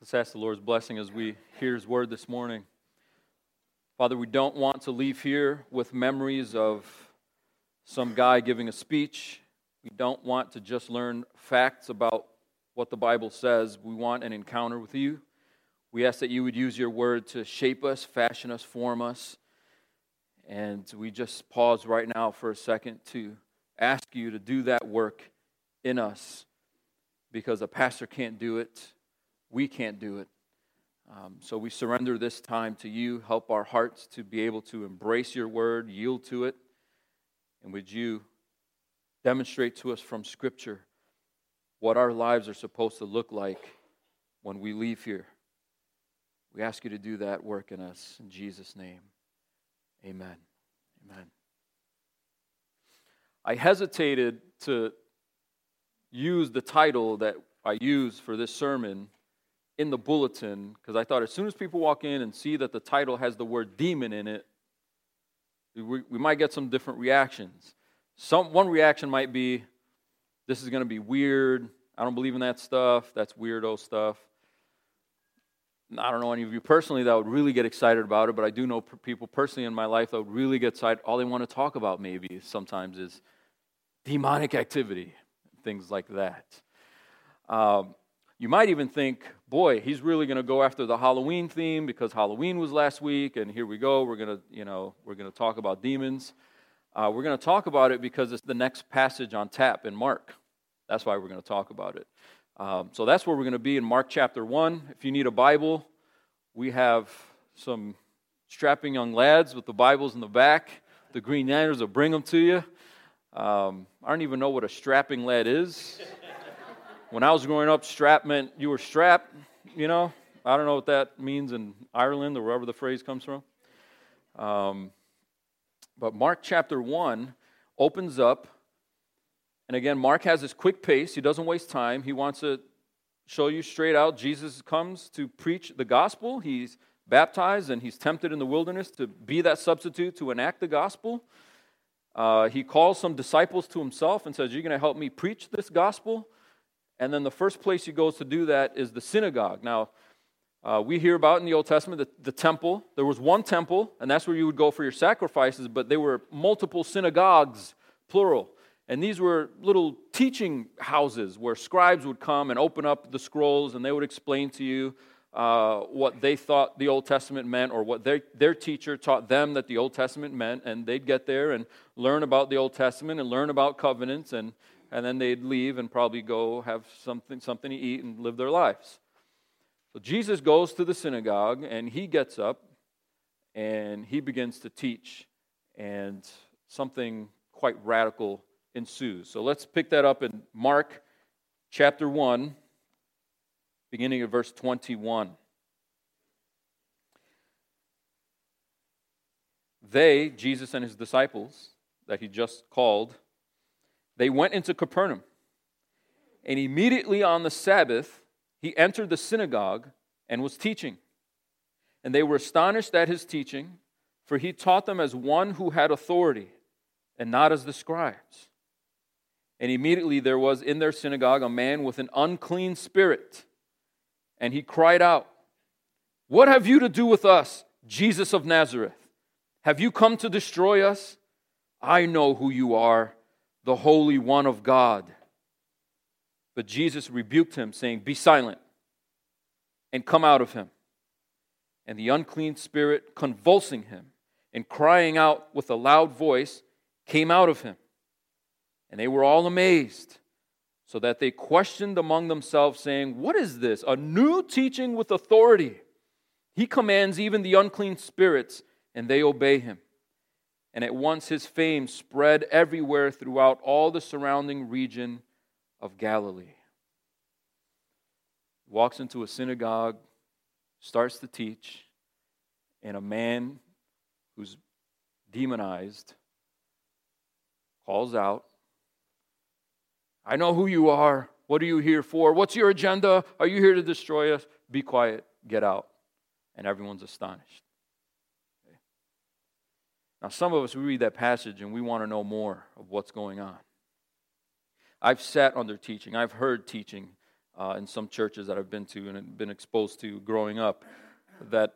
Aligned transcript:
Let's 0.00 0.14
ask 0.14 0.30
the 0.30 0.38
Lord's 0.38 0.60
blessing 0.60 0.96
as 0.96 1.10
we 1.10 1.34
hear 1.58 1.74
His 1.74 1.84
word 1.84 2.08
this 2.08 2.28
morning. 2.28 2.62
Father, 3.96 4.16
we 4.16 4.28
don't 4.28 4.54
want 4.54 4.82
to 4.82 4.92
leave 4.92 5.20
here 5.22 5.66
with 5.72 5.92
memories 5.92 6.54
of 6.54 6.86
some 7.84 8.14
guy 8.14 8.38
giving 8.38 8.68
a 8.68 8.72
speech. 8.72 9.40
We 9.82 9.90
don't 9.90 10.24
want 10.24 10.52
to 10.52 10.60
just 10.60 10.88
learn 10.88 11.24
facts 11.34 11.88
about 11.88 12.26
what 12.74 12.90
the 12.90 12.96
Bible 12.96 13.28
says. 13.28 13.76
We 13.82 13.92
want 13.92 14.22
an 14.22 14.32
encounter 14.32 14.78
with 14.78 14.94
you. 14.94 15.20
We 15.90 16.06
ask 16.06 16.20
that 16.20 16.30
you 16.30 16.44
would 16.44 16.54
use 16.54 16.78
your 16.78 16.90
word 16.90 17.26
to 17.28 17.44
shape 17.44 17.82
us, 17.82 18.04
fashion 18.04 18.52
us, 18.52 18.62
form 18.62 19.02
us. 19.02 19.36
And 20.48 20.88
we 20.96 21.10
just 21.10 21.50
pause 21.50 21.86
right 21.86 22.06
now 22.14 22.30
for 22.30 22.52
a 22.52 22.56
second 22.56 23.00
to 23.06 23.36
ask 23.80 24.04
you 24.12 24.30
to 24.30 24.38
do 24.38 24.62
that 24.62 24.86
work 24.86 25.28
in 25.82 25.98
us 25.98 26.46
because 27.32 27.62
a 27.62 27.68
pastor 27.68 28.06
can't 28.06 28.38
do 28.38 28.58
it 28.58 28.92
we 29.50 29.68
can't 29.68 29.98
do 29.98 30.18
it. 30.18 30.28
Um, 31.10 31.36
so 31.40 31.56
we 31.56 31.70
surrender 31.70 32.18
this 32.18 32.40
time 32.40 32.74
to 32.76 32.88
you. 32.88 33.22
Help 33.26 33.50
our 33.50 33.64
hearts 33.64 34.06
to 34.08 34.22
be 34.22 34.42
able 34.42 34.60
to 34.62 34.84
embrace 34.84 35.34
your 35.34 35.48
word, 35.48 35.88
yield 35.88 36.24
to 36.24 36.44
it. 36.44 36.54
And 37.62 37.72
would 37.72 37.90
you 37.90 38.22
demonstrate 39.24 39.76
to 39.76 39.92
us 39.92 40.00
from 40.00 40.22
Scripture 40.22 40.80
what 41.80 41.96
our 41.96 42.12
lives 42.12 42.48
are 42.48 42.54
supposed 42.54 42.98
to 42.98 43.04
look 43.04 43.32
like 43.32 43.70
when 44.42 44.60
we 44.60 44.72
leave 44.72 45.02
here? 45.04 45.26
We 46.54 46.62
ask 46.62 46.84
you 46.84 46.90
to 46.90 46.98
do 46.98 47.16
that 47.18 47.42
work 47.42 47.72
in 47.72 47.80
us. 47.80 48.16
In 48.20 48.30
Jesus' 48.30 48.76
name, 48.76 49.00
amen. 50.04 50.36
Amen. 51.04 51.26
I 53.44 53.54
hesitated 53.54 54.40
to 54.60 54.92
use 56.10 56.50
the 56.50 56.60
title 56.60 57.16
that 57.18 57.36
I 57.64 57.78
use 57.80 58.18
for 58.18 58.36
this 58.36 58.54
sermon 58.54 59.08
in 59.78 59.90
the 59.90 59.98
bulletin 59.98 60.74
because 60.74 60.96
I 60.96 61.04
thought 61.04 61.22
as 61.22 61.32
soon 61.32 61.46
as 61.46 61.54
people 61.54 61.80
walk 61.80 62.04
in 62.04 62.20
and 62.20 62.34
see 62.34 62.56
that 62.56 62.72
the 62.72 62.80
title 62.80 63.16
has 63.16 63.36
the 63.36 63.44
word 63.44 63.76
demon 63.76 64.12
in 64.12 64.26
it, 64.26 64.44
we, 65.76 66.02
we 66.10 66.18
might 66.18 66.36
get 66.36 66.52
some 66.52 66.68
different 66.68 66.98
reactions. 66.98 67.74
Some, 68.16 68.52
one 68.52 68.68
reaction 68.68 69.08
might 69.08 69.32
be, 69.32 69.64
this 70.48 70.62
is 70.62 70.68
going 70.68 70.82
to 70.82 70.88
be 70.88 70.98
weird. 70.98 71.68
I 71.96 72.02
don't 72.02 72.16
believe 72.16 72.34
in 72.34 72.40
that 72.40 72.58
stuff. 72.58 73.12
That's 73.14 73.32
weirdo 73.34 73.78
stuff. 73.78 74.16
I 75.96 76.10
don't 76.10 76.20
know 76.20 76.32
any 76.32 76.42
of 76.42 76.52
you 76.52 76.60
personally 76.60 77.04
that 77.04 77.14
would 77.14 77.28
really 77.28 77.52
get 77.52 77.64
excited 77.64 78.04
about 78.04 78.28
it, 78.28 78.36
but 78.36 78.44
I 78.44 78.50
do 78.50 78.66
know 78.66 78.80
people 78.80 79.26
personally 79.26 79.66
in 79.66 79.72
my 79.72 79.86
life 79.86 80.10
that 80.10 80.18
would 80.18 80.30
really 80.30 80.58
get 80.58 80.74
excited. 80.74 81.00
All 81.04 81.16
they 81.16 81.24
want 81.24 81.48
to 81.48 81.54
talk 81.54 81.76
about, 81.76 82.00
maybe 82.00 82.40
sometimes, 82.42 82.98
is 82.98 83.22
demonic 84.04 84.54
activity, 84.54 85.14
things 85.64 85.90
like 85.90 86.08
that. 86.08 86.44
Um, 87.48 87.94
you 88.38 88.48
might 88.48 88.68
even 88.68 88.88
think, 88.88 89.24
boy, 89.48 89.80
he's 89.80 90.00
really 90.00 90.26
going 90.26 90.36
to 90.36 90.42
go 90.42 90.62
after 90.62 90.86
the 90.86 90.98
Halloween 90.98 91.48
theme 91.48 91.86
because 91.86 92.12
Halloween 92.12 92.58
was 92.58 92.70
last 92.70 93.00
week, 93.00 93.36
and 93.36 93.50
here 93.50 93.66
we 93.66 93.78
go. 93.78 94.04
We're 94.04 94.16
going 94.16 94.36
to, 94.36 94.40
you 94.50 94.64
know, 94.64 94.94
we're 95.04 95.14
going 95.14 95.30
to 95.30 95.36
talk 95.36 95.56
about 95.56 95.82
demons. 95.82 96.34
Uh, 96.94 97.10
we're 97.14 97.22
going 97.22 97.38
to 97.38 97.44
talk 97.44 97.66
about 97.66 97.92
it 97.92 98.00
because 98.00 98.32
it's 98.32 98.42
the 98.42 98.54
next 98.54 98.88
passage 98.90 99.34
on 99.34 99.48
tap 99.48 99.86
in 99.86 99.94
Mark. 99.94 100.34
That's 100.88 101.06
why 101.06 101.16
we're 101.16 101.28
going 101.28 101.40
to 101.40 101.46
talk 101.46 101.70
about 101.70 101.96
it. 101.96 102.06
Um, 102.58 102.90
so 102.92 103.04
that's 103.04 103.26
where 103.26 103.36
we're 103.36 103.44
going 103.44 103.52
to 103.52 103.58
be 103.58 103.76
in 103.76 103.84
Mark 103.84 104.08
chapter 104.08 104.44
1. 104.44 104.82
If 104.90 105.04
you 105.04 105.12
need 105.12 105.26
a 105.26 105.30
Bible, 105.30 105.86
we 106.54 106.70
have 106.72 107.10
some 107.54 107.94
strapping 108.48 108.94
young 108.94 109.12
lads 109.12 109.54
with 109.54 109.66
the 109.66 109.72
Bibles 109.72 110.14
in 110.14 110.20
the 110.20 110.26
back. 110.26 110.82
The 111.12 111.20
Green 111.20 111.46
Niners 111.46 111.80
will 111.80 111.86
bring 111.86 112.12
them 112.12 112.22
to 112.24 112.38
you. 112.38 112.64
Um, 113.32 113.86
I 114.02 114.10
don't 114.10 114.22
even 114.22 114.40
know 114.40 114.50
what 114.50 114.64
a 114.64 114.68
strapping 114.68 115.24
lad 115.24 115.46
is. 115.46 116.00
When 117.10 117.22
I 117.22 117.32
was 117.32 117.46
growing 117.46 117.70
up, 117.70 117.86
strap 117.86 118.26
meant 118.26 118.50
you 118.58 118.68
were 118.68 118.76
strapped, 118.76 119.34
you 119.74 119.88
know. 119.88 120.12
I 120.44 120.58
don't 120.58 120.66
know 120.66 120.74
what 120.74 120.84
that 120.86 121.18
means 121.18 121.52
in 121.52 121.72
Ireland 121.94 122.36
or 122.36 122.42
wherever 122.42 122.66
the 122.66 122.74
phrase 122.74 123.02
comes 123.02 123.24
from. 123.24 123.42
Um, 124.36 124.90
but 125.98 126.14
Mark 126.14 126.40
chapter 126.42 126.82
1 126.82 127.34
opens 127.78 128.18
up, 128.18 128.46
and 129.68 129.74
again, 129.74 129.98
Mark 129.98 130.24
has 130.24 130.42
this 130.42 130.52
quick 130.52 130.82
pace. 130.82 131.14
He 131.14 131.22
doesn't 131.22 131.46
waste 131.46 131.70
time. 131.70 132.02
He 132.02 132.12
wants 132.12 132.40
to 132.40 132.60
show 133.24 133.48
you 133.48 133.62
straight 133.62 133.96
out 133.96 134.18
Jesus 134.18 134.60
comes 134.60 135.08
to 135.10 135.28
preach 135.28 135.72
the 135.78 135.86
gospel. 135.86 136.40
He's 136.40 136.76
baptized 137.06 137.70
and 137.70 137.80
he's 137.80 137.96
tempted 137.96 138.32
in 138.32 138.38
the 138.38 138.46
wilderness 138.46 138.90
to 138.92 139.06
be 139.06 139.40
that 139.40 139.58
substitute 139.58 140.14
to 140.18 140.30
enact 140.30 140.60
the 140.60 140.68
gospel. 140.68 141.24
Uh, 142.14 142.50
he 142.50 142.62
calls 142.62 142.98
some 143.00 143.14
disciples 143.14 143.66
to 143.68 143.78
himself 143.78 144.26
and 144.26 144.36
says, 144.36 144.52
You're 144.52 144.62
going 144.62 144.72
to 144.72 144.78
help 144.78 144.98
me 144.98 145.08
preach 145.08 145.48
this 145.48 145.70
gospel. 145.70 146.28
And 147.00 147.12
then 147.12 147.22
the 147.22 147.30
first 147.30 147.60
place 147.60 147.84
he 147.84 147.92
goes 147.92 148.16
to 148.16 148.24
do 148.24 148.46
that 148.46 148.72
is 148.76 148.92
the 148.92 149.00
synagogue. 149.00 149.62
Now, 149.62 149.90
uh, 150.64 150.82
we 150.84 150.98
hear 150.98 151.14
about 151.14 151.38
in 151.40 151.46
the 151.46 151.54
Old 151.54 151.66
Testament 151.66 151.98
the, 152.00 152.08
the 152.22 152.32
temple. 152.32 152.84
There 152.96 153.04
was 153.04 153.20
one 153.20 153.42
temple, 153.42 153.92
and 154.00 154.10
that's 154.10 154.26
where 154.26 154.36
you 154.36 154.46
would 154.46 154.56
go 154.56 154.70
for 154.70 154.82
your 154.82 154.92
sacrifices, 154.92 155.68
but 155.68 155.88
there 155.88 156.00
were 156.00 156.22
multiple 156.32 156.82
synagogues, 156.82 157.74
plural. 158.08 158.50
And 158.88 159.02
these 159.02 159.20
were 159.20 159.50
little 159.60 159.96
teaching 160.12 160.66
houses 160.80 161.38
where 161.38 161.54
scribes 161.54 162.06
would 162.06 162.18
come 162.18 162.50
and 162.50 162.58
open 162.58 162.86
up 162.86 163.12
the 163.12 163.18
scrolls 163.18 163.74
and 163.74 163.84
they 163.84 163.92
would 163.92 164.02
explain 164.02 164.50
to 164.50 164.64
you 164.64 164.94
uh, 165.34 165.80
what 165.80 166.22
they 166.22 166.36
thought 166.36 166.78
the 166.78 166.88
Old 166.88 167.04
Testament 167.06 167.46
meant 167.46 167.70
or 167.70 167.84
what 167.84 168.02
their, 168.02 168.22
their 168.34 168.54
teacher 168.54 168.96
taught 168.96 169.28
them 169.28 169.54
that 169.54 169.68
the 169.68 169.76
Old 169.76 169.92
Testament 169.92 170.34
meant. 170.34 170.62
And 170.64 170.86
they'd 170.86 171.04
get 171.04 171.26
there 171.26 171.52
and 171.52 171.66
learn 171.96 172.22
about 172.22 172.48
the 172.48 172.56
Old 172.56 172.72
Testament 172.72 173.20
and 173.20 173.28
learn 173.28 173.50
about 173.50 173.76
covenants 173.76 174.32
and, 174.32 174.54
and 174.90 175.04
then 175.04 175.18
they'd 175.18 175.42
leave 175.42 175.78
and 175.78 175.90
probably 175.90 176.22
go 176.22 176.62
have 176.62 176.84
something, 177.02 177.40
something 177.40 177.70
to 177.70 177.76
eat 177.76 178.02
and 178.02 178.18
live 178.18 178.36
their 178.36 178.50
lives. 178.50 178.98
So 179.92 180.00
Jesus 180.00 180.40
goes 180.40 180.72
to 180.74 180.84
the 180.84 180.94
synagogue 180.94 181.62
and 181.62 181.88
he 181.88 182.06
gets 182.06 182.38
up 182.38 182.62
and 183.54 184.04
he 184.06 184.20
begins 184.20 184.60
to 184.60 184.70
teach, 184.70 185.26
and 185.76 186.24
something 186.68 187.28
quite 187.50 187.76
radical 187.84 188.44
ensues. 188.74 189.28
So 189.28 189.42
let's 189.42 189.66
pick 189.66 189.90
that 189.90 190.04
up 190.04 190.22
in 190.22 190.42
Mark 190.54 191.02
chapter 191.70 192.08
1, 192.08 192.54
beginning 193.90 194.22
of 194.22 194.30
verse 194.30 194.52
21. 194.52 195.30
They, 199.90 200.28
Jesus 200.28 200.74
and 200.74 200.84
his 200.84 200.94
disciples 200.94 201.70
that 202.06 202.20
he 202.20 202.28
just 202.28 202.68
called, 202.70 203.16
they 204.18 204.28
went 204.28 204.52
into 204.52 204.74
Capernaum. 204.74 205.22
And 206.44 206.58
immediately 206.58 207.22
on 207.22 207.44
the 207.44 207.50
Sabbath, 207.50 208.20
he 208.60 208.76
entered 208.76 209.10
the 209.10 209.16
synagogue 209.16 209.88
and 210.28 210.42
was 210.42 210.56
teaching. 210.56 210.98
And 212.04 212.14
they 212.14 212.22
were 212.22 212.36
astonished 212.36 212.94
at 212.94 213.08
his 213.08 213.24
teaching, 213.24 213.78
for 214.26 214.38
he 214.38 214.52
taught 214.52 214.86
them 214.86 215.00
as 215.00 215.14
one 215.14 215.52
who 215.52 215.70
had 215.70 215.90
authority, 215.90 216.48
and 217.16 217.30
not 217.30 217.52
as 217.52 217.64
the 217.64 217.72
scribes. 217.72 218.48
And 219.60 219.70
immediately 219.70 220.20
there 220.20 220.38
was 220.38 220.62
in 220.62 220.78
their 220.78 220.92
synagogue 220.92 221.42
a 221.42 221.48
man 221.48 221.82
with 221.82 221.98
an 221.98 222.08
unclean 222.14 222.76
spirit. 222.76 223.44
And 224.38 224.52
he 224.52 224.62
cried 224.62 225.02
out, 225.02 225.28
What 226.28 226.48
have 226.48 226.66
you 226.66 226.78
to 226.80 226.88
do 226.88 227.06
with 227.06 227.24
us, 227.24 227.64
Jesus 227.86 228.32
of 228.32 228.44
Nazareth? 228.44 228.94
Have 229.62 229.80
you 229.80 229.90
come 229.90 230.16
to 230.18 230.28
destroy 230.28 230.82
us? 230.82 231.16
I 231.82 232.06
know 232.06 232.34
who 232.34 232.50
you 232.50 232.74
are 232.74 233.14
the 233.64 233.76
Holy 233.76 234.18
One 234.18 234.46
of 234.46 234.62
God. 234.62 235.04
But 236.54 236.66
Jesus 236.66 237.10
rebuked 237.10 237.54
him, 237.54 237.72
saying, 237.72 238.00
Be 238.00 238.14
silent 238.14 238.58
and 239.92 240.04
come 240.04 240.24
out 240.24 240.40
of 240.40 240.52
him. 240.52 240.70
And 241.86 241.98
the 241.98 242.08
unclean 242.08 242.56
spirit, 242.56 243.14
convulsing 243.14 243.84
him 243.84 244.06
and 244.52 244.68
crying 244.68 245.16
out 245.16 245.54
with 245.54 245.70
a 245.70 245.74
loud 245.74 246.16
voice, 246.16 246.62
came 247.06 247.30
out 247.30 247.48
of 247.48 247.62
him. 247.62 247.76
And 248.90 248.98
they 248.98 249.08
were 249.08 249.24
all 249.24 249.46
amazed, 249.46 250.18
so 250.86 250.98
that 250.98 251.20
they 251.20 251.30
questioned 251.30 251.98
among 251.98 252.28
themselves, 252.28 252.80
saying, 252.80 253.20
What 253.20 253.36
is 253.36 253.60
this? 253.60 253.84
A 253.86 253.96
new 253.96 254.42
teaching 254.42 254.94
with 254.96 255.10
authority. 255.10 255.80
He 256.54 256.66
commands 256.66 257.20
even 257.20 257.42
the 257.42 257.54
unclean 257.54 257.98
spirits, 257.98 258.62
and 258.94 259.08
they 259.08 259.22
obey 259.22 259.58
him 259.60 259.78
and 260.74 260.84
at 260.84 260.94
once 260.94 261.28
his 261.28 261.46
fame 261.46 261.88
spread 261.88 262.44
everywhere 262.50 263.10
throughout 263.10 263.60
all 263.62 263.90
the 263.90 264.00
surrounding 264.00 264.68
region 264.68 265.22
of 265.80 265.96
Galilee. 265.96 266.54
Walks 268.68 269.00
into 269.00 269.22
a 269.22 269.28
synagogue, 269.28 269.96
starts 270.80 271.18
to 271.18 271.26
teach, 271.26 271.84
and 272.82 272.96
a 272.96 273.00
man 273.00 273.58
who's 274.36 274.56
demonized 275.32 276.14
calls 277.86 278.14
out, 278.14 278.44
I 280.24 280.36
know 280.36 280.52
who 280.52 280.66
you 280.66 280.90
are. 280.90 281.30
What 281.46 281.62
are 281.62 281.66
you 281.66 281.78
here 281.78 282.02
for? 282.02 282.34
What's 282.34 282.54
your 282.54 282.68
agenda? 282.68 283.24
Are 283.40 283.46
you 283.46 283.62
here 283.62 283.74
to 283.74 283.82
destroy 283.82 284.34
us? 284.34 284.46
Be 284.70 284.82
quiet, 284.82 285.24
get 285.46 285.64
out. 285.64 285.86
And 286.54 286.66
everyone's 286.66 287.02
astonished. 287.02 287.64
Now, 290.22 290.28
some 290.28 290.52
of 290.52 290.64
us, 290.64 290.74
we 290.74 290.82
read 290.82 291.00
that 291.00 291.14
passage 291.14 291.60
and 291.60 291.72
we 291.72 291.80
want 291.80 292.02
to 292.02 292.06
know 292.06 292.24
more 292.24 292.66
of 292.76 292.90
what's 292.90 293.12
going 293.12 293.40
on. 293.40 293.56
I've 295.00 295.20
sat 295.20 295.56
under 295.56 295.76
teaching, 295.76 296.16
I've 296.16 296.32
heard 296.32 296.66
teaching 296.66 297.10
uh, 297.56 297.74
in 297.78 297.86
some 297.86 298.08
churches 298.08 298.48
that 298.48 298.58
I've 298.58 298.70
been 298.70 298.86
to 298.86 299.08
and 299.08 299.38
been 299.38 299.50
exposed 299.50 300.00
to 300.00 300.20
growing 300.20 300.58
up 300.58 300.84
that 301.50 301.74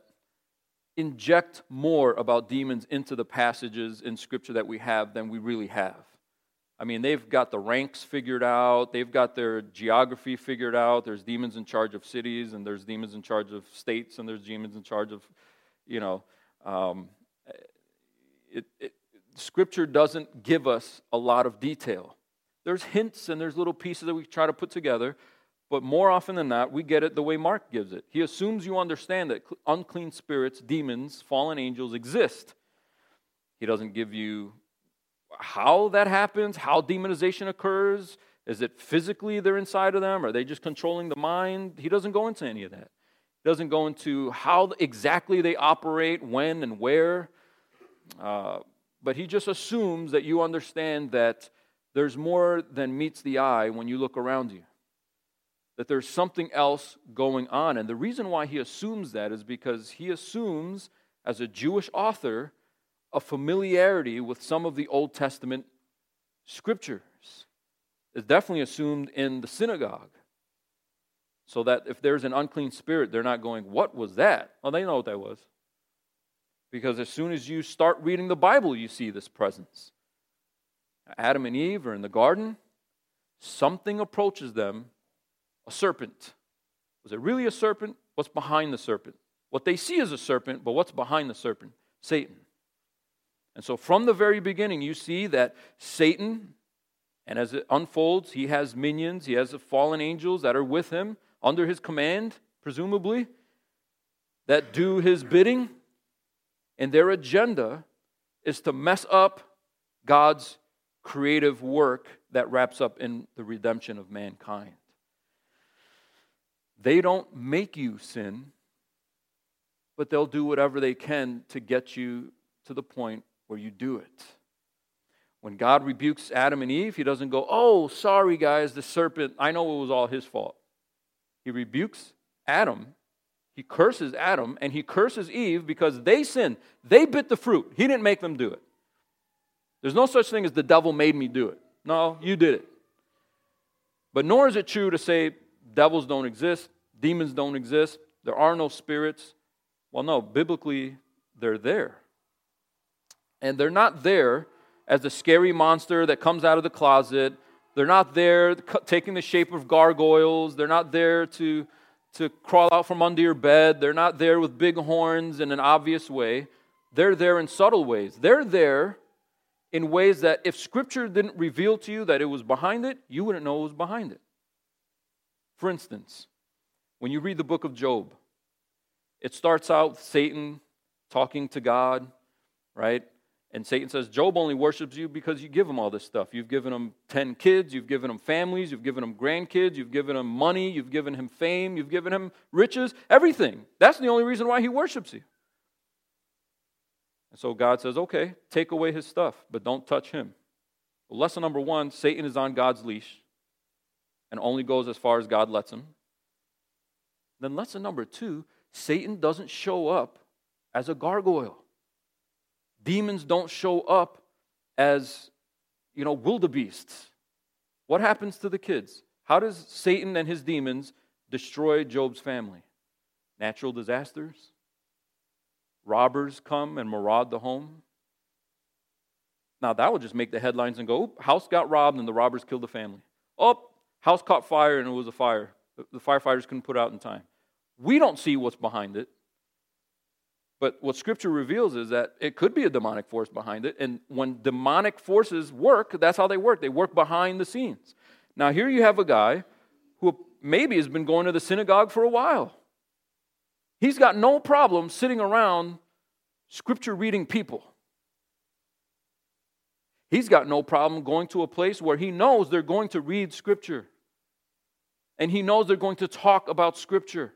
inject 0.97 1.63
more 1.69 2.15
about 2.15 2.49
demons 2.49 2.87
into 2.91 3.17
the 3.17 3.25
passages 3.25 4.01
in 4.01 4.17
Scripture 4.17 4.55
that 4.55 4.67
we 4.67 4.79
have 4.79 5.15
than 5.15 5.29
we 5.29 5.39
really 5.39 5.69
have. 5.69 6.05
I 6.79 6.85
mean, 6.85 7.01
they've 7.01 7.29
got 7.29 7.53
the 7.53 7.61
ranks 7.61 8.03
figured 8.03 8.43
out, 8.43 8.93
they've 8.93 9.11
got 9.11 9.37
their 9.37 9.63
geography 9.63 10.35
figured 10.35 10.75
out. 10.75 11.05
There's 11.05 11.23
demons 11.23 11.57
in 11.57 11.65
charge 11.65 11.95
of 11.95 12.05
cities, 12.05 12.55
and 12.55 12.67
there's 12.67 12.85
demons 12.85 13.15
in 13.15 13.23
charge 13.23 13.53
of 13.53 13.65
states, 13.73 14.19
and 14.19 14.29
there's 14.29 14.43
demons 14.43 14.75
in 14.75 14.83
charge 14.83 15.13
of, 15.13 15.23
you 15.87 16.01
know, 16.01 16.25
um, 16.65 17.09
it, 18.53 18.65
it, 18.79 18.93
Scripture 19.35 19.87
doesn't 19.87 20.43
give 20.43 20.67
us 20.69 21.01
a 21.13 21.19
lot 21.19 21.47
of 21.47 21.59
detail. 21.59 22.17
There's 22.65 22.85
hints 22.85 23.29
and 23.29 23.41
there's 23.41 23.57
little 23.57 23.75
pieces 23.75 24.07
that 24.07 24.15
we 24.15 24.25
try 24.25 24.47
to 24.47 24.53
put 24.53 24.71
together, 24.71 25.17
but 25.71 25.83
more 25.83 26.11
often 26.11 26.37
than 26.37 26.49
not, 26.49 26.71
we 26.71 26.83
get 26.83 27.03
it 27.03 27.15
the 27.15 27.23
way 27.23 27.37
Mark 27.37 27.73
gives 27.73 27.93
it. 27.93 28.05
He 28.09 28.21
assumes 28.21 28.67
you 28.67 28.79
understand 28.79 29.31
that 29.31 29.43
unclean 29.67 30.13
spirits, 30.13 30.61
demons, 30.61 31.23
fallen 31.23 31.59
angels 31.59 31.95
exist. 31.95 32.55
He 33.59 33.67
doesn't 33.67 33.95
give 33.95 34.13
you 34.13 34.53
how 35.39 35.89
that 35.89 36.07
happens, 36.07 36.59
how 36.59 36.83
demonization 36.83 37.49
occurs. 37.49 38.19
Is 38.47 38.61
it 38.61 38.81
physically 38.81 39.41
they're 39.41 39.57
inside 39.57 39.95
of 39.95 40.03
them? 40.03 40.25
Are 40.25 40.33
they 40.33 40.45
just 40.45 40.63
controlling 40.63 41.09
the 41.09 41.17
mind? 41.17 41.75
He 41.79 41.89
doesn't 41.89 42.13
go 42.13 42.29
into 42.29 42.45
any 42.45 42.65
of 42.65 42.71
that. 42.73 42.91
He 43.43 43.49
doesn't 43.49 43.69
go 43.69 43.87
into 43.87 44.31
how 44.31 44.73
exactly 44.79 45.41
they 45.41 45.57
operate, 45.57 46.23
when 46.23 46.63
and 46.63 46.79
where. 46.79 47.31
Uh, 48.21 48.61
but 49.03 49.17
he 49.17 49.27
just 49.27 49.49
assumes 49.49 50.13
that 50.13 50.25
you 50.25 50.43
understand 50.43 51.13
that 51.13 51.51
there's 51.95 52.17
more 52.17 52.63
than 52.63 52.97
meets 52.97 53.23
the 53.23 53.39
eye 53.39 53.71
when 53.71 53.89
you 53.89 53.99
look 53.99 54.17
around 54.17 54.53
you 54.53 54.63
that 55.77 55.89
there's 55.89 56.09
something 56.09 56.51
else 56.53 56.97
going 57.15 57.49
on. 57.49 57.77
And 57.77 57.89
the 57.89 57.97
reason 57.97 58.29
why 58.29 58.47
he 58.47 58.59
assumes 58.59 59.13
that 59.13 59.33
is 59.33 59.43
because 59.43 59.91
he 59.91 60.11
assumes, 60.11 60.91
as 61.25 61.41
a 61.41 61.49
Jewish 61.49 61.89
author, 61.93 62.53
a 63.13 63.21
familiarity 63.21 64.21
with 64.21 64.43
some 64.43 64.67
of 64.67 64.75
the 64.75 64.87
Old 64.89 65.15
Testament 65.15 65.65
scriptures. 66.47 67.47
It's 68.15 68.27
definitely 68.27 68.61
assumed 68.61 69.09
in 69.11 69.41
the 69.41 69.49
synagogue. 69.49 70.11
So 71.47 71.65
that 71.65 71.83
if 71.87 72.01
there's 72.01 72.25
an 72.25 72.33
unclean 72.33 72.71
spirit, 72.71 73.11
they're 73.11 73.23
not 73.23 73.43
going, 73.43 73.65
What 73.71 73.95
was 73.95 74.15
that? 74.15 74.53
Well, 74.63 74.73
they 74.73 74.85
know 74.85 74.97
what 74.97 75.07
that 75.07 75.19
was. 75.19 75.39
Because 76.73 76.99
as 76.99 77.11
soon 77.11 77.31
as 77.31 77.49
you 77.49 77.63
start 77.63 77.99
reading 78.01 78.29
the 78.29 78.35
Bible, 78.35 78.75
you 78.75 78.89
see 78.89 79.11
this 79.11 79.29
presence. 79.29 79.93
Adam 81.19 81.45
and 81.45 81.55
Eve 81.55 81.87
are 81.87 81.95
in 81.95 82.01
the 82.01 82.09
garden, 82.09 82.57
something 83.39 84.01
approaches 84.01 84.55
them 84.55 84.87
a 85.67 85.71
serpent. 85.71 86.33
Was 87.05 87.13
it 87.13 87.21
really 87.21 87.45
a 87.45 87.51
serpent? 87.51 87.97
What's 88.15 88.29
behind 88.29 88.73
the 88.73 88.79
serpent? 88.79 89.17
What 89.51 89.67
they 89.67 89.77
see 89.77 89.99
is 89.99 90.13
a 90.13 90.19
serpent, 90.19 90.65
but 90.65 90.73
what's 90.73 90.93
behind 90.93 91.29
the 91.29 91.35
serpent? 91.35 91.73
Satan. 92.01 92.37
And 93.55 93.63
so 93.63 93.77
from 93.77 94.07
the 94.07 94.15
very 94.15 94.41
beginning, 94.41 94.81
you 94.81 94.95
see 94.95 95.27
that 95.27 95.55
Satan, 95.77 96.55
and 97.27 97.39
as 97.39 97.53
it 97.53 97.67
unfolds, 97.69 98.33
he 98.33 98.47
has 98.47 98.75
minions, 98.75 99.27
he 99.27 99.35
has 99.35 99.51
the 99.51 99.59
fallen 99.59 100.01
angels 100.01 100.41
that 100.41 100.57
are 100.57 100.65
with 100.65 100.89
him 100.89 101.19
under 101.43 101.67
his 101.67 101.81
command, 101.81 102.37
presumably, 102.63 103.27
that 104.47 104.73
do 104.73 104.99
his 104.99 105.23
bidding. 105.23 105.69
And 106.83 106.91
their 106.91 107.11
agenda 107.11 107.85
is 108.43 108.61
to 108.63 108.73
mess 108.73 109.07
up 109.09 109.41
God's 110.05 110.59
creative 111.05 111.63
work 111.63 112.09
that 112.33 112.51
wraps 112.51 112.81
up 112.81 112.99
in 112.99 113.29
the 113.37 113.45
redemption 113.45 113.99
of 113.99 114.11
mankind. 114.11 114.73
They 116.81 117.01
don't 117.01 117.37
make 117.37 117.77
you 117.77 117.99
sin, 117.99 118.47
but 119.97 120.11
they'll 120.11 120.27
do 120.27 120.45
whatever 120.45 120.81
they 120.81 120.95
can 120.95 121.45
to 121.51 121.61
get 121.61 121.97
you 121.97 122.33
to 122.65 122.75
the 122.75 122.83
point 122.83 123.23
where 123.47 123.61
you 123.61 123.71
do 123.71 123.99
it. 123.99 124.25
When 125.41 125.57
God 125.57 125.85
rebukes 125.85 126.33
Adam 126.33 126.63
and 126.63 126.73
Eve, 126.73 126.97
he 126.97 127.05
doesn't 127.05 127.29
go, 127.29 127.47
Oh, 127.49 127.87
sorry, 127.87 128.37
guys, 128.37 128.73
the 128.73 128.83
serpent, 128.83 129.35
I 129.39 129.53
know 129.53 129.77
it 129.77 129.83
was 129.83 129.91
all 129.93 130.09
his 130.09 130.25
fault. 130.25 130.57
He 131.45 131.53
rebukes 131.53 132.13
Adam, 132.45 132.97
he 133.55 133.63
curses 133.63 134.15
Adam, 134.15 134.57
and 134.61 134.73
he 134.73 134.83
curses 134.83 135.31
Eve 135.31 135.67
because 135.67 136.03
they 136.03 136.25
sinned. 136.25 136.57
They 136.85 137.05
bit 137.05 137.29
the 137.29 137.37
fruit. 137.37 137.73
He 137.77 137.87
didn't 137.87 138.03
make 138.03 138.21
them 138.21 138.37
do 138.37 138.51
it. 138.51 138.63
There's 139.83 139.95
no 139.95 140.07
such 140.07 140.31
thing 140.31 140.45
as 140.45 140.53
the 140.53 140.63
devil 140.63 140.93
made 140.93 141.15
me 141.15 141.29
do 141.29 141.49
it. 141.49 141.59
No, 141.85 142.19
you 142.23 142.37
did 142.37 142.55
it. 142.55 142.69
But 144.15 144.25
nor 144.25 144.49
is 144.49 144.57
it 144.57 144.67
true 144.67 144.91
to 144.91 144.99
say 144.99 145.35
devils 145.75 146.07
don't 146.07 146.27
exist, 146.27 146.69
demons 147.01 147.33
don't 147.33 147.57
exist, 147.57 147.99
there 148.25 148.37
are 148.37 148.55
no 148.55 148.69
spirits. 148.69 149.35
Well, 149.91 150.05
no, 150.05 150.23
biblically, 150.23 150.97
they're 151.39 151.59
there. 151.59 151.97
And 153.41 153.59
they're 153.59 153.71
not 153.71 154.03
there 154.03 154.47
as 154.87 155.01
the 155.01 155.11
scary 155.11 155.53
monster 155.53 156.07
that 156.07 156.21
comes 156.21 156.45
out 156.45 156.57
of 156.57 156.65
the 156.65 156.71
closet. 156.71 157.35
They're 157.75 157.87
not 157.87 158.15
there 158.15 158.55
taking 158.55 159.15
the 159.15 159.23
shape 159.23 159.53
of 159.53 159.67
gargoyles. 159.67 160.55
They're 160.55 160.69
not 160.69 160.93
there 160.93 161.27
to, 161.27 161.67
to 162.15 162.29
crawl 162.29 162.69
out 162.73 162.87
from 162.87 163.03
under 163.03 163.23
your 163.23 163.35
bed. 163.35 163.81
They're 163.81 163.93
not 163.93 164.19
there 164.19 164.39
with 164.39 164.59
big 164.59 164.77
horns 164.77 165.41
in 165.41 165.51
an 165.53 165.61
obvious 165.61 166.11
way. 166.11 166.47
They're 166.93 167.15
there 167.15 167.39
in 167.39 167.49
subtle 167.49 167.85
ways. 167.85 168.17
They're 168.21 168.45
there 168.45 168.99
in 169.73 169.91
ways 169.91 170.21
that 170.21 170.41
if 170.45 170.57
Scripture 170.57 171.09
didn't 171.09 171.37
reveal 171.37 171.79
to 171.79 171.93
you 171.93 172.05
that 172.05 172.21
it 172.21 172.27
was 172.27 172.43
behind 172.43 172.85
it, 172.85 172.99
you 173.09 173.25
wouldn't 173.25 173.45
know 173.45 173.61
it 173.61 173.65
was 173.65 173.73
behind 173.73 174.13
it. 174.13 174.21
For 175.57 175.71
instance, 175.71 176.27
when 176.99 177.11
you 177.11 177.21
read 177.21 177.39
the 177.39 177.45
book 177.45 177.65
of 177.65 177.75
Job, 177.75 178.13
it 179.21 179.35
starts 179.35 179.71
out 179.71 179.99
Satan 179.99 180.61
talking 181.11 181.49
to 181.51 181.61
God, 181.61 182.11
right? 182.75 183.05
And 183.55 183.67
Satan 183.67 183.91
says, 183.91 184.09
Job 184.09 184.39
only 184.39 184.55
worships 184.55 184.97
you 184.97 185.09
because 185.09 185.43
you 185.43 185.49
give 185.49 185.69
him 185.69 185.79
all 185.79 185.91
this 185.91 186.05
stuff. 186.05 186.29
You've 186.33 186.49
given 186.49 186.73
him 186.73 186.95
10 187.09 187.35
kids, 187.35 187.75
you've 187.75 187.87
given 187.87 188.11
him 188.11 188.19
families, 188.19 188.71
you've 188.71 188.83
given 188.83 189.05
him 189.05 189.15
grandkids, 189.15 189.77
you've 189.77 189.91
given 189.91 190.17
him 190.17 190.27
money, 190.27 190.71
you've 190.71 190.91
given 190.91 191.13
him 191.13 191.29
fame, 191.29 191.77
you've 191.77 191.91
given 191.91 192.13
him 192.13 192.33
riches, 192.51 192.95
everything. 193.11 193.67
That's 193.79 193.99
the 193.99 194.09
only 194.09 194.25
reason 194.25 194.49
why 194.49 194.63
he 194.63 194.69
worships 194.69 195.13
you. 195.13 195.21
And 197.31 197.39
so 197.39 197.53
God 197.53 197.81
says, 197.81 197.99
okay, 197.99 198.35
take 198.51 198.73
away 198.73 198.91
his 198.91 199.07
stuff, 199.07 199.35
but 199.51 199.65
don't 199.65 199.87
touch 199.87 200.11
him. 200.11 200.33
Well, 201.09 201.19
lesson 201.19 201.43
number 201.43 201.61
one 201.61 201.91
Satan 201.91 202.25
is 202.25 202.39
on 202.39 202.55
God's 202.55 202.85
leash 202.85 203.21
and 204.31 204.41
only 204.41 204.63
goes 204.63 204.89
as 204.89 204.97
far 204.97 205.19
as 205.19 205.27
God 205.27 205.51
lets 205.51 205.71
him. 205.71 205.89
Then, 207.39 207.55
lesson 207.55 207.83
number 207.83 208.07
two 208.07 208.47
Satan 208.73 209.21
doesn't 209.21 209.51
show 209.51 209.89
up 209.89 210.19
as 210.75 210.89
a 210.89 210.95
gargoyle. 210.95 211.62
Demons 212.83 213.25
don't 213.25 213.51
show 213.51 213.81
up 213.83 214.23
as, 214.77 215.31
you 215.95 216.05
know, 216.05 216.13
wildebeests. 216.13 217.11
What 217.87 218.01
happens 218.01 218.39
to 218.39 218.49
the 218.49 218.59
kids? 218.59 219.03
How 219.25 219.39
does 219.39 219.57
Satan 219.69 220.17
and 220.17 220.27
his 220.27 220.43
demons 220.43 220.93
destroy 221.31 221.85
Job's 221.85 222.21
family? 222.21 222.63
Natural 223.39 223.73
disasters? 223.73 224.37
Robbers 225.85 226.41
come 226.41 226.79
and 226.79 226.89
maraud 226.89 227.31
the 227.31 227.39
home? 227.39 227.83
Now, 229.61 229.73
that 229.73 229.93
would 229.93 230.03
just 230.03 230.15
make 230.15 230.33
the 230.33 230.41
headlines 230.41 230.79
and 230.79 230.89
go, 230.89 231.13
house 231.21 231.47
got 231.47 231.71
robbed 231.71 231.99
and 231.99 232.09
the 232.09 232.13
robbers 232.13 232.45
killed 232.45 232.63
the 232.63 232.69
family. 232.69 233.01
Oh, 233.39 233.69
House 234.03 234.21
caught 234.21 234.45
fire 234.47 234.79
and 234.79 234.89
it 234.89 234.91
was 234.91 235.07
a 235.07 235.13
fire. 235.13 235.55
The 235.77 236.01
firefighters 236.01 236.43
couldn't 236.43 236.63
put 236.63 236.77
out 236.77 236.93
in 236.93 236.99
time. 236.99 237.23
We 237.79 237.99
don't 237.99 238.19
see 238.19 238.37
what's 238.37 238.57
behind 238.57 238.97
it. 238.97 239.09
But 240.63 240.77
what 240.81 240.95
Scripture 240.95 241.29
reveals 241.29 241.75
is 241.75 241.89
that 241.89 242.15
it 242.21 242.37
could 242.37 242.55
be 242.55 242.63
a 242.63 242.71
demonic 242.71 243.09
force 243.09 243.29
behind 243.29 243.67
it. 243.67 243.75
And 243.81 243.99
when 244.07 244.43
demonic 244.43 245.01
forces 245.01 245.53
work, 245.53 245.99
that's 245.99 246.17
how 246.17 246.29
they 246.29 246.37
work. 246.37 246.61
They 246.61 246.69
work 246.69 246.95
behind 246.95 247.41
the 247.41 247.45
scenes. 247.45 247.97
Now, 248.37 248.53
here 248.53 248.69
you 248.69 248.83
have 248.83 249.01
a 249.01 249.05
guy 249.05 249.43
who 249.99 250.17
maybe 250.41 250.77
has 250.77 250.87
been 250.87 251.05
going 251.05 251.27
to 251.27 251.33
the 251.33 251.41
synagogue 251.41 251.91
for 251.91 252.05
a 252.05 252.09
while. 252.09 252.57
He's 253.81 253.99
got 253.99 254.17
no 254.17 254.39
problem 254.39 254.89
sitting 254.89 255.19
around 255.19 255.79
Scripture 256.49 256.95
reading 256.95 257.27
people. 257.27 257.65
He's 260.13 260.29
got 260.29 260.47
no 260.47 260.63
problem 260.63 261.03
going 261.03 261.27
to 261.31 261.43
a 261.43 261.49
place 261.49 261.83
where 261.83 261.97
he 261.97 262.13
knows 262.13 262.51
they're 262.51 262.63
going 262.63 262.91
to 262.91 263.01
read 263.01 263.33
Scripture 263.33 263.89
and 265.19 265.29
he 265.29 265.43
knows 265.43 265.67
they're 265.67 265.77
going 265.77 265.97
to 265.97 266.07
talk 266.07 266.49
about 266.49 266.79
Scripture. 266.79 267.33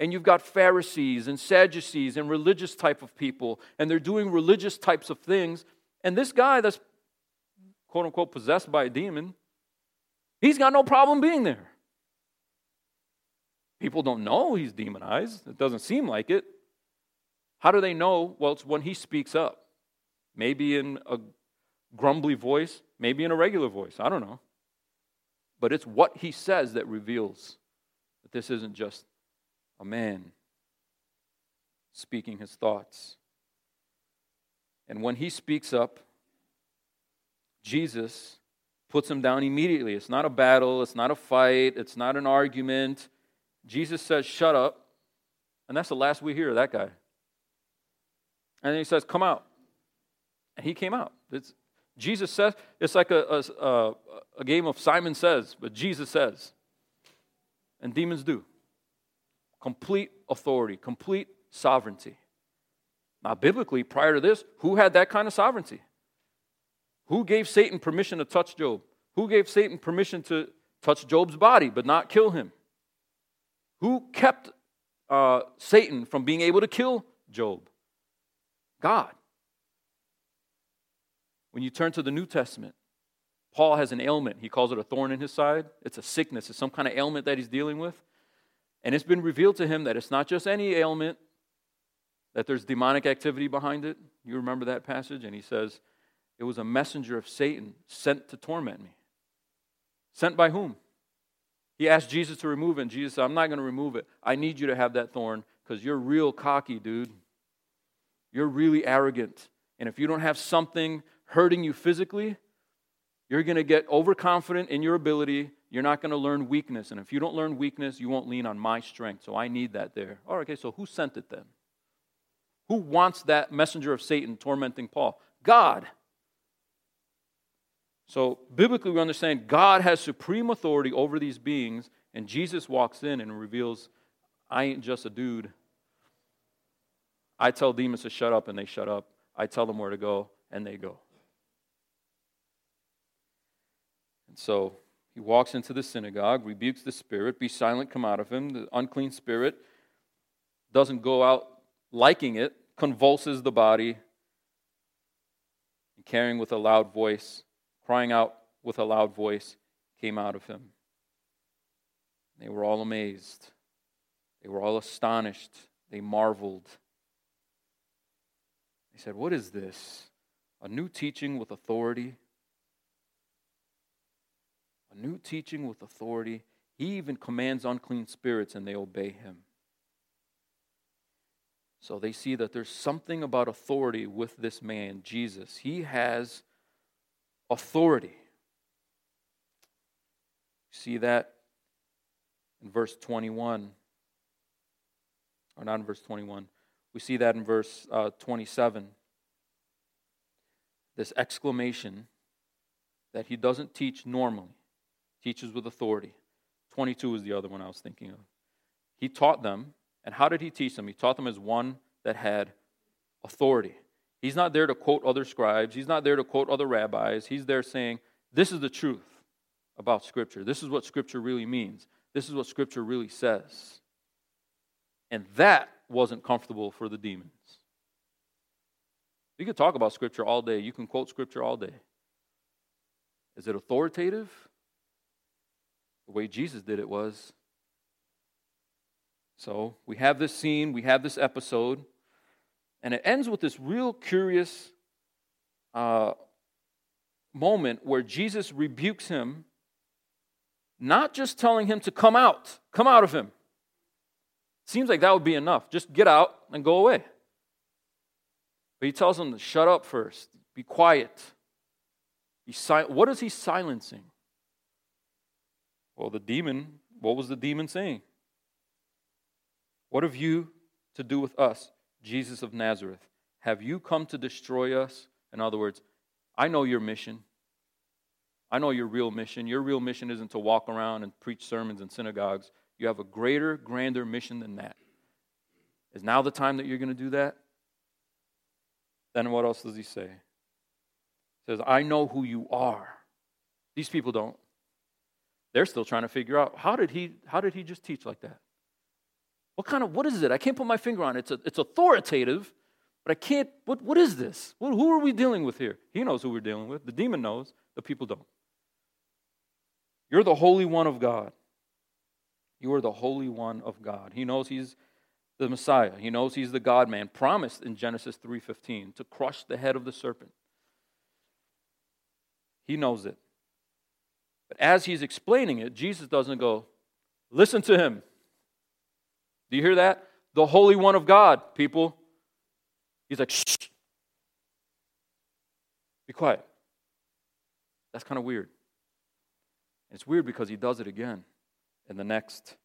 And 0.00 0.12
you've 0.12 0.24
got 0.24 0.42
Pharisees 0.42 1.28
and 1.28 1.38
Sadducees 1.38 2.16
and 2.16 2.28
religious 2.28 2.74
type 2.74 3.02
of 3.02 3.14
people, 3.14 3.60
and 3.78 3.88
they're 3.88 4.00
doing 4.00 4.32
religious 4.32 4.78
types 4.78 5.10
of 5.10 5.20
things. 5.20 5.64
And 6.02 6.16
this 6.16 6.32
guy 6.32 6.60
that's 6.60 6.80
quote 7.86 8.06
unquote 8.06 8.32
possessed 8.32 8.72
by 8.72 8.84
a 8.84 8.90
demon, 8.90 9.34
he's 10.40 10.58
got 10.58 10.72
no 10.72 10.82
problem 10.82 11.20
being 11.20 11.44
there. 11.44 11.68
People 13.78 14.02
don't 14.02 14.24
know 14.24 14.54
he's 14.54 14.72
demonized. 14.72 15.46
It 15.46 15.58
doesn't 15.58 15.80
seem 15.80 16.08
like 16.08 16.30
it. 16.30 16.44
How 17.60 17.70
do 17.70 17.80
they 17.80 17.94
know? 17.94 18.36
Well, 18.38 18.52
it's 18.52 18.64
when 18.64 18.82
he 18.82 18.94
speaks 18.94 19.34
up. 19.34 19.66
Maybe 20.34 20.76
in 20.76 20.98
a 21.06 21.18
grumbly 21.94 22.34
voice, 22.34 22.82
maybe 22.98 23.24
in 23.24 23.30
a 23.30 23.36
regular 23.36 23.68
voice. 23.68 23.96
I 23.98 24.08
don't 24.08 24.20
know. 24.22 24.40
but 25.60 25.72
it's 25.72 25.86
what 25.86 26.16
he 26.16 26.32
says 26.32 26.72
that 26.72 26.86
reveals 26.86 27.58
that 28.22 28.32
this 28.32 28.50
isn't 28.50 28.74
just 28.74 29.04
a 29.80 29.84
man 29.84 30.32
speaking 31.92 32.38
his 32.38 32.54
thoughts. 32.54 33.16
And 34.88 35.02
when 35.02 35.16
he 35.16 35.30
speaks 35.30 35.72
up, 35.72 36.00
Jesus 37.62 38.38
puts 38.88 39.10
him 39.10 39.22
down 39.22 39.42
immediately. 39.42 39.94
It's 39.94 40.08
not 40.08 40.24
a 40.24 40.30
battle, 40.30 40.82
it's 40.82 40.94
not 40.94 41.10
a 41.10 41.14
fight, 41.14 41.74
it's 41.76 41.96
not 41.96 42.16
an 42.16 42.26
argument. 42.26 43.08
Jesus 43.66 44.02
says, 44.02 44.26
Shut 44.26 44.54
up. 44.54 44.86
And 45.68 45.76
that's 45.76 45.88
the 45.88 45.96
last 45.96 46.22
we 46.22 46.34
hear 46.34 46.50
of 46.50 46.56
that 46.56 46.72
guy. 46.72 46.88
And 48.62 48.72
then 48.72 48.78
he 48.78 48.84
says, 48.84 49.04
Come 49.04 49.22
out. 49.22 49.46
And 50.56 50.66
he 50.66 50.74
came 50.74 50.92
out. 50.92 51.12
It's, 51.32 51.54
Jesus 51.96 52.30
says, 52.30 52.54
it's 52.80 52.94
like 52.94 53.10
a, 53.10 53.42
a, 53.60 53.94
a 54.38 54.44
game 54.44 54.66
of 54.66 54.78
Simon 54.78 55.14
says, 55.14 55.56
but 55.60 55.72
Jesus 55.72 56.10
says. 56.10 56.52
And 57.80 57.94
demons 57.94 58.24
do. 58.24 58.44
Complete 59.60 60.10
authority, 60.28 60.76
complete 60.76 61.28
sovereignty. 61.50 62.16
Now, 63.22 63.34
biblically, 63.34 63.82
prior 63.82 64.14
to 64.14 64.20
this, 64.20 64.44
who 64.58 64.76
had 64.76 64.94
that 64.94 65.10
kind 65.10 65.28
of 65.28 65.34
sovereignty? 65.34 65.82
Who 67.06 67.24
gave 67.24 67.48
Satan 67.48 67.78
permission 67.78 68.18
to 68.18 68.24
touch 68.24 68.56
Job? 68.56 68.80
Who 69.16 69.28
gave 69.28 69.48
Satan 69.48 69.78
permission 69.78 70.22
to 70.24 70.48
touch 70.82 71.06
Job's 71.06 71.36
body 71.36 71.68
but 71.68 71.84
not 71.84 72.08
kill 72.08 72.30
him? 72.30 72.52
Who 73.80 74.04
kept 74.12 74.50
uh, 75.10 75.40
Satan 75.58 76.04
from 76.06 76.24
being 76.24 76.40
able 76.40 76.60
to 76.60 76.68
kill 76.68 77.04
Job? 77.30 77.68
God. 78.80 79.10
When 81.52 81.62
you 81.62 81.70
turn 81.70 81.92
to 81.92 82.02
the 82.02 82.10
New 82.10 82.26
Testament, 82.26 82.74
Paul 83.54 83.76
has 83.76 83.92
an 83.92 84.00
ailment. 84.00 84.36
He 84.40 84.48
calls 84.48 84.70
it 84.70 84.78
a 84.78 84.84
thorn 84.84 85.10
in 85.10 85.20
his 85.20 85.32
side. 85.32 85.66
It's 85.82 85.98
a 85.98 86.02
sickness, 86.02 86.48
it's 86.48 86.58
some 86.58 86.70
kind 86.70 86.86
of 86.86 86.94
ailment 86.96 87.26
that 87.26 87.36
he's 87.36 87.48
dealing 87.48 87.78
with. 87.78 88.00
And 88.82 88.94
it's 88.94 89.04
been 89.04 89.22
revealed 89.22 89.56
to 89.56 89.66
him 89.66 89.84
that 89.84 89.96
it's 89.96 90.10
not 90.10 90.26
just 90.26 90.46
any 90.46 90.74
ailment, 90.74 91.18
that 92.34 92.46
there's 92.46 92.64
demonic 92.64 93.06
activity 93.06 93.48
behind 93.48 93.84
it. 93.84 93.96
You 94.24 94.36
remember 94.36 94.64
that 94.66 94.84
passage? 94.84 95.24
And 95.24 95.34
he 95.34 95.42
says, 95.42 95.80
It 96.38 96.44
was 96.44 96.58
a 96.58 96.64
messenger 96.64 97.18
of 97.18 97.28
Satan 97.28 97.74
sent 97.88 98.28
to 98.28 98.36
torment 98.36 98.82
me. 98.82 98.90
Sent 100.12 100.36
by 100.36 100.50
whom? 100.50 100.76
He 101.78 101.88
asked 101.88 102.10
Jesus 102.10 102.36
to 102.38 102.48
remove 102.48 102.78
it, 102.78 102.82
and 102.82 102.90
Jesus 102.90 103.14
said, 103.14 103.24
I'm 103.24 103.32
not 103.32 103.46
going 103.46 103.58
to 103.58 103.64
remove 103.64 103.96
it. 103.96 104.06
I 104.22 104.36
need 104.36 104.60
you 104.60 104.66
to 104.66 104.76
have 104.76 104.92
that 104.94 105.12
thorn 105.12 105.44
because 105.64 105.82
you're 105.84 105.96
real 105.96 106.32
cocky, 106.32 106.78
dude. 106.78 107.10
You're 108.32 108.48
really 108.48 108.86
arrogant. 108.86 109.48
And 109.78 109.88
if 109.88 109.98
you 109.98 110.06
don't 110.06 110.20
have 110.20 110.36
something 110.36 111.02
hurting 111.24 111.64
you 111.64 111.72
physically, 111.72 112.36
you're 113.30 113.42
going 113.42 113.56
to 113.56 113.64
get 113.64 113.88
overconfident 113.88 114.68
in 114.68 114.82
your 114.82 114.94
ability. 114.94 115.50
You're 115.70 115.84
not 115.84 116.02
going 116.02 116.10
to 116.10 116.16
learn 116.16 116.48
weakness. 116.48 116.90
And 116.90 116.98
if 116.98 117.12
you 117.12 117.20
don't 117.20 117.34
learn 117.34 117.56
weakness, 117.56 118.00
you 118.00 118.08
won't 118.08 118.28
lean 118.28 118.44
on 118.44 118.58
my 118.58 118.80
strength. 118.80 119.24
So 119.24 119.36
I 119.36 119.48
need 119.48 119.72
that 119.74 119.94
there. 119.94 120.18
All 120.26 120.36
right, 120.36 120.42
okay, 120.42 120.56
so 120.56 120.72
who 120.72 120.84
sent 120.84 121.16
it 121.16 121.30
then? 121.30 121.44
Who 122.68 122.76
wants 122.76 123.22
that 123.24 123.52
messenger 123.52 123.92
of 123.92 124.02
Satan 124.02 124.36
tormenting 124.36 124.88
Paul? 124.88 125.20
God. 125.42 125.86
So 128.06 128.40
biblically, 128.52 128.90
we 128.90 129.00
understand 129.00 129.46
God 129.46 129.82
has 129.82 130.00
supreme 130.00 130.50
authority 130.50 130.92
over 130.92 131.20
these 131.20 131.38
beings, 131.38 131.90
and 132.14 132.26
Jesus 132.26 132.68
walks 132.68 133.04
in 133.04 133.20
and 133.20 133.38
reveals, 133.38 133.88
I 134.50 134.64
ain't 134.64 134.80
just 134.80 135.06
a 135.06 135.10
dude. 135.10 135.52
I 137.38 137.52
tell 137.52 137.72
demons 137.72 138.02
to 138.02 138.10
shut 138.10 138.32
up, 138.32 138.48
and 138.48 138.58
they 138.58 138.64
shut 138.64 138.88
up. 138.88 139.06
I 139.36 139.46
tell 139.46 139.66
them 139.66 139.78
where 139.78 139.90
to 139.90 139.96
go, 139.96 140.30
and 140.50 140.66
they 140.66 140.76
go. 140.76 140.98
And 144.28 144.36
so 144.36 144.78
he 145.14 145.20
walks 145.20 145.54
into 145.54 145.72
the 145.72 145.82
synagogue, 145.82 146.46
rebukes 146.46 146.82
the 146.82 146.92
spirit, 146.92 147.38
be 147.38 147.48
silent, 147.48 147.90
come 147.90 148.04
out 148.04 148.20
of 148.20 148.30
him. 148.30 148.50
The 148.50 148.68
unclean 148.72 149.10
spirit 149.10 149.56
doesn't 150.72 151.02
go 151.02 151.22
out 151.22 151.46
liking 151.90 152.36
it, 152.36 152.54
convulses 152.76 153.42
the 153.42 153.52
body, 153.52 153.96
and 155.96 156.06
carrying 156.06 156.38
with 156.38 156.52
a 156.52 156.56
loud 156.56 156.92
voice, 156.92 157.42
crying 157.84 158.12
out 158.12 158.34
with 158.62 158.78
a 158.78 158.84
loud 158.84 159.14
voice, 159.14 159.56
came 160.00 160.16
out 160.16 160.36
of 160.36 160.46
him. 160.46 160.70
They 162.38 162.48
were 162.48 162.64
all 162.64 162.80
amazed. 162.80 163.48
They 164.42 164.48
were 164.48 164.62
all 164.62 164.78
astonished. 164.78 165.52
They 165.90 166.00
marveled. 166.00 166.68
They 168.92 168.98
said, 168.98 169.14
What 169.14 169.32
is 169.32 169.50
this? 169.50 170.04
A 170.62 170.68
new 170.68 170.88
teaching 170.88 171.38
with 171.38 171.50
authority? 171.50 172.16
A 174.92 174.96
new 174.96 175.18
teaching 175.18 175.66
with 175.68 175.82
authority. 175.82 176.42
He 176.76 176.96
even 176.96 177.16
commands 177.16 177.64
unclean 177.64 178.06
spirits 178.06 178.54
and 178.54 178.66
they 178.66 178.74
obey 178.74 179.10
him. 179.10 179.38
So 181.80 181.98
they 181.98 182.12
see 182.12 182.34
that 182.34 182.52
there's 182.52 182.68
something 182.68 183.22
about 183.22 183.48
authority 183.48 184.06
with 184.06 184.36
this 184.36 184.60
man, 184.60 185.00
Jesus. 185.02 185.58
He 185.58 185.82
has 185.82 186.42
authority. 187.48 188.16
See 190.70 190.98
that 190.98 191.34
in 192.62 192.70
verse 192.70 192.96
21. 192.96 193.70
Or 195.56 195.64
not 195.64 195.80
in 195.80 195.84
verse 195.84 196.02
21. 196.02 196.46
We 196.92 197.00
see 197.00 197.16
that 197.18 197.34
in 197.34 197.44
verse 197.44 197.86
uh, 197.90 198.10
27. 198.18 198.88
This 200.96 201.12
exclamation 201.16 202.08
that 203.14 203.26
he 203.26 203.36
doesn't 203.36 203.74
teach 203.74 204.04
normally 204.04 204.54
teaches 205.22 205.52
with 205.52 205.66
authority. 205.66 206.14
22 206.72 207.16
is 207.16 207.22
the 207.22 207.32
other 207.32 207.48
one 207.48 207.60
I 207.60 207.66
was 207.66 207.80
thinking 207.80 208.10
of. 208.10 208.18
He 208.98 209.08
taught 209.08 209.42
them, 209.42 209.74
and 210.04 210.14
how 210.14 210.28
did 210.28 210.40
he 210.40 210.50
teach 210.50 210.76
them? 210.76 210.86
He 210.86 210.94
taught 210.94 211.16
them 211.16 211.26
as 211.26 211.38
one 211.38 211.76
that 212.04 212.16
had 212.16 212.52
authority. 213.24 213.74
He's 214.20 214.36
not 214.36 214.52
there 214.52 214.66
to 214.66 214.74
quote 214.74 215.02
other 215.04 215.24
scribes, 215.24 215.74
he's 215.74 215.88
not 215.88 216.04
there 216.04 216.16
to 216.16 216.24
quote 216.24 216.50
other 216.50 216.66
rabbis. 216.66 217.26
He's 217.26 217.46
there 217.46 217.62
saying, 217.62 218.00
This 218.32 218.52
is 218.52 218.60
the 218.60 218.68
truth 218.68 219.06
about 219.78 220.04
Scripture. 220.04 220.44
This 220.44 220.62
is 220.62 220.68
what 220.68 220.84
Scripture 220.84 221.20
really 221.20 221.46
means. 221.46 221.86
This 222.12 222.28
is 222.28 222.34
what 222.34 222.46
Scripture 222.46 222.84
really 222.84 223.08
says. 223.08 223.80
And 225.10 225.24
that 225.36 225.70
wasn't 225.88 226.22
comfortable 226.22 226.70
for 226.70 226.88
the 226.88 226.98
demons. 226.98 227.30
You 229.38 229.46
can 229.46 229.54
talk 229.54 229.74
about 229.74 229.94
Scripture 229.94 230.24
all 230.24 230.42
day, 230.42 230.58
you 230.58 230.72
can 230.72 230.86
quote 230.86 231.08
Scripture 231.08 231.42
all 231.42 231.56
day. 231.56 231.72
Is 233.36 233.48
it 233.48 233.56
authoritative? 233.56 234.28
The 236.10 236.16
way 236.16 236.26
Jesus 236.26 236.62
did 236.62 236.80
it 236.80 236.88
was. 236.88 237.32
So 239.36 239.76
we 239.86 239.94
have 239.98 240.18
this 240.18 240.34
scene, 240.34 240.72
we 240.72 240.82
have 240.82 241.04
this 241.04 241.16
episode, 241.16 241.84
and 242.82 242.92
it 242.92 243.00
ends 243.04 243.28
with 243.28 243.40
this 243.40 243.60
real 243.60 243.92
curious 243.92 244.72
uh, 245.72 246.14
moment 247.32 247.86
where 247.86 248.02
Jesus 248.02 248.52
rebukes 248.52 249.06
him, 249.06 249.44
not 250.80 251.14
just 251.14 251.38
telling 251.38 251.68
him 251.68 251.78
to 251.78 251.92
come 251.92 252.16
out, 252.16 252.58
come 252.72 252.88
out 252.88 253.04
of 253.04 253.14
him. 253.14 253.30
Seems 254.66 254.88
like 254.88 255.02
that 255.02 255.14
would 255.14 255.22
be 255.22 255.36
enough. 255.36 255.70
Just 255.70 255.92
get 255.92 256.08
out 256.08 256.34
and 256.50 256.64
go 256.64 256.78
away. 256.78 257.04
But 258.80 258.86
he 258.86 258.90
tells 258.90 259.16
him 259.16 259.30
to 259.30 259.38
shut 259.38 259.68
up 259.68 259.84
first, 259.84 260.28
be 260.56 260.64
quiet. 260.64 261.22
Be 262.48 262.52
si- 262.52 262.88
what 262.88 263.08
is 263.08 263.20
he 263.20 263.28
silencing? 263.28 264.02
Well, 266.00 266.08
the 266.08 266.18
demon, 266.18 266.78
what 266.98 267.14
was 267.14 267.28
the 267.28 267.36
demon 267.36 267.68
saying? 267.68 268.00
What 269.90 270.02
have 270.02 270.16
you 270.16 270.48
to 270.94 271.04
do 271.04 271.20
with 271.20 271.38
us, 271.38 271.72
Jesus 272.02 272.42
of 272.42 272.54
Nazareth? 272.54 273.06
Have 273.40 273.60
you 273.60 273.78
come 273.78 274.06
to 274.06 274.16
destroy 274.16 274.74
us? 274.80 275.08
In 275.34 275.42
other 275.42 275.58
words, 275.58 275.82
I 276.38 276.48
know 276.48 276.62
your 276.62 276.80
mission. 276.80 277.18
I 278.50 278.58
know 278.58 278.70
your 278.70 278.86
real 278.86 279.10
mission. 279.10 279.46
Your 279.46 279.60
real 279.60 279.78
mission 279.78 280.10
isn't 280.10 280.30
to 280.30 280.38
walk 280.38 280.70
around 280.70 281.02
and 281.02 281.12
preach 281.20 281.44
sermons 281.44 281.82
in 281.82 281.90
synagogues. 281.90 282.50
You 282.78 282.86
have 282.86 282.98
a 282.98 283.04
greater, 283.04 283.58
grander 283.58 284.06
mission 284.06 284.40
than 284.40 284.56
that. 284.56 284.76
Is 285.92 286.02
now 286.02 286.22
the 286.22 286.30
time 286.30 286.56
that 286.56 286.66
you're 286.66 286.78
going 286.78 286.88
to 286.88 286.94
do 286.94 287.10
that? 287.10 287.36
Then 289.14 289.30
what 289.32 289.44
else 289.44 289.62
does 289.62 289.76
he 289.76 289.82
say? 289.82 290.08
He 291.46 291.52
says, 291.52 291.60
I 291.66 291.82
know 291.82 292.06
who 292.06 292.24
you 292.24 292.46
are. 292.50 292.88
These 293.76 293.90
people 293.90 294.12
don't. 294.12 294.36
They're 295.52 295.66
still 295.66 295.84
trying 295.84 296.02
to 296.02 296.08
figure 296.08 296.38
out 296.38 296.58
how 296.58 296.76
did 296.76 296.90
he 296.90 297.16
how 297.26 297.40
did 297.40 297.54
he 297.54 297.62
just 297.62 297.82
teach 297.82 298.06
like 298.06 298.20
that? 298.20 298.38
What 299.56 299.66
kind 299.66 299.82
of 299.82 299.94
what 299.94 300.06
is 300.06 300.22
it? 300.22 300.30
I 300.30 300.38
can't 300.38 300.56
put 300.56 300.66
my 300.66 300.76
finger 300.76 301.02
on 301.02 301.16
it. 301.16 301.20
It's 301.20 301.30
a, 301.30 301.40
it's 301.44 301.58
authoritative, 301.58 302.52
but 303.04 303.10
I 303.10 303.14
can't 303.14 303.48
what 303.64 303.82
what 303.82 303.98
is 303.98 304.16
this? 304.16 304.54
What, 304.58 304.72
who 304.72 304.92
are 304.92 305.00
we 305.00 305.12
dealing 305.12 305.44
with 305.44 305.58
here? 305.58 305.78
He 305.92 306.04
knows 306.04 306.22
who 306.22 306.30
we're 306.30 306.40
dealing 306.40 306.68
with. 306.68 306.86
The 306.86 306.92
demon 306.92 307.22
knows, 307.22 307.52
the 307.74 307.82
people 307.82 308.06
don't. 308.06 308.26
You're 310.10 310.24
the 310.24 310.34
holy 310.36 310.64
one 310.64 310.86
of 310.86 310.98
God. 310.98 311.32
You 312.60 312.72
are 312.74 312.80
the 312.80 312.92
holy 312.92 313.28
one 313.28 313.62
of 313.62 313.80
God. 313.80 314.12
He 314.14 314.24
knows 314.24 314.48
he's 314.48 314.76
the 315.38 315.48
Messiah. 315.48 315.92
He 315.98 316.10
knows 316.10 316.34
he's 316.34 316.52
the 316.52 316.60
God 316.60 316.88
man 316.88 317.08
promised 317.08 317.62
in 317.62 317.74
Genesis 317.74 318.18
3:15 318.18 318.94
to 318.96 319.04
crush 319.04 319.44
the 319.44 319.56
head 319.56 319.74
of 319.74 319.84
the 319.84 319.92
serpent. 319.92 320.32
He 322.66 322.76
knows 322.76 323.06
it. 323.06 323.16
But 324.50 324.60
as 324.60 324.84
he's 324.84 325.00
explaining 325.00 325.60
it, 325.60 325.74
Jesus 325.74 326.08
doesn't 326.08 326.38
go, 326.38 326.66
listen 327.30 327.62
to 327.62 327.78
him. 327.78 328.02
Do 329.48 329.56
you 329.56 329.62
hear 329.62 329.76
that? 329.76 330.08
The 330.34 330.44
Holy 330.44 330.74
One 330.76 330.96
of 330.96 331.06
God, 331.06 331.54
people. 331.54 331.96
He's 333.08 333.20
like, 333.20 333.30
shh. 333.30 333.68
Be 336.06 336.12
quiet. 336.12 336.44
That's 337.92 338.04
kind 338.04 338.18
of 338.18 338.24
weird. 338.24 338.48
And 339.88 339.96
it's 339.96 340.06
weird 340.06 340.26
because 340.26 340.48
he 340.48 340.56
does 340.56 340.80
it 340.80 340.88
again 340.88 341.22
in 341.88 341.96
the 341.96 342.04
next 342.04 342.56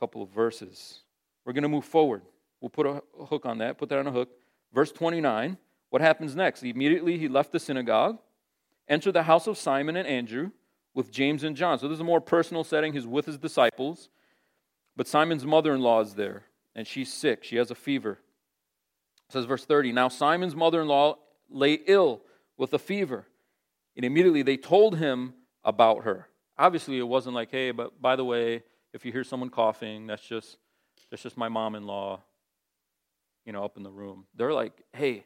couple 0.00 0.22
of 0.22 0.30
verses. 0.30 1.00
We're 1.44 1.52
going 1.52 1.62
to 1.62 1.68
move 1.68 1.84
forward. 1.84 2.22
We'll 2.60 2.70
put 2.70 2.86
a 2.86 3.02
hook 3.26 3.44
on 3.44 3.58
that, 3.58 3.76
put 3.76 3.90
that 3.90 3.98
on 3.98 4.06
a 4.06 4.12
hook. 4.12 4.30
Verse 4.72 4.92
29, 4.92 5.58
what 5.90 6.00
happens 6.00 6.34
next? 6.34 6.62
Immediately 6.62 7.18
he 7.18 7.28
left 7.28 7.52
the 7.52 7.60
synagogue, 7.60 8.18
entered 8.88 9.12
the 9.12 9.24
house 9.24 9.46
of 9.46 9.58
Simon 9.58 9.96
and 9.96 10.08
Andrew 10.08 10.52
with 10.96 11.12
James 11.12 11.44
and 11.44 11.54
John. 11.54 11.78
So 11.78 11.86
this 11.86 11.96
is 11.96 12.00
a 12.00 12.04
more 12.04 12.22
personal 12.22 12.64
setting. 12.64 12.94
He's 12.94 13.06
with 13.06 13.26
his 13.26 13.36
disciples. 13.36 14.08
But 14.96 15.06
Simon's 15.06 15.44
mother 15.44 15.74
in 15.74 15.82
law 15.82 16.00
is 16.00 16.14
there, 16.14 16.44
and 16.74 16.86
she's 16.86 17.12
sick. 17.12 17.44
She 17.44 17.56
has 17.56 17.70
a 17.70 17.74
fever. 17.74 18.12
It 19.28 19.32
says 19.32 19.44
verse 19.44 19.66
30 19.66 19.92
Now 19.92 20.08
Simon's 20.08 20.56
mother 20.56 20.80
in 20.80 20.88
law 20.88 21.18
lay 21.50 21.74
ill 21.86 22.22
with 22.56 22.72
a 22.72 22.78
fever. 22.78 23.26
And 23.94 24.04
immediately 24.04 24.42
they 24.42 24.56
told 24.56 24.96
him 24.96 25.34
about 25.62 26.04
her. 26.04 26.28
Obviously, 26.58 26.98
it 26.98 27.06
wasn't 27.06 27.34
like, 27.34 27.50
hey, 27.50 27.70
but 27.70 28.00
by 28.00 28.16
the 28.16 28.24
way, 28.24 28.62
if 28.94 29.04
you 29.04 29.12
hear 29.12 29.24
someone 29.24 29.50
coughing, 29.50 30.06
that's 30.06 30.26
just 30.26 30.56
that's 31.10 31.22
just 31.22 31.36
my 31.36 31.48
mom-in-law, 31.48 32.20
you 33.44 33.52
know, 33.52 33.62
up 33.62 33.76
in 33.76 33.82
the 33.82 33.90
room. 33.90 34.24
They're 34.34 34.52
like, 34.52 34.72
hey, 34.94 35.24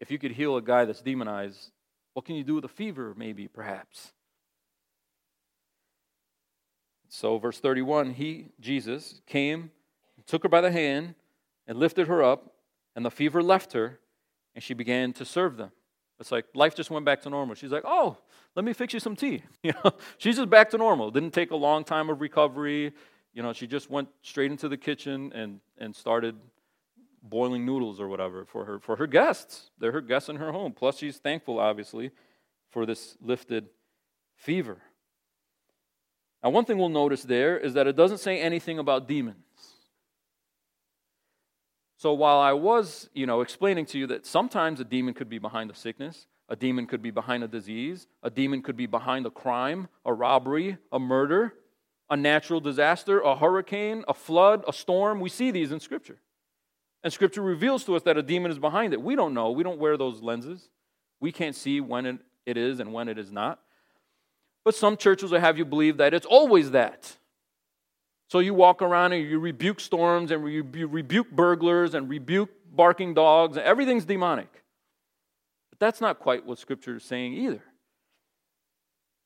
if 0.00 0.10
you 0.10 0.18
could 0.18 0.32
heal 0.32 0.56
a 0.56 0.62
guy 0.62 0.86
that's 0.86 1.02
demonized, 1.02 1.70
what 2.14 2.24
can 2.24 2.36
you 2.36 2.44
do 2.44 2.54
with 2.54 2.64
a 2.64 2.68
fever, 2.68 3.14
maybe, 3.16 3.48
perhaps? 3.48 4.12
So, 7.08 7.38
verse 7.38 7.58
31, 7.58 8.14
he, 8.14 8.46
Jesus, 8.60 9.20
came, 9.26 9.70
took 10.26 10.42
her 10.42 10.48
by 10.48 10.60
the 10.60 10.70
hand, 10.70 11.14
and 11.66 11.78
lifted 11.78 12.06
her 12.08 12.22
up, 12.22 12.52
and 12.94 13.04
the 13.04 13.10
fever 13.10 13.42
left 13.42 13.72
her, 13.72 13.98
and 14.54 14.62
she 14.62 14.74
began 14.74 15.12
to 15.14 15.24
serve 15.24 15.56
them. 15.56 15.70
It's 16.20 16.32
like 16.32 16.46
life 16.54 16.74
just 16.74 16.90
went 16.90 17.04
back 17.04 17.22
to 17.22 17.30
normal. 17.30 17.54
She's 17.54 17.70
like, 17.70 17.84
oh, 17.86 18.16
let 18.56 18.64
me 18.64 18.72
fix 18.72 18.92
you 18.92 19.00
some 19.00 19.16
tea. 19.16 19.42
You 19.62 19.72
know, 19.84 19.92
she's 20.18 20.36
just 20.36 20.50
back 20.50 20.70
to 20.70 20.78
normal. 20.78 21.10
Didn't 21.10 21.32
take 21.32 21.50
a 21.50 21.56
long 21.56 21.84
time 21.84 22.10
of 22.10 22.20
recovery. 22.20 22.92
You 23.32 23.42
know, 23.42 23.52
she 23.52 23.66
just 23.66 23.90
went 23.90 24.08
straight 24.22 24.50
into 24.50 24.68
the 24.68 24.76
kitchen 24.76 25.32
and, 25.34 25.60
and 25.78 25.94
started 25.94 26.36
boiling 27.22 27.64
noodles 27.64 28.00
or 28.00 28.08
whatever 28.08 28.44
for 28.44 28.64
her 28.64 28.78
for 28.78 28.96
her 28.96 29.06
guests. 29.06 29.70
They're 29.78 29.92
her 29.92 30.00
guests 30.00 30.28
in 30.28 30.36
her 30.36 30.52
home. 30.52 30.72
Plus, 30.72 30.98
she's 30.98 31.18
thankful, 31.18 31.58
obviously, 31.58 32.10
for 32.70 32.86
this 32.86 33.16
lifted 33.20 33.68
fever. 34.34 34.78
Now, 36.42 36.50
one 36.50 36.64
thing 36.64 36.78
we'll 36.78 36.88
notice 36.88 37.22
there 37.22 37.58
is 37.58 37.74
that 37.74 37.86
it 37.86 37.96
doesn't 37.96 38.18
say 38.18 38.40
anything 38.40 38.78
about 38.78 39.08
demons. 39.08 39.36
So 41.96 42.12
while 42.12 42.38
I 42.38 42.52
was, 42.52 43.10
you 43.12 43.26
know, 43.26 43.40
explaining 43.40 43.86
to 43.86 43.98
you 43.98 44.06
that 44.06 44.24
sometimes 44.24 44.78
a 44.78 44.84
demon 44.84 45.14
could 45.14 45.28
be 45.28 45.38
behind 45.38 45.70
a 45.70 45.74
sickness, 45.74 46.28
a 46.48 46.54
demon 46.54 46.86
could 46.86 47.02
be 47.02 47.10
behind 47.10 47.42
a 47.42 47.48
disease, 47.48 48.06
a 48.22 48.30
demon 48.30 48.62
could 48.62 48.76
be 48.76 48.86
behind 48.86 49.26
a 49.26 49.30
crime, 49.30 49.88
a 50.04 50.14
robbery, 50.14 50.78
a 50.92 51.00
murder, 51.00 51.54
a 52.08 52.16
natural 52.16 52.60
disaster, 52.60 53.20
a 53.20 53.36
hurricane, 53.36 54.04
a 54.06 54.14
flood, 54.14 54.64
a 54.68 54.72
storm. 54.72 55.18
We 55.18 55.28
see 55.28 55.50
these 55.50 55.72
in 55.72 55.80
Scripture. 55.80 56.18
And 57.02 57.12
Scripture 57.12 57.42
reveals 57.42 57.84
to 57.84 57.96
us 57.96 58.02
that 58.04 58.16
a 58.16 58.22
demon 58.22 58.52
is 58.52 58.58
behind 58.58 58.92
it. 58.92 59.02
We 59.02 59.16
don't 59.16 59.34
know. 59.34 59.50
We 59.50 59.64
don't 59.64 59.78
wear 59.78 59.96
those 59.96 60.22
lenses. 60.22 60.68
We 61.20 61.32
can't 61.32 61.54
see 61.54 61.80
when 61.80 62.06
it, 62.06 62.18
it 62.46 62.56
is 62.56 62.78
and 62.78 62.92
when 62.92 63.08
it 63.08 63.18
is 63.18 63.32
not. 63.32 63.60
But 64.68 64.74
some 64.74 64.98
churches 64.98 65.30
will 65.30 65.40
have 65.40 65.56
you 65.56 65.64
believe 65.64 65.96
that 65.96 66.12
it's 66.12 66.26
always 66.26 66.72
that. 66.72 67.16
So 68.28 68.38
you 68.38 68.52
walk 68.52 68.82
around 68.82 69.14
and 69.14 69.26
you 69.26 69.38
rebuke 69.38 69.80
storms 69.80 70.30
and 70.30 70.46
you 70.46 70.86
rebuke 70.86 71.30
burglars 71.30 71.94
and 71.94 72.06
rebuke 72.06 72.50
barking 72.70 73.14
dogs, 73.14 73.56
and 73.56 73.64
everything's 73.64 74.04
demonic. 74.04 74.52
But 75.70 75.78
that's 75.78 76.02
not 76.02 76.18
quite 76.18 76.44
what 76.44 76.58
Scripture 76.58 76.96
is 76.96 77.02
saying 77.02 77.32
either. 77.32 77.62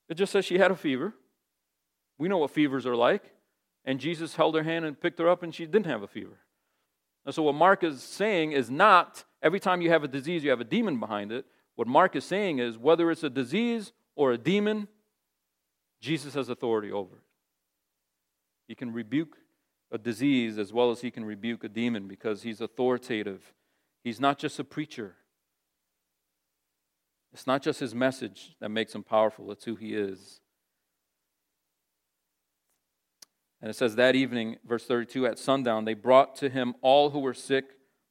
It 0.08 0.14
just 0.14 0.30
says 0.30 0.44
she 0.44 0.58
had 0.58 0.70
a 0.70 0.76
fever. 0.76 1.12
We 2.18 2.28
know 2.28 2.38
what 2.38 2.52
fevers 2.52 2.86
are 2.86 2.94
like. 2.94 3.32
And 3.84 3.98
Jesus 3.98 4.36
held 4.36 4.54
her 4.54 4.62
hand 4.62 4.84
and 4.84 5.00
picked 5.00 5.18
her 5.18 5.28
up, 5.28 5.42
and 5.42 5.52
she 5.52 5.66
didn't 5.66 5.86
have 5.86 6.04
a 6.04 6.06
fever. 6.06 6.38
And 7.26 7.34
so, 7.34 7.42
what 7.42 7.56
Mark 7.56 7.82
is 7.82 8.00
saying 8.00 8.52
is 8.52 8.70
not 8.70 9.24
every 9.42 9.58
time 9.58 9.82
you 9.82 9.90
have 9.90 10.04
a 10.04 10.08
disease, 10.08 10.44
you 10.44 10.50
have 10.50 10.60
a 10.60 10.64
demon 10.64 11.00
behind 11.00 11.32
it. 11.32 11.46
What 11.74 11.88
Mark 11.88 12.14
is 12.14 12.24
saying 12.24 12.60
is 12.60 12.78
whether 12.78 13.10
it's 13.10 13.24
a 13.24 13.28
disease 13.28 13.90
or 14.14 14.30
a 14.30 14.38
demon, 14.38 14.86
Jesus 16.02 16.34
has 16.34 16.48
authority 16.48 16.90
over 16.90 17.14
it. 17.14 17.22
He 18.66 18.74
can 18.74 18.92
rebuke 18.92 19.36
a 19.92 19.98
disease 19.98 20.58
as 20.58 20.72
well 20.72 20.90
as 20.90 21.00
he 21.00 21.12
can 21.12 21.24
rebuke 21.24 21.62
a 21.62 21.68
demon 21.68 22.08
because 22.08 22.42
he's 22.42 22.60
authoritative. 22.60 23.54
He's 24.02 24.18
not 24.18 24.38
just 24.38 24.58
a 24.58 24.64
preacher. 24.64 25.14
It's 27.32 27.46
not 27.46 27.62
just 27.62 27.78
his 27.78 27.94
message 27.94 28.56
that 28.60 28.70
makes 28.70 28.94
him 28.94 29.04
powerful, 29.04 29.52
it's 29.52 29.64
who 29.64 29.76
he 29.76 29.94
is. 29.94 30.40
And 33.60 33.70
it 33.70 33.74
says 33.74 33.94
that 33.94 34.16
evening, 34.16 34.56
verse 34.66 34.84
32, 34.84 35.24
at 35.26 35.38
sundown, 35.38 35.84
they 35.84 35.94
brought 35.94 36.34
to 36.36 36.48
him 36.48 36.74
all 36.82 37.10
who 37.10 37.20
were 37.20 37.32
sick 37.32 37.66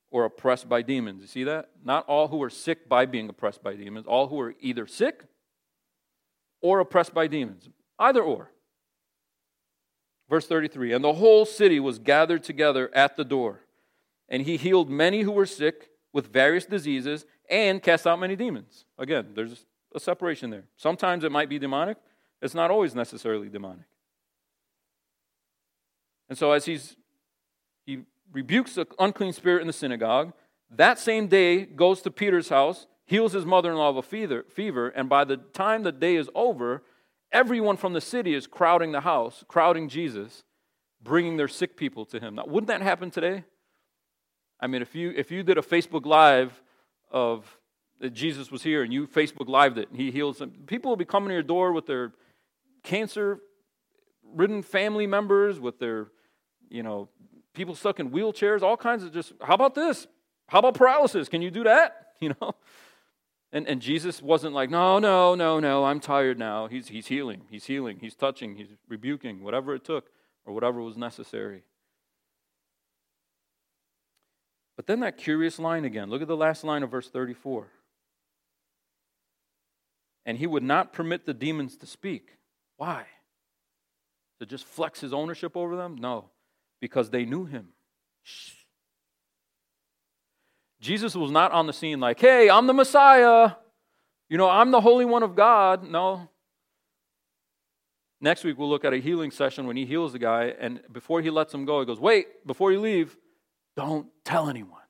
or 0.10 0.24
oppressed 0.24 0.70
by 0.70 0.82
demons. 0.82 1.22
You 1.22 1.28
see 1.28 1.44
that? 1.44 1.72
Not 1.84 2.06
all 2.08 2.30
who 2.30 2.38
were 2.38 2.50
sick 2.50 2.88
by 2.88 3.06
being 3.06 3.28
oppressed 3.28 3.62
by 3.62 3.76
demons, 3.76 4.06
all 4.08 4.28
who 4.28 4.38
were 4.38 4.56
either 4.62 4.88
sick 4.88 5.26
or 6.62 6.80
oppressed 6.80 7.14
by 7.14 7.28
demons. 7.28 7.68
Either 8.02 8.24
or. 8.24 8.52
Verse 10.28 10.48
33 10.48 10.92
And 10.92 11.04
the 11.04 11.14
whole 11.14 11.46
city 11.46 11.80
was 11.80 12.00
gathered 12.00 12.44
together 12.44 12.90
at 12.94 13.16
the 13.16 13.24
door, 13.24 13.62
and 14.28 14.42
he 14.42 14.58
healed 14.58 14.90
many 14.90 15.22
who 15.22 15.32
were 15.32 15.46
sick 15.46 15.90
with 16.12 16.34
various 16.34 16.66
diseases 16.66 17.26
and 17.50 17.82
cast 17.82 18.08
out 18.08 18.20
many 18.20 18.36
demons. 18.36 18.86
Again, 18.98 19.28
there's 19.36 19.66
a 19.94 20.00
separation 20.00 20.50
there. 20.50 20.66
Sometimes 20.76 21.24
it 21.24 21.32
might 21.32 21.48
be 21.48 21.60
demonic, 21.60 21.98
it's 22.42 22.56
not 22.56 22.72
always 22.72 22.96
necessarily 22.96 23.50
demonic. 23.50 23.86
And 26.28 26.38
so, 26.38 26.54
as 26.54 26.66
he's, 26.66 26.96
he 27.86 28.00
rebukes 28.32 28.76
the 28.76 28.88
unclean 28.98 29.34
spirit 29.34 29.62
in 29.62 29.68
the 29.68 29.74
synagogue, 29.74 30.34
that 30.72 30.98
same 30.98 31.28
day 31.28 31.66
goes 31.66 32.02
to 32.02 32.10
Peter's 32.10 32.50
house, 32.50 32.88
heals 33.06 33.34
his 33.34 33.46
mother 33.46 33.70
in 33.70 33.78
law 33.78 33.90
of 33.90 33.98
a 33.98 34.02
fever, 34.02 34.46
fever, 34.50 34.88
and 34.88 35.10
by 35.10 35.26
the 35.26 35.38
time 35.38 35.84
the 35.84 35.92
day 35.92 36.16
is 36.16 36.30
over, 36.34 36.84
Everyone 37.32 37.78
from 37.78 37.94
the 37.94 38.02
city 38.02 38.34
is 38.34 38.48
crowding 38.48 38.92
the 38.92 39.02
house, 39.02 39.44
crowding 39.48 39.88
Jesus, 39.88 40.44
bringing 41.02 41.38
their 41.38 41.48
sick 41.48 41.78
people 41.78 42.06
to 42.06 42.20
him. 42.20 42.36
Now, 42.36 42.46
wouldn't 42.46 42.68
that 42.68 42.82
happen 42.82 43.10
today? 43.10 43.44
I 44.60 44.68
mean, 44.68 44.82
if 44.82 44.94
you, 44.96 45.14
if 45.16 45.32
you 45.32 45.42
did 45.42 45.58
a 45.58 45.62
Facebook 45.62 46.06
Live 46.06 46.62
of 47.10 47.58
that 48.00 48.14
Jesus 48.14 48.52
was 48.52 48.64
here 48.64 48.84
and 48.84 48.92
you 48.92 49.08
Facebook 49.08 49.48
Lived 49.48 49.78
it 49.78 49.90
and 49.90 50.00
he 50.00 50.12
heals 50.12 50.40
them, 50.40 50.52
people 50.68 50.90
will 50.90 50.98
be 50.98 51.06
coming 51.06 51.30
to 51.30 51.34
your 51.34 51.44
door 51.44 51.72
with 51.72 51.86
their 51.86 52.12
cancer 52.84 53.40
ridden 54.34 54.62
family 54.62 55.08
members, 55.08 55.60
with 55.60 55.80
their, 55.80 56.08
you 56.70 56.84
know, 56.84 57.10
people 57.54 57.76
stuck 57.76 58.00
in 58.00 58.12
wheelchairs, 58.12 58.62
all 58.62 58.78
kinds 58.78 59.04
of 59.04 59.14
just, 59.14 59.34
how 59.42 59.54
about 59.54 59.76
this? 59.76 60.08
How 60.48 60.60
about 60.60 60.76
paralysis? 60.76 61.30
Can 61.30 61.42
you 61.42 61.52
do 61.52 61.64
that? 61.64 61.98
You 62.22 62.36
know? 62.40 62.54
And, 63.54 63.68
and 63.68 63.82
Jesus 63.82 64.22
wasn't 64.22 64.54
like, 64.54 64.70
no, 64.70 64.98
no, 65.00 65.36
no, 65.36 65.60
no, 65.60 65.84
I'm 65.84 66.00
tired 66.00 66.40
now. 66.40 66.68
He's, 66.68 66.88
he's 66.88 67.08
healing, 67.08 67.42
he's 67.50 67.66
healing, 67.66 67.98
he's 68.00 68.16
touching, 68.16 68.56
he's 68.56 68.70
rebuking, 68.88 69.44
whatever 69.44 69.76
it 69.76 69.84
took 69.84 70.10
or 70.46 70.54
whatever 70.54 70.82
was 70.82 70.98
necessary. 70.98 71.64
But 74.78 74.88
then 74.88 75.02
that 75.02 75.18
curious 75.18 75.60
line 75.60 75.86
again. 75.86 76.10
Look 76.10 76.22
at 76.22 76.28
the 76.28 76.38
last 76.38 76.64
line 76.64 76.82
of 76.82 76.90
verse 76.90 77.10
34. 77.10 77.68
And 80.26 80.38
he 80.38 80.48
would 80.48 80.64
not 80.64 80.94
permit 80.94 81.26
the 81.26 81.34
demons 81.34 81.78
to 81.78 81.86
speak. 81.86 82.38
Why? 82.78 83.06
To 84.40 84.46
just 84.46 84.66
flex 84.66 85.02
his 85.02 85.14
ownership 85.14 85.58
over 85.58 85.76
them? 85.76 85.96
No, 86.00 86.30
because 86.80 87.10
they 87.10 87.26
knew 87.26 87.46
him. 87.46 87.70
Shh. 88.24 88.54
Jesus 90.82 91.16
was 91.16 91.32
not 91.32 91.52
on 91.52 91.68
the 91.68 91.74
scene 91.74 92.00
like, 92.00 92.20
hey, 92.20 92.50
I'm 92.50 92.68
the 92.68 92.74
Messiah. 92.74 93.52
You 94.28 94.38
know, 94.38 94.50
I'm 94.50 94.72
the 94.72 94.82
Holy 94.82 95.06
One 95.06 95.24
of 95.24 95.36
God. 95.36 95.84
No. 95.84 96.28
Next 98.20 98.44
week, 98.44 98.58
we'll 98.58 98.70
look 98.70 98.84
at 98.84 98.94
a 98.94 98.98
healing 98.98 99.32
session 99.32 99.68
when 99.68 99.78
he 99.78 99.86
heals 99.86 100.12
the 100.12 100.20
guy, 100.20 100.54
and 100.60 100.82
before 100.92 101.22
he 101.22 101.30
lets 101.30 101.54
him 101.54 101.66
go, 101.66 101.80
he 101.80 101.86
goes, 101.86 102.00
wait, 102.00 102.46
before 102.46 102.72
you 102.72 102.80
leave, 102.80 103.18
don't 103.76 104.08
tell 104.24 104.50
anyone. 104.50 104.82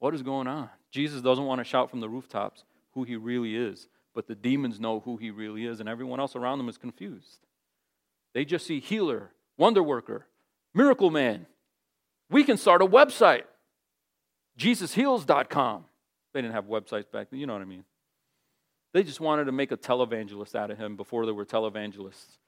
What 0.00 0.14
is 0.14 0.22
going 0.22 0.46
on? 0.46 0.68
Jesus 0.90 1.22
doesn't 1.22 1.44
want 1.44 1.60
to 1.60 1.64
shout 1.64 1.90
from 1.90 2.00
the 2.00 2.08
rooftops 2.08 2.64
who 2.92 3.04
he 3.04 3.16
really 3.16 3.56
is, 3.56 3.88
but 4.14 4.26
the 4.26 4.34
demons 4.34 4.80
know 4.80 5.00
who 5.00 5.16
he 5.16 5.30
really 5.30 5.64
is, 5.64 5.80
and 5.80 5.88
everyone 5.88 6.20
else 6.20 6.36
around 6.36 6.58
them 6.58 6.68
is 6.68 6.76
confused. 6.76 7.38
They 8.34 8.44
just 8.44 8.66
see 8.66 8.80
healer, 8.80 9.30
wonder 9.56 9.82
worker, 9.82 10.26
miracle 10.74 11.10
man. 11.10 11.46
We 12.30 12.44
can 12.44 12.56
start 12.56 12.82
a 12.82 12.86
website. 12.86 13.44
JesusHeals.com. 14.60 15.84
They 16.32 16.42
didn't 16.42 16.54
have 16.54 16.66
websites 16.66 17.10
back 17.10 17.30
then, 17.30 17.40
you 17.40 17.46
know 17.46 17.54
what 17.54 17.62
I 17.62 17.66
mean. 17.66 17.84
They 18.92 19.02
just 19.02 19.20
wanted 19.20 19.44
to 19.44 19.52
make 19.52 19.72
a 19.72 19.76
televangelist 19.76 20.54
out 20.54 20.70
of 20.70 20.78
him 20.78 20.96
before 20.96 21.24
there 21.24 21.34
were 21.34 21.46
televangelists. 21.46 22.38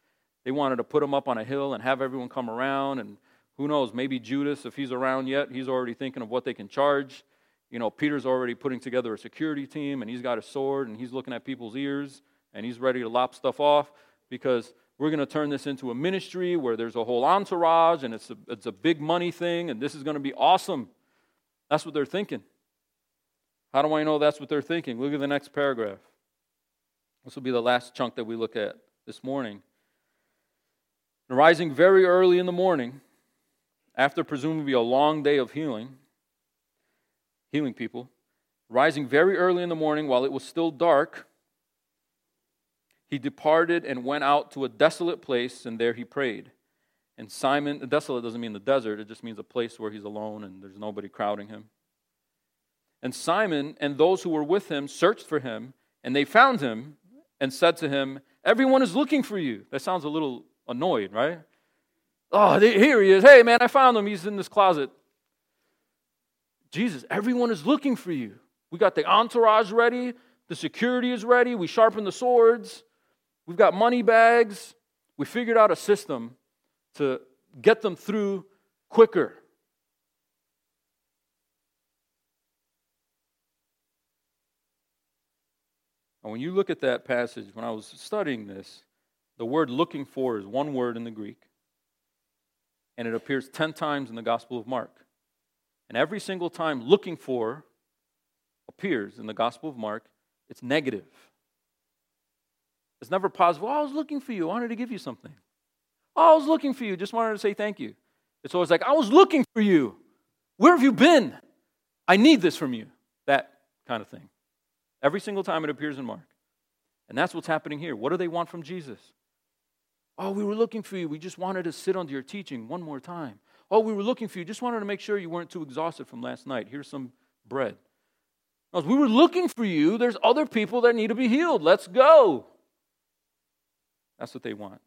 They 0.45 0.51
wanted 0.51 0.77
to 0.77 0.85
put 0.85 1.03
him 1.03 1.15
up 1.15 1.29
on 1.29 1.39
a 1.39 1.45
hill 1.45 1.73
and 1.73 1.83
have 1.83 2.03
everyone 2.03 2.29
come 2.29 2.51
around. 2.51 2.99
And 2.99 3.17
who 3.57 3.69
knows, 3.69 3.95
maybe 3.95 4.19
Judas, 4.19 4.67
if 4.67 4.75
he's 4.75 4.93
around 4.93 5.29
yet, 5.29 5.51
he's 5.53 5.69
already 5.69 5.95
thinking 5.95 6.23
of 6.23 6.29
what 6.29 6.45
they 6.45 6.53
can 6.53 6.69
charge. 6.69 7.25
You 7.71 7.79
know, 7.79 7.91
Peter's 7.91 8.27
already 8.27 8.55
putting 8.55 8.81
together 8.81 9.15
a 9.15 9.19
security 9.19 9.67
team 9.67 10.03
and 10.03 10.11
he's 10.11 10.21
got 10.21 10.37
a 10.37 10.43
sword 10.43 10.89
and 10.89 10.99
he's 10.99 11.13
looking 11.13 11.33
at 11.33 11.45
people's 11.45 11.77
ears 11.77 12.23
and 12.53 12.67
he's 12.67 12.79
ready 12.79 13.01
to 13.01 13.09
lop 13.09 13.35
stuff 13.35 13.61
off 13.61 13.91
because 14.29 14.75
we're 14.99 15.11
going 15.11 15.21
to 15.21 15.27
turn 15.27 15.49
this 15.49 15.67
into 15.67 15.91
a 15.91 15.95
ministry 15.95 16.57
where 16.57 16.77
there's 16.77 16.97
a 16.97 17.05
whole 17.05 17.25
entourage 17.25 18.03
and 18.03 18.13
it's 18.13 18.31
a, 18.31 18.37
it's 18.49 18.67
a 18.67 18.73
big 18.73 19.01
money 19.01 19.31
thing 19.31 19.71
and 19.71 19.81
this 19.81 19.95
is 19.95 20.03
going 20.03 20.15
to 20.15 20.21
be 20.21 20.35
awesome. 20.35 20.89
That's 21.73 21.87
what 21.87 21.95
they're 21.95 22.05
thinking. 22.05 22.43
How 23.73 23.81
do 23.81 23.95
I 23.95 24.03
know 24.03 24.19
that's 24.19 24.39
what 24.39 24.51
they're 24.51 24.61
thinking? 24.61 25.01
Look 25.01 25.15
at 25.15 25.21
the 25.21 25.27
next 25.27 25.55
paragraph. 25.55 26.01
This 27.25 27.35
will 27.35 27.41
be 27.41 27.51
the 27.51 27.63
last 27.63 27.95
chunk 27.95 28.15
that 28.17 28.25
we 28.25 28.37
look 28.37 28.57
at 28.57 28.77
this 29.07 29.25
morning. 29.25 29.63
Rising 31.31 31.73
very 31.73 32.05
early 32.05 32.39
in 32.39 32.45
the 32.45 32.53
morning, 32.53 33.01
after 33.95 34.23
presumably 34.23 34.75
a 34.75 34.81
long 34.81 35.23
day 35.23 35.39
of 35.39 35.53
healing, 35.53 35.97
healing 37.53 37.73
people, 37.73 38.11
rising 38.69 39.09
very 39.09 39.39
early 39.39 39.63
in 39.63 39.71
the 39.71 39.75
morning 39.75 40.09
while 40.09 40.27
it 40.27 40.33
was 40.33 40.45
still 40.45 40.71
dark, 40.71 41.27
he 43.09 43.19
departed 43.19 43.87
and 43.87 44.05
went 44.05 44.25
out 44.25 44.51
to 44.51 44.67
a 44.67 44.69
desolate 44.69 45.23
place, 45.23 45.65
and 45.65 45.79
there 45.79 45.95
he 45.95 46.05
prayed. 46.05 46.51
And 47.19 47.31
Simon, 47.31 47.87
desolate 47.89 48.25
doesn't 48.25 48.41
mean 48.41 48.53
the 48.53 48.59
desert, 48.59 48.99
it 48.99 49.09
just 49.09 49.23
means 49.23 49.39
a 49.39 49.45
place 49.45 49.79
where 49.79 49.91
he's 49.91 50.05
alone 50.05 50.45
and 50.45 50.63
there's 50.63 50.79
nobody 50.79 51.09
crowding 51.09 51.49
him. 51.49 51.67
And 53.03 53.15
Simon 53.15 53.77
and 53.81 53.99
those 53.99 54.23
who 54.23 54.31
were 54.31 54.45
with 54.45 54.71
him 54.71 54.89
searched 54.89 55.27
for 55.27 55.41
him, 55.41 55.75
and 56.05 56.15
they 56.15 56.25
found 56.25 56.61
him 56.61 56.97
and 57.41 57.53
said 57.53 57.77
to 57.79 57.89
him, 57.89 58.21
Everyone 58.45 58.83
is 58.83 58.95
looking 58.97 59.23
for 59.23 59.39
you. 59.39 59.67
That 59.71 59.83
sounds 59.83 60.05
a 60.05 60.09
little 60.09 60.45
annoyed, 60.67 61.13
right? 61.13 61.41
Oh, 62.33 62.59
here 62.59 63.03
he 63.03 63.11
is. 63.11 63.23
Hey, 63.23 63.43
man, 63.43 63.59
I 63.61 63.69
found 63.69 63.97
him. 63.97 64.07
He's 64.07 64.27
in 64.27 64.37
this 64.37 64.49
closet. 64.49 64.91
Jesus, 66.71 67.05
everyone 67.11 67.51
is 67.51 67.67
looking 67.67 67.95
for 67.95 68.11
you. 68.11 68.37
We 68.71 68.79
got 68.79 68.95
the 68.95 69.05
entourage 69.05 69.71
ready, 69.71 70.15
the 70.49 70.57
security 70.57 71.13
is 71.13 71.25
ready, 71.25 71.55
we 71.55 71.67
sharpened 71.67 72.07
the 72.07 72.13
swords, 72.13 72.83
we've 73.47 73.59
got 73.59 73.75
money 73.75 74.01
bags. 74.01 74.75
We 75.19 75.27
figured 75.27 75.59
out 75.59 75.71
a 75.71 75.77
system 75.77 76.37
to 76.95 77.21
get 77.61 77.83
them 77.83 77.97
through 77.97 78.47
quicker. 78.89 79.35
And 86.23 86.31
when 86.31 86.41
you 86.41 86.53
look 86.53 86.71
at 86.71 86.81
that 86.81 87.05
passage, 87.05 87.47
when 87.53 87.65
I 87.65 87.71
was 87.71 87.93
studying 87.97 88.47
this, 88.47 88.85
the 89.39 89.47
word 89.47 89.71
looking 89.71 90.05
for 90.05 90.39
is 90.39 90.47
one 90.47 90.73
word 90.73 90.97
in 90.97 91.05
the 91.05 91.11
Greek, 91.11 91.43
and 92.97 93.09
it 93.09 93.15
appears 93.15 93.49
10 93.49 93.73
times 93.73 94.09
in 94.09 94.17
the 94.17 94.23
Gospel 94.23 94.59
of 94.59 94.67
Mark. 94.67 95.05
And 95.89 95.99
every 95.99 96.21
single 96.21 96.49
time 96.49 96.83
looking 96.83 97.17
for 97.17 97.65
appears 98.69 99.19
in 99.19 99.27
the 99.27 99.35
Gospel 99.35 99.69
of 99.69 99.77
Mark, 99.77 100.05
it's 100.49 100.63
negative. 100.63 101.07
It's 103.01 103.11
never 103.11 103.29
positive. 103.29 103.69
Oh, 103.69 103.73
I 103.73 103.83
was 103.83 103.93
looking 103.93 104.21
for 104.21 104.33
you. 104.33 104.49
I 104.49 104.53
wanted 104.53 104.69
to 104.69 104.77
give 104.77 104.93
you 104.93 104.99
something. 104.99 105.33
Oh, 106.15 106.33
I 106.33 106.37
was 106.37 106.47
looking 106.47 106.75
for 106.75 106.85
you. 106.85 106.97
Just 106.97 107.13
wanted 107.13 107.33
to 107.33 107.39
say 107.39 107.55
thank 107.55 107.81
you. 107.81 107.95
It's 108.45 108.55
always 108.55 108.71
like, 108.71 108.83
I 108.83 108.93
was 108.93 109.11
looking 109.11 109.45
for 109.55 109.61
you. 109.61 109.97
Where 110.57 110.73
have 110.73 110.83
you 110.83 110.93
been? 110.93 111.35
I 112.07 112.17
need 112.17 112.43
this 112.43 112.57
from 112.57 112.75
you. 112.75 112.87
That 113.27 113.51
kind 113.87 114.03
of 114.03 114.09
thing. 114.09 114.29
Every 115.03 115.21
single 115.21 115.43
time 115.43 115.65
it 115.65 115.71
appears 115.71 115.99
in 115.99 116.05
Mark. 116.05 116.21
And 117.09 117.17
that's 117.17 117.35
what's 117.35 117.47
happening 117.47 117.79
here. 117.79 117.97
What 117.97 118.11
do 118.11 118.17
they 118.17 118.29
want 118.29 118.49
from 118.49 118.63
Jesus? 118.63 118.99
Oh, 120.19 120.31
we 120.31 120.45
were 120.45 120.55
looking 120.55 120.83
for 120.83 120.97
you. 120.97 121.09
We 121.09 121.19
just 121.19 121.39
wanted 121.39 121.65
to 121.65 121.73
sit 121.73 121.97
under 121.97 122.13
your 122.13 122.23
teaching 122.23 122.69
one 122.69 122.83
more 122.83 123.01
time. 123.01 123.39
Oh, 123.71 123.81
we 123.81 123.93
were 123.93 124.03
looking 124.03 124.29
for 124.29 124.39
you. 124.39 124.45
Just 124.45 124.61
wanted 124.61 124.81
to 124.81 124.85
make 124.85 125.01
sure 125.01 125.17
you 125.17 125.31
weren't 125.31 125.51
too 125.51 125.63
exhausted 125.63 126.07
from 126.07 126.21
last 126.21 126.47
night. 126.47 126.69
Here's 126.71 126.89
some 126.89 127.13
bread. 127.49 127.77
We 128.75 128.97
were 128.97 129.09
looking 129.09 129.49
for 129.49 129.65
you. 129.65 129.99
There's 129.99 130.17
other 130.23 130.47
people 130.47 130.83
that 130.83 130.95
need 130.95 131.09
to 131.09 131.15
be 131.15 131.29
healed. 131.29 131.63
Let's 131.63 131.87
go. 131.87 132.47
That's 134.19 134.35
what 134.35 134.43
they 134.43 134.55
want. 134.55 134.81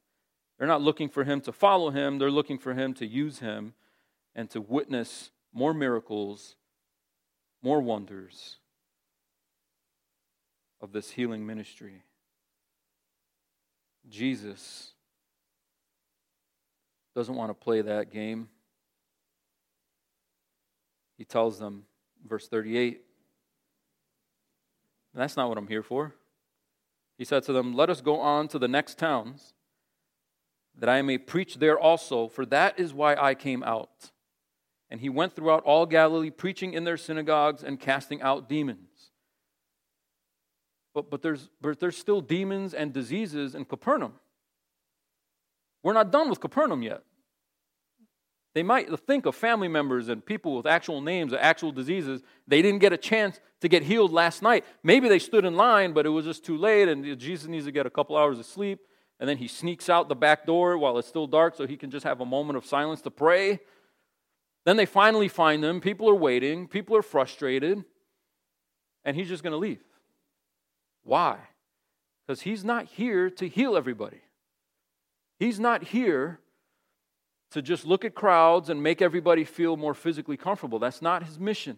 They're 0.58 0.68
not 0.68 0.82
looking 0.82 1.10
for 1.10 1.24
him 1.24 1.42
to 1.42 1.52
follow 1.52 1.90
him, 1.90 2.18
they're 2.18 2.32
looking 2.32 2.58
for 2.58 2.74
him 2.74 2.94
to 2.96 3.06
use 3.06 3.40
him 3.40 3.74
and 4.34 4.50
to 4.52 4.62
witness 4.62 5.32
more 5.54 5.74
miracles, 5.74 6.56
more 7.62 7.82
wonders 7.82 8.58
of 10.82 10.92
this 10.92 11.12
healing 11.12 11.46
ministry. 11.46 12.04
Jesus 14.08 14.92
doesn't 17.16 17.36
want 17.36 17.50
to 17.50 17.54
play 17.54 17.82
that 17.82 18.12
game. 18.12 18.50
He 21.18 21.24
tells 21.26 21.58
them, 21.58 21.86
verse 22.28 22.48
38, 22.48 23.02
that's 25.14 25.38
not 25.38 25.48
what 25.48 25.58
I'm 25.58 25.68
here 25.68 25.82
for. 25.82 26.14
He 27.18 27.24
said 27.24 27.44
to 27.44 27.54
them, 27.54 27.74
Let 27.74 27.90
us 27.90 28.02
go 28.02 28.20
on 28.20 28.50
to 28.50 28.60
the 28.60 28.68
next 28.68 29.00
towns, 29.00 29.54
that 30.78 30.90
I 30.90 31.02
may 31.02 31.18
preach 31.18 31.56
there 31.56 31.80
also, 31.80 32.28
for 32.28 32.46
that 32.48 32.80
is 32.80 32.94
why 32.94 33.16
I 33.16 33.34
came 33.36 33.64
out. 33.64 34.12
And 34.90 35.02
he 35.02 35.10
went 35.10 35.36
throughout 35.36 35.64
all 35.64 35.86
Galilee, 35.86 36.30
preaching 36.30 36.74
in 36.74 36.84
their 36.84 36.98
synagogues 36.98 37.64
and 37.64 37.80
casting 37.80 38.22
out 38.22 38.48
demons. 38.50 39.12
But, 40.94 41.10
but, 41.10 41.22
there's, 41.22 41.50
but 41.62 41.80
there's 41.80 41.98
still 41.98 42.22
demons 42.22 42.74
and 42.74 42.94
diseases 42.94 43.56
in 43.56 43.66
Capernaum. 43.66 44.14
We're 45.84 45.94
not 45.94 46.12
done 46.12 46.30
with 46.30 46.40
Capernaum 46.40 46.82
yet. 46.82 47.04
They 48.54 48.64
might 48.64 48.88
think 49.02 49.26
of 49.26 49.36
family 49.36 49.68
members 49.68 50.08
and 50.08 50.26
people 50.26 50.56
with 50.56 50.66
actual 50.66 51.02
names, 51.02 51.34
actual 51.34 51.74
diseases. 51.74 52.24
They 52.48 52.62
didn't 52.62 52.80
get 52.80 52.94
a 52.94 52.98
chance 52.98 53.42
to 53.60 53.68
get 53.68 53.84
healed 53.84 54.14
last 54.14 54.42
night. 54.42 54.64
Maybe 54.82 55.10
they 55.10 55.20
stood 55.20 55.44
in 55.44 55.56
line, 55.56 55.92
but 55.92 56.06
it 56.06 56.10
was 56.10 56.24
just 56.24 56.46
too 56.46 56.58
late, 56.58 56.88
and 56.88 57.20
Jesus 57.20 57.48
needs 57.48 57.66
to 57.66 57.72
get 57.72 57.86
a 57.86 57.90
couple 57.90 58.16
hours 58.16 58.40
of 58.40 58.46
sleep. 58.46 58.80
And 59.20 59.30
then 59.30 59.38
he 59.38 59.48
sneaks 59.48 59.90
out 59.90 60.10
the 60.10 60.16
back 60.16 60.46
door 60.46 60.78
while 60.78 60.98
it's 60.98 61.08
still 61.08 61.28
dark 61.28 61.56
so 61.56 61.66
he 61.66 61.78
can 61.78 61.90
just 61.90 62.04
have 62.04 62.22
a 62.22 62.26
moment 62.26 62.58
of 62.58 62.66
silence 62.66 63.02
to 63.02 63.12
pray. 63.12 63.60
Then 64.66 64.78
they 64.78 64.86
finally 64.86 65.28
find 65.28 65.64
him. 65.64 65.80
People 65.80 66.10
are 66.10 66.16
waiting, 66.16 66.68
people 66.68 66.96
are 66.98 67.02
frustrated, 67.02 67.86
and 69.06 69.16
he's 69.16 69.30
just 69.30 69.44
going 69.44 69.52
to 69.52 69.58
leave. 69.58 69.84
Why? 71.04 71.38
Because 72.26 72.42
he's 72.42 72.66
not 72.66 72.86
here 72.86 73.30
to 73.30 73.48
heal 73.48 73.78
everybody. 73.78 74.22
He's 75.40 75.60
not 75.60 75.84
here 75.84 76.40
to 77.52 77.62
just 77.62 77.86
look 77.86 78.04
at 78.04 78.16
crowds 78.16 78.70
and 78.70 78.82
make 78.82 79.02
everybody 79.02 79.44
feel 79.44 79.78
more 79.78 79.94
physically 79.94 80.36
comfortable. 80.36 80.80
That's 80.80 81.02
not 81.02 81.24
his 81.24 81.40
mission. 81.40 81.78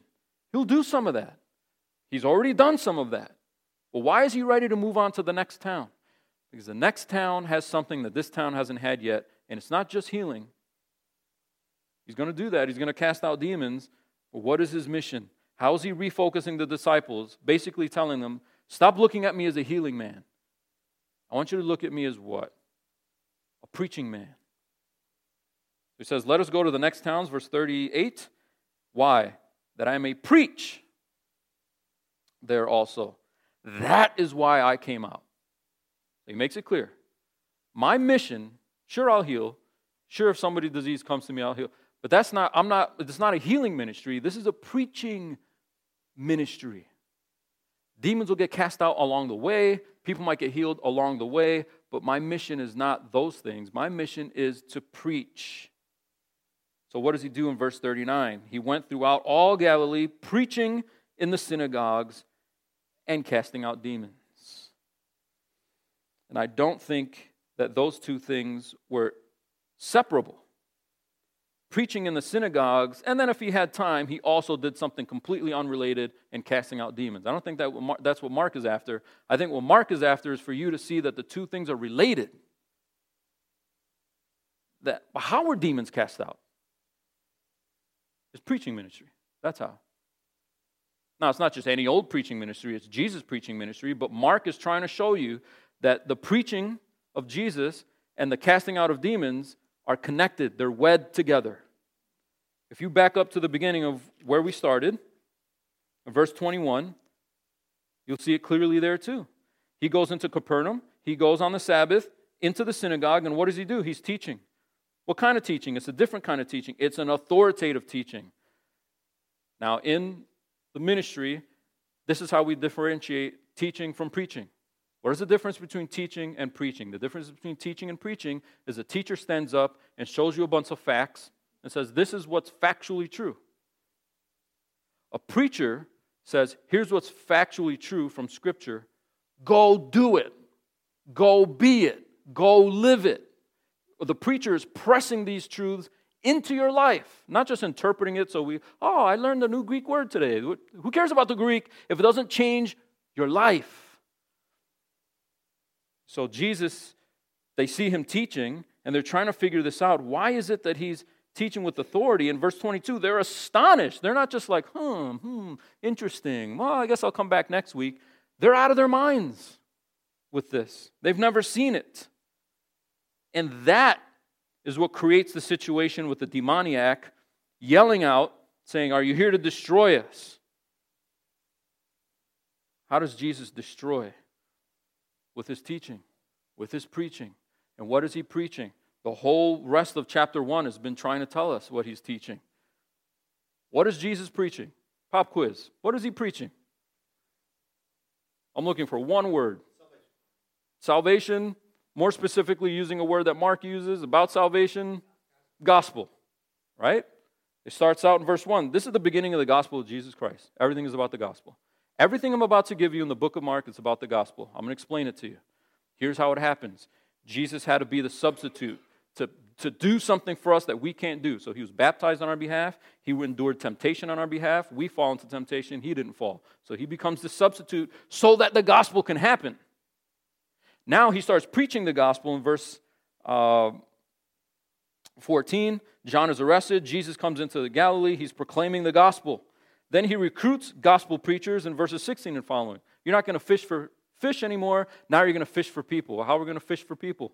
He'll 0.51 0.63
do 0.63 0.81
some 0.81 1.07
of 1.07 1.13
that. 1.13 1.37
He's 2.09 2.23
already 2.23 2.53
done 2.53 2.77
some 2.77 2.97
of 2.97 3.11
that. 3.11 3.35
But 3.91 3.99
why 3.99 4.23
is 4.23 4.33
he 4.33 4.43
ready 4.43 4.69
to 4.69 4.75
move 4.75 4.97
on 4.97 5.11
to 5.13 5.23
the 5.23 5.33
next 5.33 5.59
town? 5.59 5.89
Because 6.51 6.65
the 6.65 6.73
next 6.73 7.09
town 7.09 7.45
has 7.45 7.65
something 7.65 8.03
that 8.03 8.13
this 8.13 8.29
town 8.29 8.53
hasn't 8.53 8.79
had 8.79 9.01
yet, 9.01 9.25
and 9.49 9.57
it's 9.57 9.71
not 9.71 9.89
just 9.89 10.09
healing. 10.09 10.47
He's 12.05 12.15
going 12.15 12.27
to 12.27 12.33
do 12.33 12.49
that. 12.51 12.67
He's 12.67 12.77
going 12.77 12.87
to 12.87 12.93
cast 12.93 13.23
out 13.23 13.39
demons. 13.39 13.89
But 14.31 14.43
what 14.43 14.61
is 14.61 14.71
his 14.71 14.87
mission? 14.87 15.29
How 15.57 15.75
is 15.75 15.83
he 15.83 15.91
refocusing 15.91 16.57
the 16.57 16.65
disciples? 16.65 17.37
Basically 17.43 17.89
telling 17.89 18.21
them 18.21 18.41
Stop 18.67 18.97
looking 18.97 19.25
at 19.25 19.35
me 19.35 19.45
as 19.45 19.57
a 19.57 19.61
healing 19.61 19.97
man. 19.97 20.23
I 21.31 21.35
want 21.35 21.51
you 21.51 21.57
to 21.57 21.63
look 21.63 21.83
at 21.83 21.93
me 21.93 22.05
as 22.05 22.19
what? 22.19 22.53
A 23.63 23.67
preaching 23.67 24.11
man. 24.11 24.35
He 25.97 26.03
says, 26.03 26.25
Let 26.25 26.39
us 26.39 26.49
go 26.49 26.63
to 26.63 26.71
the 26.71 26.79
next 26.79 27.01
towns, 27.01 27.29
verse 27.29 27.47
38. 27.47 28.27
Why? 28.93 29.33
That 29.77 29.87
I 29.87 29.97
may 29.97 30.13
preach 30.13 30.83
there 32.41 32.67
also. 32.67 33.17
That 33.63 34.13
is 34.17 34.33
why 34.33 34.61
I 34.61 34.77
came 34.77 35.03
out. 35.03 35.23
He 36.27 36.35
makes 36.35 36.57
it 36.57 36.65
clear. 36.65 36.91
My 37.73 37.97
mission, 37.97 38.51
sure, 38.85 39.09
I'll 39.09 39.23
heal. 39.23 39.57
Sure, 40.09 40.29
if 40.29 40.37
somebody's 40.37 40.71
disease 40.71 41.01
comes 41.01 41.25
to 41.27 41.33
me, 41.33 41.41
I'll 41.41 41.53
heal. 41.53 41.71
But 42.01 42.11
that's 42.11 42.31
not, 42.31 42.51
I'm 42.53 42.67
not, 42.67 42.93
it's 42.99 43.19
not 43.19 43.33
a 43.33 43.37
healing 43.37 43.75
ministry. 43.75 44.19
This 44.19 44.35
is 44.35 44.45
a 44.45 44.53
preaching 44.53 45.37
ministry. 46.15 46.87
Demons 47.99 48.29
will 48.29 48.35
get 48.35 48.51
cast 48.51 48.81
out 48.81 48.95
along 48.99 49.29
the 49.29 49.35
way. 49.35 49.81
People 50.03 50.23
might 50.23 50.39
get 50.39 50.51
healed 50.51 50.79
along 50.83 51.17
the 51.17 51.25
way. 51.25 51.65
But 51.91 52.03
my 52.03 52.19
mission 52.19 52.59
is 52.59 52.75
not 52.75 53.11
those 53.11 53.37
things. 53.37 53.73
My 53.73 53.89
mission 53.89 54.31
is 54.35 54.61
to 54.69 54.81
preach. 54.81 55.71
So, 56.91 56.99
what 56.99 57.13
does 57.13 57.21
he 57.21 57.29
do 57.29 57.49
in 57.49 57.57
verse 57.57 57.79
39? 57.79 58.43
He 58.49 58.59
went 58.59 58.87
throughout 58.87 59.21
all 59.25 59.57
Galilee, 59.57 60.07
preaching 60.07 60.83
in 61.17 61.31
the 61.31 61.37
synagogues 61.37 62.23
and 63.07 63.25
casting 63.25 63.63
out 63.63 63.81
demons. 63.81 64.16
And 66.29 66.37
I 66.37 66.45
don't 66.45 66.81
think 66.81 67.33
that 67.57 67.75
those 67.75 67.99
two 67.99 68.19
things 68.19 68.75
were 68.89 69.13
separable. 69.77 70.43
preaching 71.69 72.05
in 72.05 72.13
the 72.13 72.21
synagogues, 72.21 73.01
and 73.05 73.19
then 73.19 73.29
if 73.29 73.39
he 73.39 73.51
had 73.51 73.73
time, 73.73 74.07
he 74.07 74.19
also 74.21 74.55
did 74.55 74.77
something 74.77 75.05
completely 75.05 75.51
unrelated 75.53 76.11
in 76.31 76.41
casting 76.41 76.79
out 76.79 76.95
demons. 76.95 77.25
I 77.25 77.31
don't 77.31 77.43
think 77.43 77.57
that 77.57 77.97
that's 78.01 78.21
what 78.21 78.31
Mark 78.31 78.55
is 78.55 78.65
after. 78.65 79.03
I 79.29 79.37
think 79.37 79.51
what 79.51 79.63
Mark 79.63 79.91
is 79.91 80.01
after 80.01 80.31
is 80.31 80.39
for 80.39 80.53
you 80.53 80.71
to 80.71 80.77
see 80.77 80.99
that 81.01 81.15
the 81.15 81.23
two 81.23 81.45
things 81.45 81.69
are 81.69 81.75
related. 81.75 82.29
That 84.83 85.03
how 85.15 85.45
were 85.45 85.55
demons 85.55 85.89
cast 85.89 86.21
out? 86.21 86.37
It's 88.33 88.43
preaching 88.43 88.75
ministry. 88.75 89.07
That's 89.43 89.59
how. 89.59 89.79
Now, 91.19 91.29
it's 91.29 91.39
not 91.39 91.51
just 91.51 91.67
any 91.67 91.87
old 91.87 92.11
preaching 92.11 92.39
ministry, 92.39 92.75
it's 92.75 92.85
Jesus' 92.85 93.23
preaching 93.23 93.57
ministry, 93.57 93.93
but 93.93 94.11
Mark 94.11 94.45
is 94.47 94.55
trying 94.55 94.83
to 94.83 94.87
show 94.87 95.15
you 95.15 95.41
that 95.81 96.07
the 96.07 96.15
preaching 96.15 96.79
of 97.15 97.27
Jesus 97.27 97.85
and 98.17 98.31
the 98.31 98.37
casting 98.37 98.77
out 98.77 98.91
of 98.91 99.01
demons 99.01 99.57
are 99.85 99.97
connected, 99.97 100.57
they're 100.57 100.71
wed 100.71 101.13
together. 101.13 101.59
If 102.69 102.81
you 102.81 102.89
back 102.89 103.15
up 103.15 103.31
to 103.31 103.39
the 103.39 103.47
beginning 103.47 103.85
of 103.85 104.01
where 104.25 104.41
we 104.41 104.51
started, 104.51 104.97
verse 106.05 106.33
21, 106.33 106.95
you'll 108.05 108.17
see 108.17 108.33
it 108.33 108.43
clearly 108.43 108.79
there 108.79 108.97
too. 108.97 109.27
He 109.79 109.89
goes 109.89 110.11
into 110.11 110.27
Capernaum, 110.27 110.81
he 111.03 111.15
goes 111.15 111.39
on 111.39 111.51
the 111.51 111.59
Sabbath 111.59 112.09
into 112.41 112.63
the 112.63 112.73
synagogue, 112.73 113.25
and 113.25 113.35
what 113.35 113.45
does 113.45 113.55
he 113.55 113.65
do? 113.65 113.81
He's 113.81 114.01
teaching. 114.01 114.39
What 115.05 115.17
kind 115.17 115.37
of 115.37 115.43
teaching? 115.43 115.77
It's 115.77 115.87
a 115.87 115.93
different 115.93 116.25
kind 116.25 116.41
of 116.41 116.47
teaching, 116.47 116.75
it's 116.77 116.99
an 116.99 117.09
authoritative 117.09 117.87
teaching. 117.87 118.31
Now, 119.59 119.79
in 119.79 120.23
the 120.73 120.79
ministry, 120.79 121.41
this 122.07 122.21
is 122.21 122.29
how 122.29 122.43
we 122.43 122.55
differentiate 122.55 123.55
teaching 123.55 123.93
from 123.93 124.09
preaching. 124.09 124.49
What 125.07 125.13
is 125.13 125.19
the 125.19 125.25
difference 125.25 125.57
between 125.57 125.87
teaching 125.87 126.35
and 126.37 126.53
preaching? 126.53 126.91
The 126.91 126.99
difference 126.99 127.31
between 127.31 127.55
teaching 127.55 127.89
and 127.89 127.97
preaching 127.97 128.41
is 128.65 128.77
a 128.77 128.83
teacher 128.83 129.15
stands 129.15 129.53
up 129.53 129.79
and 129.97 130.05
shows 130.05 130.35
you 130.35 130.43
a 130.43 130.47
bunch 130.47 130.69
of 130.69 130.79
facts 130.79 131.31
and 131.63 131.71
says, 131.71 131.93
This 131.93 132.13
is 132.13 132.27
what's 132.27 132.51
factually 132.51 133.09
true. 133.09 133.37
A 135.13 135.17
preacher 135.17 135.87
says, 136.25 136.57
Here's 136.67 136.91
what's 136.91 137.09
factually 137.09 137.79
true 137.79 138.09
from 138.09 138.27
Scripture. 138.27 138.85
Go 139.45 139.77
do 139.77 140.17
it. 140.17 140.33
Go 141.13 141.45
be 141.45 141.85
it. 141.85 142.05
Go 142.33 142.65
live 142.65 143.05
it. 143.05 143.23
The 144.05 144.13
preacher 144.13 144.55
is 144.55 144.65
pressing 144.65 145.23
these 145.23 145.47
truths 145.47 145.89
into 146.21 146.53
your 146.53 146.69
life, 146.69 147.23
not 147.29 147.47
just 147.47 147.63
interpreting 147.63 148.17
it 148.17 148.29
so 148.29 148.41
we, 148.41 148.59
oh, 148.81 149.05
I 149.05 149.15
learned 149.15 149.41
a 149.41 149.47
new 149.47 149.63
Greek 149.63 149.87
word 149.87 150.11
today. 150.11 150.41
Who 150.41 150.91
cares 150.91 151.11
about 151.11 151.29
the 151.29 151.35
Greek 151.35 151.71
if 151.87 151.97
it 151.97 152.03
doesn't 152.03 152.29
change 152.29 152.75
your 153.15 153.29
life? 153.29 153.86
So 156.07 156.25
Jesus, 156.25 156.95
they 157.57 157.67
see 157.67 157.89
him 157.89 158.03
teaching 158.03 158.63
and 158.83 158.95
they're 158.95 159.03
trying 159.03 159.27
to 159.27 159.33
figure 159.33 159.61
this 159.61 159.81
out. 159.81 160.01
Why 160.01 160.31
is 160.31 160.49
it 160.49 160.63
that 160.63 160.77
he's 160.77 161.03
teaching 161.35 161.63
with 161.63 161.77
authority? 161.77 162.29
In 162.29 162.39
verse 162.39 162.57
22, 162.57 162.99
they're 162.99 163.19
astonished. 163.19 164.01
They're 164.01 164.13
not 164.13 164.31
just 164.31 164.47
like, 164.49 164.65
hmm, 164.73 165.17
hmm, 165.17 165.53
interesting. 165.83 166.57
Well, 166.57 166.71
I 166.71 166.87
guess 166.87 167.03
I'll 167.03 167.11
come 167.11 167.29
back 167.29 167.49
next 167.49 167.75
week. 167.75 167.99
They're 168.39 168.55
out 168.55 168.71
of 168.71 168.77
their 168.77 168.87
minds 168.87 169.59
with 170.31 170.49
this. 170.49 170.91
They've 171.01 171.17
never 171.17 171.41
seen 171.41 171.75
it. 171.75 172.07
And 173.33 173.51
that 173.65 173.99
is 174.63 174.79
what 174.79 174.93
creates 174.93 175.33
the 175.33 175.41
situation 175.41 176.07
with 176.07 176.19
the 176.19 176.25
demoniac 176.25 177.13
yelling 177.59 178.03
out, 178.03 178.33
saying, 178.63 178.93
Are 178.93 179.03
you 179.03 179.13
here 179.13 179.31
to 179.31 179.37
destroy 179.37 179.99
us? 179.99 180.39
How 182.89 182.99
does 182.99 183.15
Jesus 183.15 183.51
destroy? 183.51 184.13
With 185.37 185.47
his 185.47 185.61
teaching, 185.61 185.99
with 186.57 186.71
his 186.71 186.87
preaching. 186.87 187.35
And 187.77 187.87
what 187.87 188.03
is 188.03 188.13
he 188.13 188.23
preaching? 188.23 188.71
The 189.03 189.13
whole 189.13 189.61
rest 189.61 189.95
of 189.95 190.07
chapter 190.07 190.41
1 190.41 190.65
has 190.65 190.79
been 190.79 190.95
trying 190.95 191.19
to 191.19 191.27
tell 191.27 191.53
us 191.53 191.69
what 191.69 191.85
he's 191.85 192.01
teaching. 192.01 192.39
What 193.69 193.85
is 193.85 193.99
Jesus 193.99 194.29
preaching? 194.29 194.71
Pop 195.11 195.29
quiz. 195.29 195.69
What 195.83 195.93
is 195.93 196.01
he 196.01 196.09
preaching? 196.09 196.49
I'm 198.55 198.65
looking 198.65 198.87
for 198.87 198.97
one 198.97 199.31
word 199.31 199.61
salvation. 199.77 200.01
salvation. 200.79 201.55
More 201.93 202.11
specifically, 202.11 202.71
using 202.71 202.99
a 202.99 203.05
word 203.05 203.25
that 203.25 203.35
Mark 203.35 203.63
uses 203.63 204.01
about 204.01 204.31
salvation 204.31 205.03
gospel, 205.63 206.09
right? 206.79 207.05
It 207.63 207.73
starts 207.73 208.03
out 208.03 208.19
in 208.19 208.25
verse 208.25 208.45
1. 208.45 208.71
This 208.71 208.87
is 208.87 208.93
the 208.93 208.99
beginning 208.99 209.35
of 209.35 209.39
the 209.39 209.45
gospel 209.45 209.79
of 209.79 209.87
Jesus 209.87 210.15
Christ. 210.15 210.49
Everything 210.59 210.85
is 210.85 210.95
about 210.95 211.11
the 211.11 211.17
gospel. 211.17 211.57
Everything 211.99 212.33
I'm 212.33 212.41
about 212.41 212.67
to 212.67 212.75
give 212.75 212.93
you 212.93 213.01
in 213.01 213.07
the 213.07 213.15
book 213.15 213.35
of 213.35 213.43
Mark 213.43 213.67
is 213.67 213.79
about 213.79 213.99
the 213.99 214.07
gospel. 214.07 214.49
I'm 214.53 214.61
going 214.61 214.67
to 214.67 214.73
explain 214.73 215.07
it 215.07 215.17
to 215.17 215.27
you. 215.27 215.37
Here's 215.95 216.17
how 216.17 216.31
it 216.31 216.39
happens 216.39 216.87
Jesus 217.25 217.65
had 217.65 217.79
to 217.79 217.85
be 217.85 218.01
the 218.01 218.09
substitute 218.09 218.79
to, 219.15 219.29
to 219.57 219.71
do 219.71 219.99
something 219.99 220.35
for 220.35 220.53
us 220.53 220.65
that 220.65 220.79
we 220.79 220.93
can't 220.93 221.21
do. 221.21 221.39
So 221.39 221.53
he 221.53 221.61
was 221.61 221.71
baptized 221.71 222.21
on 222.21 222.29
our 222.29 222.35
behalf. 222.35 222.77
He 223.01 223.11
endured 223.11 223.59
temptation 223.59 224.09
on 224.09 224.19
our 224.19 224.27
behalf. 224.27 224.71
We 224.71 224.87
fall 224.87 225.11
into 225.11 225.27
temptation. 225.27 225.81
He 225.81 225.93
didn't 225.93 226.13
fall. 226.13 226.43
So 226.63 226.75
he 226.75 226.85
becomes 226.85 227.21
the 227.21 227.29
substitute 227.29 227.91
so 228.09 228.35
that 228.35 228.53
the 228.53 228.63
gospel 228.63 229.01
can 229.01 229.17
happen. 229.17 229.57
Now 230.85 231.11
he 231.11 231.19
starts 231.19 231.47
preaching 231.51 231.85
the 231.85 231.93
gospel 231.93 232.35
in 232.35 232.43
verse 232.43 232.79
uh, 233.25 233.71
14. 235.19 235.81
John 236.05 236.29
is 236.29 236.39
arrested. 236.39 236.85
Jesus 236.85 237.17
comes 237.17 237.39
into 237.39 237.59
the 237.59 237.69
Galilee. 237.69 238.15
He's 238.15 238.31
proclaiming 238.31 238.83
the 238.83 238.91
gospel. 238.91 239.43
Then 239.89 240.05
he 240.05 240.15
recruits 240.15 240.73
gospel 240.73 241.17
preachers 241.17 241.65
in 241.65 241.75
verses 241.75 242.03
16 242.03 242.35
and 242.35 242.45
following. 242.45 242.79
You're 243.05 243.15
not 243.15 243.25
going 243.25 243.35
to 243.35 243.39
fish 243.39 243.65
for 243.65 243.91
fish 244.19 244.43
anymore. 244.43 244.87
Now 245.09 245.23
you're 245.23 245.33
going 245.33 245.39
to 245.39 245.45
fish 245.45 245.69
for 245.69 245.83
people. 245.83 246.23
How 246.23 246.35
are 246.35 246.39
we 246.39 246.45
going 246.45 246.59
to 246.59 246.65
fish 246.65 246.83
for 246.83 246.95
people? 246.95 247.33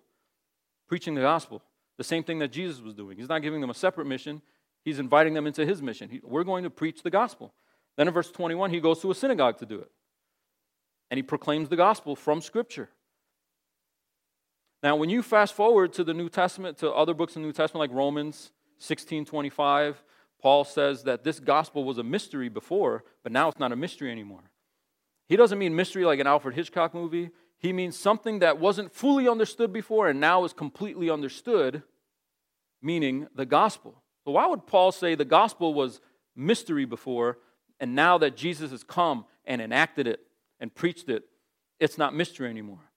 Preaching 0.86 1.14
the 1.14 1.22
gospel. 1.22 1.62
The 1.96 2.04
same 2.04 2.22
thing 2.22 2.38
that 2.40 2.52
Jesus 2.52 2.80
was 2.80 2.94
doing. 2.94 3.16
He's 3.16 3.28
not 3.28 3.42
giving 3.42 3.60
them 3.60 3.70
a 3.70 3.74
separate 3.74 4.06
mission, 4.06 4.42
he's 4.84 4.98
inviting 4.98 5.34
them 5.34 5.46
into 5.46 5.64
his 5.64 5.82
mission. 5.82 6.10
He, 6.10 6.20
we're 6.22 6.44
going 6.44 6.64
to 6.64 6.70
preach 6.70 7.02
the 7.02 7.10
gospel. 7.10 7.54
Then 7.96 8.08
in 8.08 8.14
verse 8.14 8.30
21, 8.30 8.70
he 8.70 8.80
goes 8.80 9.00
to 9.02 9.10
a 9.10 9.14
synagogue 9.14 9.58
to 9.58 9.66
do 9.66 9.78
it. 9.78 9.90
And 11.10 11.18
he 11.18 11.22
proclaims 11.22 11.68
the 11.68 11.76
gospel 11.76 12.16
from 12.16 12.40
Scripture. 12.40 12.88
Now, 14.82 14.96
when 14.96 15.08
you 15.08 15.22
fast 15.22 15.54
forward 15.54 15.92
to 15.94 16.04
the 16.04 16.12
New 16.12 16.28
Testament, 16.28 16.78
to 16.78 16.90
other 16.90 17.14
books 17.14 17.36
in 17.36 17.42
the 17.42 17.46
New 17.46 17.52
Testament 17.52 17.90
like 17.90 17.96
Romans 17.96 18.52
16 18.78 19.24
25, 19.24 20.02
Paul 20.44 20.64
says 20.64 21.04
that 21.04 21.24
this 21.24 21.40
gospel 21.40 21.84
was 21.84 21.96
a 21.96 22.02
mystery 22.02 22.50
before, 22.50 23.02
but 23.22 23.32
now 23.32 23.48
it's 23.48 23.58
not 23.58 23.72
a 23.72 23.76
mystery 23.76 24.12
anymore. 24.12 24.50
He 25.26 25.36
doesn't 25.36 25.58
mean 25.58 25.74
mystery 25.74 26.04
like 26.04 26.20
an 26.20 26.26
Alfred 26.26 26.54
Hitchcock 26.54 26.92
movie. 26.92 27.30
He 27.56 27.72
means 27.72 27.98
something 27.98 28.40
that 28.40 28.60
wasn't 28.60 28.92
fully 28.92 29.26
understood 29.26 29.72
before 29.72 30.06
and 30.06 30.20
now 30.20 30.44
is 30.44 30.52
completely 30.52 31.08
understood, 31.08 31.82
meaning 32.82 33.26
the 33.34 33.46
gospel. 33.46 34.02
So, 34.26 34.32
why 34.32 34.46
would 34.46 34.66
Paul 34.66 34.92
say 34.92 35.14
the 35.14 35.24
gospel 35.24 35.72
was 35.72 36.02
mystery 36.36 36.84
before, 36.84 37.38
and 37.80 37.94
now 37.94 38.18
that 38.18 38.36
Jesus 38.36 38.70
has 38.70 38.84
come 38.84 39.24
and 39.46 39.62
enacted 39.62 40.06
it 40.06 40.20
and 40.60 40.74
preached 40.74 41.08
it, 41.08 41.22
it's 41.80 41.96
not 41.96 42.14
mystery 42.14 42.50
anymore? 42.50 42.90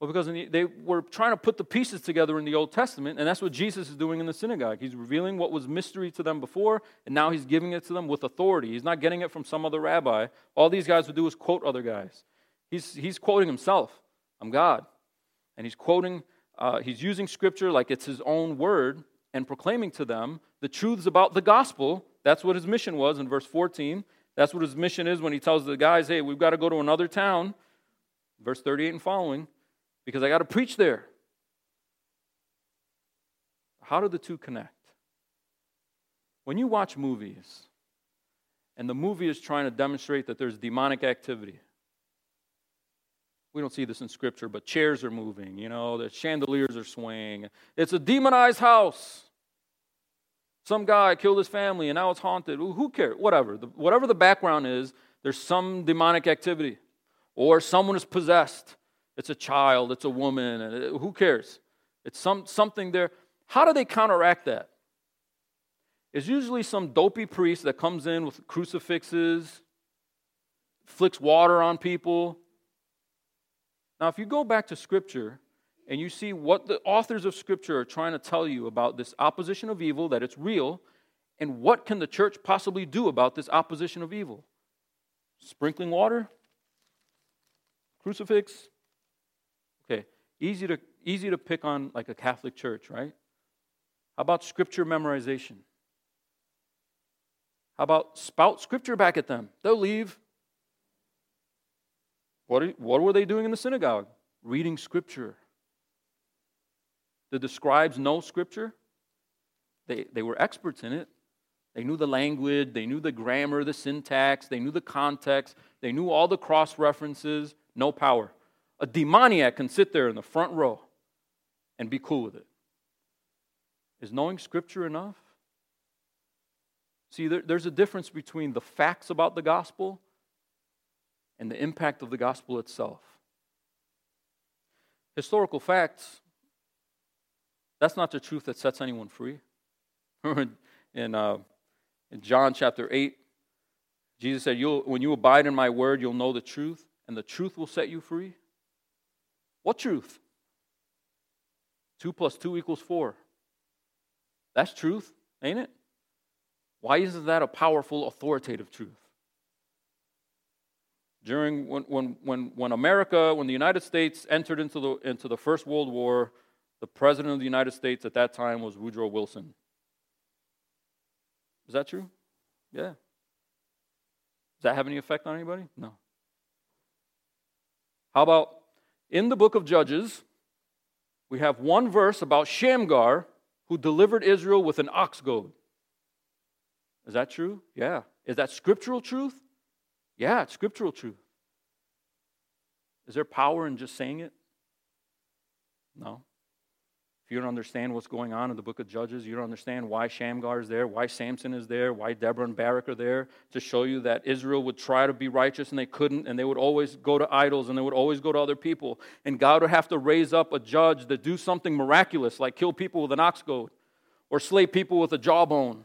Well, 0.00 0.06
because 0.06 0.26
they 0.26 0.64
were 0.64 1.02
trying 1.02 1.32
to 1.32 1.36
put 1.36 1.56
the 1.56 1.64
pieces 1.64 2.00
together 2.00 2.38
in 2.38 2.44
the 2.44 2.54
Old 2.54 2.70
Testament, 2.70 3.18
and 3.18 3.26
that's 3.26 3.42
what 3.42 3.50
Jesus 3.50 3.88
is 3.88 3.96
doing 3.96 4.20
in 4.20 4.26
the 4.26 4.32
synagogue. 4.32 4.78
He's 4.78 4.94
revealing 4.94 5.38
what 5.38 5.50
was 5.50 5.66
mystery 5.66 6.12
to 6.12 6.22
them 6.22 6.38
before, 6.38 6.82
and 7.04 7.14
now 7.14 7.30
he's 7.30 7.44
giving 7.44 7.72
it 7.72 7.84
to 7.86 7.92
them 7.92 8.06
with 8.06 8.22
authority. 8.22 8.68
He's 8.68 8.84
not 8.84 9.00
getting 9.00 9.22
it 9.22 9.32
from 9.32 9.44
some 9.44 9.66
other 9.66 9.80
rabbi. 9.80 10.28
All 10.54 10.70
these 10.70 10.86
guys 10.86 11.08
would 11.08 11.16
do 11.16 11.26
is 11.26 11.34
quote 11.34 11.64
other 11.64 11.82
guys. 11.82 12.22
He's, 12.70 12.94
he's 12.94 13.18
quoting 13.18 13.48
himself 13.48 13.90
I'm 14.40 14.50
God. 14.50 14.86
And 15.56 15.66
he's 15.66 15.74
quoting, 15.74 16.22
uh, 16.56 16.78
he's 16.78 17.02
using 17.02 17.26
scripture 17.26 17.72
like 17.72 17.90
it's 17.90 18.04
his 18.04 18.20
own 18.24 18.56
word 18.56 19.02
and 19.34 19.48
proclaiming 19.48 19.90
to 19.92 20.04
them 20.04 20.38
the 20.60 20.68
truths 20.68 21.06
about 21.06 21.34
the 21.34 21.40
gospel. 21.40 22.04
That's 22.22 22.44
what 22.44 22.54
his 22.54 22.68
mission 22.68 22.96
was 22.96 23.18
in 23.18 23.28
verse 23.28 23.46
14. 23.46 24.04
That's 24.36 24.54
what 24.54 24.62
his 24.62 24.76
mission 24.76 25.08
is 25.08 25.20
when 25.20 25.32
he 25.32 25.40
tells 25.40 25.64
the 25.64 25.76
guys, 25.76 26.06
hey, 26.06 26.20
we've 26.20 26.38
got 26.38 26.50
to 26.50 26.56
go 26.56 26.68
to 26.68 26.78
another 26.78 27.08
town. 27.08 27.54
Verse 28.40 28.62
38 28.62 28.90
and 28.90 29.02
following 29.02 29.48
because 30.08 30.22
I 30.22 30.30
got 30.30 30.38
to 30.38 30.46
preach 30.46 30.78
there. 30.78 31.04
How 33.82 34.00
do 34.00 34.08
the 34.08 34.16
two 34.16 34.38
connect? 34.38 34.72
When 36.46 36.56
you 36.56 36.66
watch 36.66 36.96
movies 36.96 37.64
and 38.78 38.88
the 38.88 38.94
movie 38.94 39.28
is 39.28 39.38
trying 39.38 39.66
to 39.66 39.70
demonstrate 39.70 40.26
that 40.28 40.38
there's 40.38 40.56
demonic 40.56 41.04
activity, 41.04 41.60
we 43.52 43.60
don't 43.60 43.70
see 43.70 43.84
this 43.84 44.00
in 44.00 44.08
scripture, 44.08 44.48
but 44.48 44.64
chairs 44.64 45.04
are 45.04 45.10
moving, 45.10 45.58
you 45.58 45.68
know, 45.68 45.98
the 45.98 46.08
chandeliers 46.08 46.74
are 46.74 46.84
swaying. 46.84 47.48
It's 47.76 47.92
a 47.92 47.98
demonized 47.98 48.60
house. 48.60 49.24
Some 50.64 50.86
guy 50.86 51.16
killed 51.16 51.36
his 51.36 51.48
family 51.48 51.90
and 51.90 51.96
now 51.96 52.10
it's 52.12 52.20
haunted. 52.20 52.58
Who 52.58 52.88
cares? 52.88 53.16
Whatever. 53.18 53.58
The, 53.58 53.66
whatever 53.66 54.06
the 54.06 54.14
background 54.14 54.66
is, 54.66 54.94
there's 55.22 55.36
some 55.38 55.84
demonic 55.84 56.26
activity. 56.26 56.78
Or 57.34 57.60
someone 57.60 57.94
is 57.94 58.06
possessed. 58.06 58.76
It's 59.18 59.30
a 59.30 59.34
child, 59.34 59.90
it's 59.90 60.04
a 60.04 60.10
woman, 60.10 60.96
who 60.96 61.12
cares? 61.12 61.58
It's 62.04 62.18
some, 62.18 62.46
something 62.46 62.92
there. 62.92 63.10
How 63.46 63.64
do 63.64 63.72
they 63.72 63.84
counteract 63.84 64.44
that? 64.44 64.70
It's 66.12 66.28
usually 66.28 66.62
some 66.62 66.92
dopey 66.92 67.26
priest 67.26 67.64
that 67.64 67.76
comes 67.76 68.06
in 68.06 68.24
with 68.24 68.46
crucifixes, 68.46 69.60
flicks 70.86 71.20
water 71.20 71.60
on 71.60 71.78
people. 71.78 72.38
Now, 74.00 74.06
if 74.06 74.18
you 74.18 74.24
go 74.24 74.44
back 74.44 74.68
to 74.68 74.76
Scripture 74.76 75.40
and 75.88 76.00
you 76.00 76.08
see 76.08 76.32
what 76.32 76.66
the 76.66 76.80
authors 76.84 77.24
of 77.24 77.34
Scripture 77.34 77.76
are 77.76 77.84
trying 77.84 78.12
to 78.12 78.20
tell 78.20 78.46
you 78.46 78.68
about 78.68 78.96
this 78.96 79.14
opposition 79.18 79.68
of 79.68 79.82
evil, 79.82 80.08
that 80.10 80.22
it's 80.22 80.38
real, 80.38 80.80
and 81.40 81.60
what 81.60 81.86
can 81.86 81.98
the 81.98 82.06
church 82.06 82.36
possibly 82.44 82.86
do 82.86 83.08
about 83.08 83.34
this 83.34 83.48
opposition 83.48 84.00
of 84.00 84.12
evil? 84.12 84.44
Sprinkling 85.40 85.90
water? 85.90 86.30
Crucifix? 88.00 88.68
Easy 90.40 90.66
to, 90.66 90.78
easy 91.04 91.30
to 91.30 91.38
pick 91.38 91.64
on 91.64 91.90
like 91.94 92.08
a 92.08 92.14
Catholic 92.14 92.54
church, 92.54 92.90
right? 92.90 93.12
How 94.16 94.22
about 94.22 94.44
scripture 94.44 94.84
memorization? 94.84 95.56
How 97.76 97.84
about 97.84 98.18
spout 98.18 98.60
scripture 98.60 98.96
back 98.96 99.16
at 99.16 99.26
them? 99.26 99.50
They'll 99.62 99.78
leave. 99.78 100.18
What, 102.46 102.62
are, 102.62 102.68
what 102.78 103.00
were 103.00 103.12
they 103.12 103.24
doing 103.24 103.44
in 103.44 103.50
the 103.50 103.56
synagogue? 103.56 104.06
Reading 104.42 104.76
scripture. 104.76 105.36
Did 107.30 107.42
the 107.42 107.48
scribes 107.48 107.98
know 107.98 108.20
scripture? 108.20 108.74
They, 109.86 110.06
they 110.12 110.22
were 110.22 110.40
experts 110.40 110.82
in 110.82 110.92
it. 110.92 111.08
They 111.74 111.84
knew 111.84 111.96
the 111.96 112.08
language, 112.08 112.72
they 112.72 112.86
knew 112.86 112.98
the 112.98 113.12
grammar, 113.12 113.62
the 113.62 113.72
syntax, 113.72 114.48
they 114.48 114.58
knew 114.58 114.72
the 114.72 114.80
context, 114.80 115.54
they 115.80 115.92
knew 115.92 116.10
all 116.10 116.26
the 116.26 116.38
cross 116.38 116.78
references, 116.78 117.54
no 117.76 117.92
power. 117.92 118.32
A 118.80 118.86
demoniac 118.86 119.56
can 119.56 119.68
sit 119.68 119.92
there 119.92 120.08
in 120.08 120.14
the 120.14 120.22
front 120.22 120.52
row 120.52 120.80
and 121.78 121.90
be 121.90 121.98
cool 121.98 122.22
with 122.22 122.34
it. 122.34 122.46
Is 124.00 124.12
knowing 124.12 124.38
scripture 124.38 124.86
enough? 124.86 125.16
See, 127.10 127.26
there, 127.26 127.42
there's 127.42 127.66
a 127.66 127.70
difference 127.70 128.10
between 128.10 128.52
the 128.52 128.60
facts 128.60 129.10
about 129.10 129.34
the 129.34 129.42
gospel 129.42 130.00
and 131.38 131.50
the 131.50 131.60
impact 131.60 132.02
of 132.02 132.10
the 132.10 132.16
gospel 132.16 132.58
itself. 132.58 133.00
Historical 135.16 135.58
facts, 135.58 136.20
that's 137.80 137.96
not 137.96 138.10
the 138.10 138.20
truth 138.20 138.44
that 138.44 138.56
sets 138.56 138.80
anyone 138.80 139.08
free. 139.08 139.40
in, 140.94 141.14
uh, 141.14 141.38
in 142.10 142.20
John 142.20 142.54
chapter 142.54 142.88
8, 142.90 143.16
Jesus 144.20 144.42
said, 144.42 144.60
When 144.60 145.02
you 145.02 145.12
abide 145.12 145.46
in 145.46 145.54
my 145.54 145.70
word, 145.70 146.00
you'll 146.00 146.12
know 146.12 146.32
the 146.32 146.40
truth, 146.40 146.84
and 147.06 147.16
the 147.16 147.22
truth 147.22 147.56
will 147.56 147.66
set 147.66 147.88
you 147.88 148.00
free. 148.00 148.34
What 149.62 149.78
truth? 149.78 150.18
2 152.00 152.12
plus 152.12 152.36
2 152.36 152.56
equals 152.56 152.80
4. 152.80 153.14
That's 154.54 154.72
truth, 154.72 155.12
ain't 155.42 155.58
it? 155.58 155.70
Why 156.80 156.98
isn't 156.98 157.26
that 157.26 157.42
a 157.42 157.46
powerful, 157.46 158.06
authoritative 158.06 158.70
truth? 158.70 158.98
During 161.24 161.66
when, 161.68 161.82
when, 161.82 162.16
when, 162.22 162.52
when 162.54 162.72
America, 162.72 163.34
when 163.34 163.46
the 163.46 163.52
United 163.52 163.82
States 163.82 164.26
entered 164.30 164.60
into 164.60 164.80
the, 164.80 164.96
into 165.08 165.28
the 165.28 165.36
First 165.36 165.66
World 165.66 165.92
War, 165.92 166.32
the 166.80 166.86
president 166.86 167.32
of 167.32 167.40
the 167.40 167.44
United 167.44 167.72
States 167.72 168.04
at 168.04 168.14
that 168.14 168.32
time 168.32 168.62
was 168.62 168.76
Woodrow 168.78 169.08
Wilson. 169.08 169.52
Is 171.66 171.74
that 171.74 171.88
true? 171.88 172.08
Yeah. 172.72 172.94
Does 174.58 174.62
that 174.62 174.76
have 174.76 174.86
any 174.86 174.96
effect 174.96 175.26
on 175.26 175.34
anybody? 175.34 175.64
No. 175.76 175.92
How 178.14 178.22
about 178.22 178.57
in 179.10 179.28
the 179.28 179.36
book 179.36 179.54
of 179.54 179.64
Judges, 179.64 180.24
we 181.30 181.38
have 181.38 181.60
one 181.60 181.90
verse 181.90 182.22
about 182.22 182.48
Shamgar 182.48 183.26
who 183.68 183.78
delivered 183.78 184.24
Israel 184.24 184.62
with 184.62 184.78
an 184.78 184.88
ox 184.92 185.20
goad. 185.20 185.52
Is 187.06 187.14
that 187.14 187.30
true? 187.30 187.62
Yeah. 187.74 188.02
Is 188.26 188.36
that 188.36 188.50
scriptural 188.50 189.00
truth? 189.00 189.34
Yeah, 190.16 190.42
it's 190.42 190.52
scriptural 190.52 190.92
truth. 190.92 191.20
Is 193.06 193.14
there 193.14 193.24
power 193.24 193.66
in 193.66 193.76
just 193.76 193.96
saying 193.96 194.20
it? 194.20 194.32
No. 195.96 196.22
If 197.28 197.32
you 197.32 197.40
don't 197.40 197.48
understand 197.48 197.92
what's 197.92 198.06
going 198.06 198.32
on 198.32 198.48
in 198.48 198.56
the 198.56 198.62
book 198.62 198.80
of 198.80 198.88
Judges, 198.88 199.26
you 199.26 199.34
don't 199.34 199.44
understand 199.44 199.86
why 199.86 200.08
Shamgar 200.08 200.60
is 200.60 200.68
there, 200.70 200.86
why 200.86 201.06
Samson 201.06 201.52
is 201.52 201.66
there, 201.66 201.92
why 201.92 202.14
Deborah 202.14 202.46
and 202.46 202.56
Barak 202.56 202.88
are 202.88 202.94
there, 202.94 203.28
to 203.52 203.60
show 203.60 203.82
you 203.82 204.00
that 204.00 204.26
Israel 204.26 204.62
would 204.62 204.78
try 204.78 205.06
to 205.06 205.12
be 205.12 205.28
righteous 205.28 205.68
and 205.68 205.78
they 205.78 205.84
couldn't, 205.84 206.26
and 206.26 206.38
they 206.38 206.44
would 206.44 206.56
always 206.56 206.96
go 206.96 207.18
to 207.18 207.28
idols 207.30 207.68
and 207.68 207.76
they 207.76 207.82
would 207.82 207.92
always 207.92 208.20
go 208.20 208.32
to 208.32 208.38
other 208.38 208.56
people. 208.56 208.98
And 209.26 209.38
God 209.38 209.60
would 209.60 209.68
have 209.70 209.88
to 209.88 209.98
raise 209.98 210.32
up 210.32 210.54
a 210.54 210.58
judge 210.58 211.04
to 211.06 211.18
do 211.18 211.36
something 211.36 211.74
miraculous, 211.74 212.40
like 212.40 212.56
kill 212.56 212.72
people 212.72 213.02
with 213.02 213.12
an 213.12 213.20
ox 213.20 213.42
goad 213.42 213.68
or 214.30 214.40
slay 214.40 214.66
people 214.66 214.98
with 214.98 215.12
a 215.12 215.18
jawbone 215.18 215.84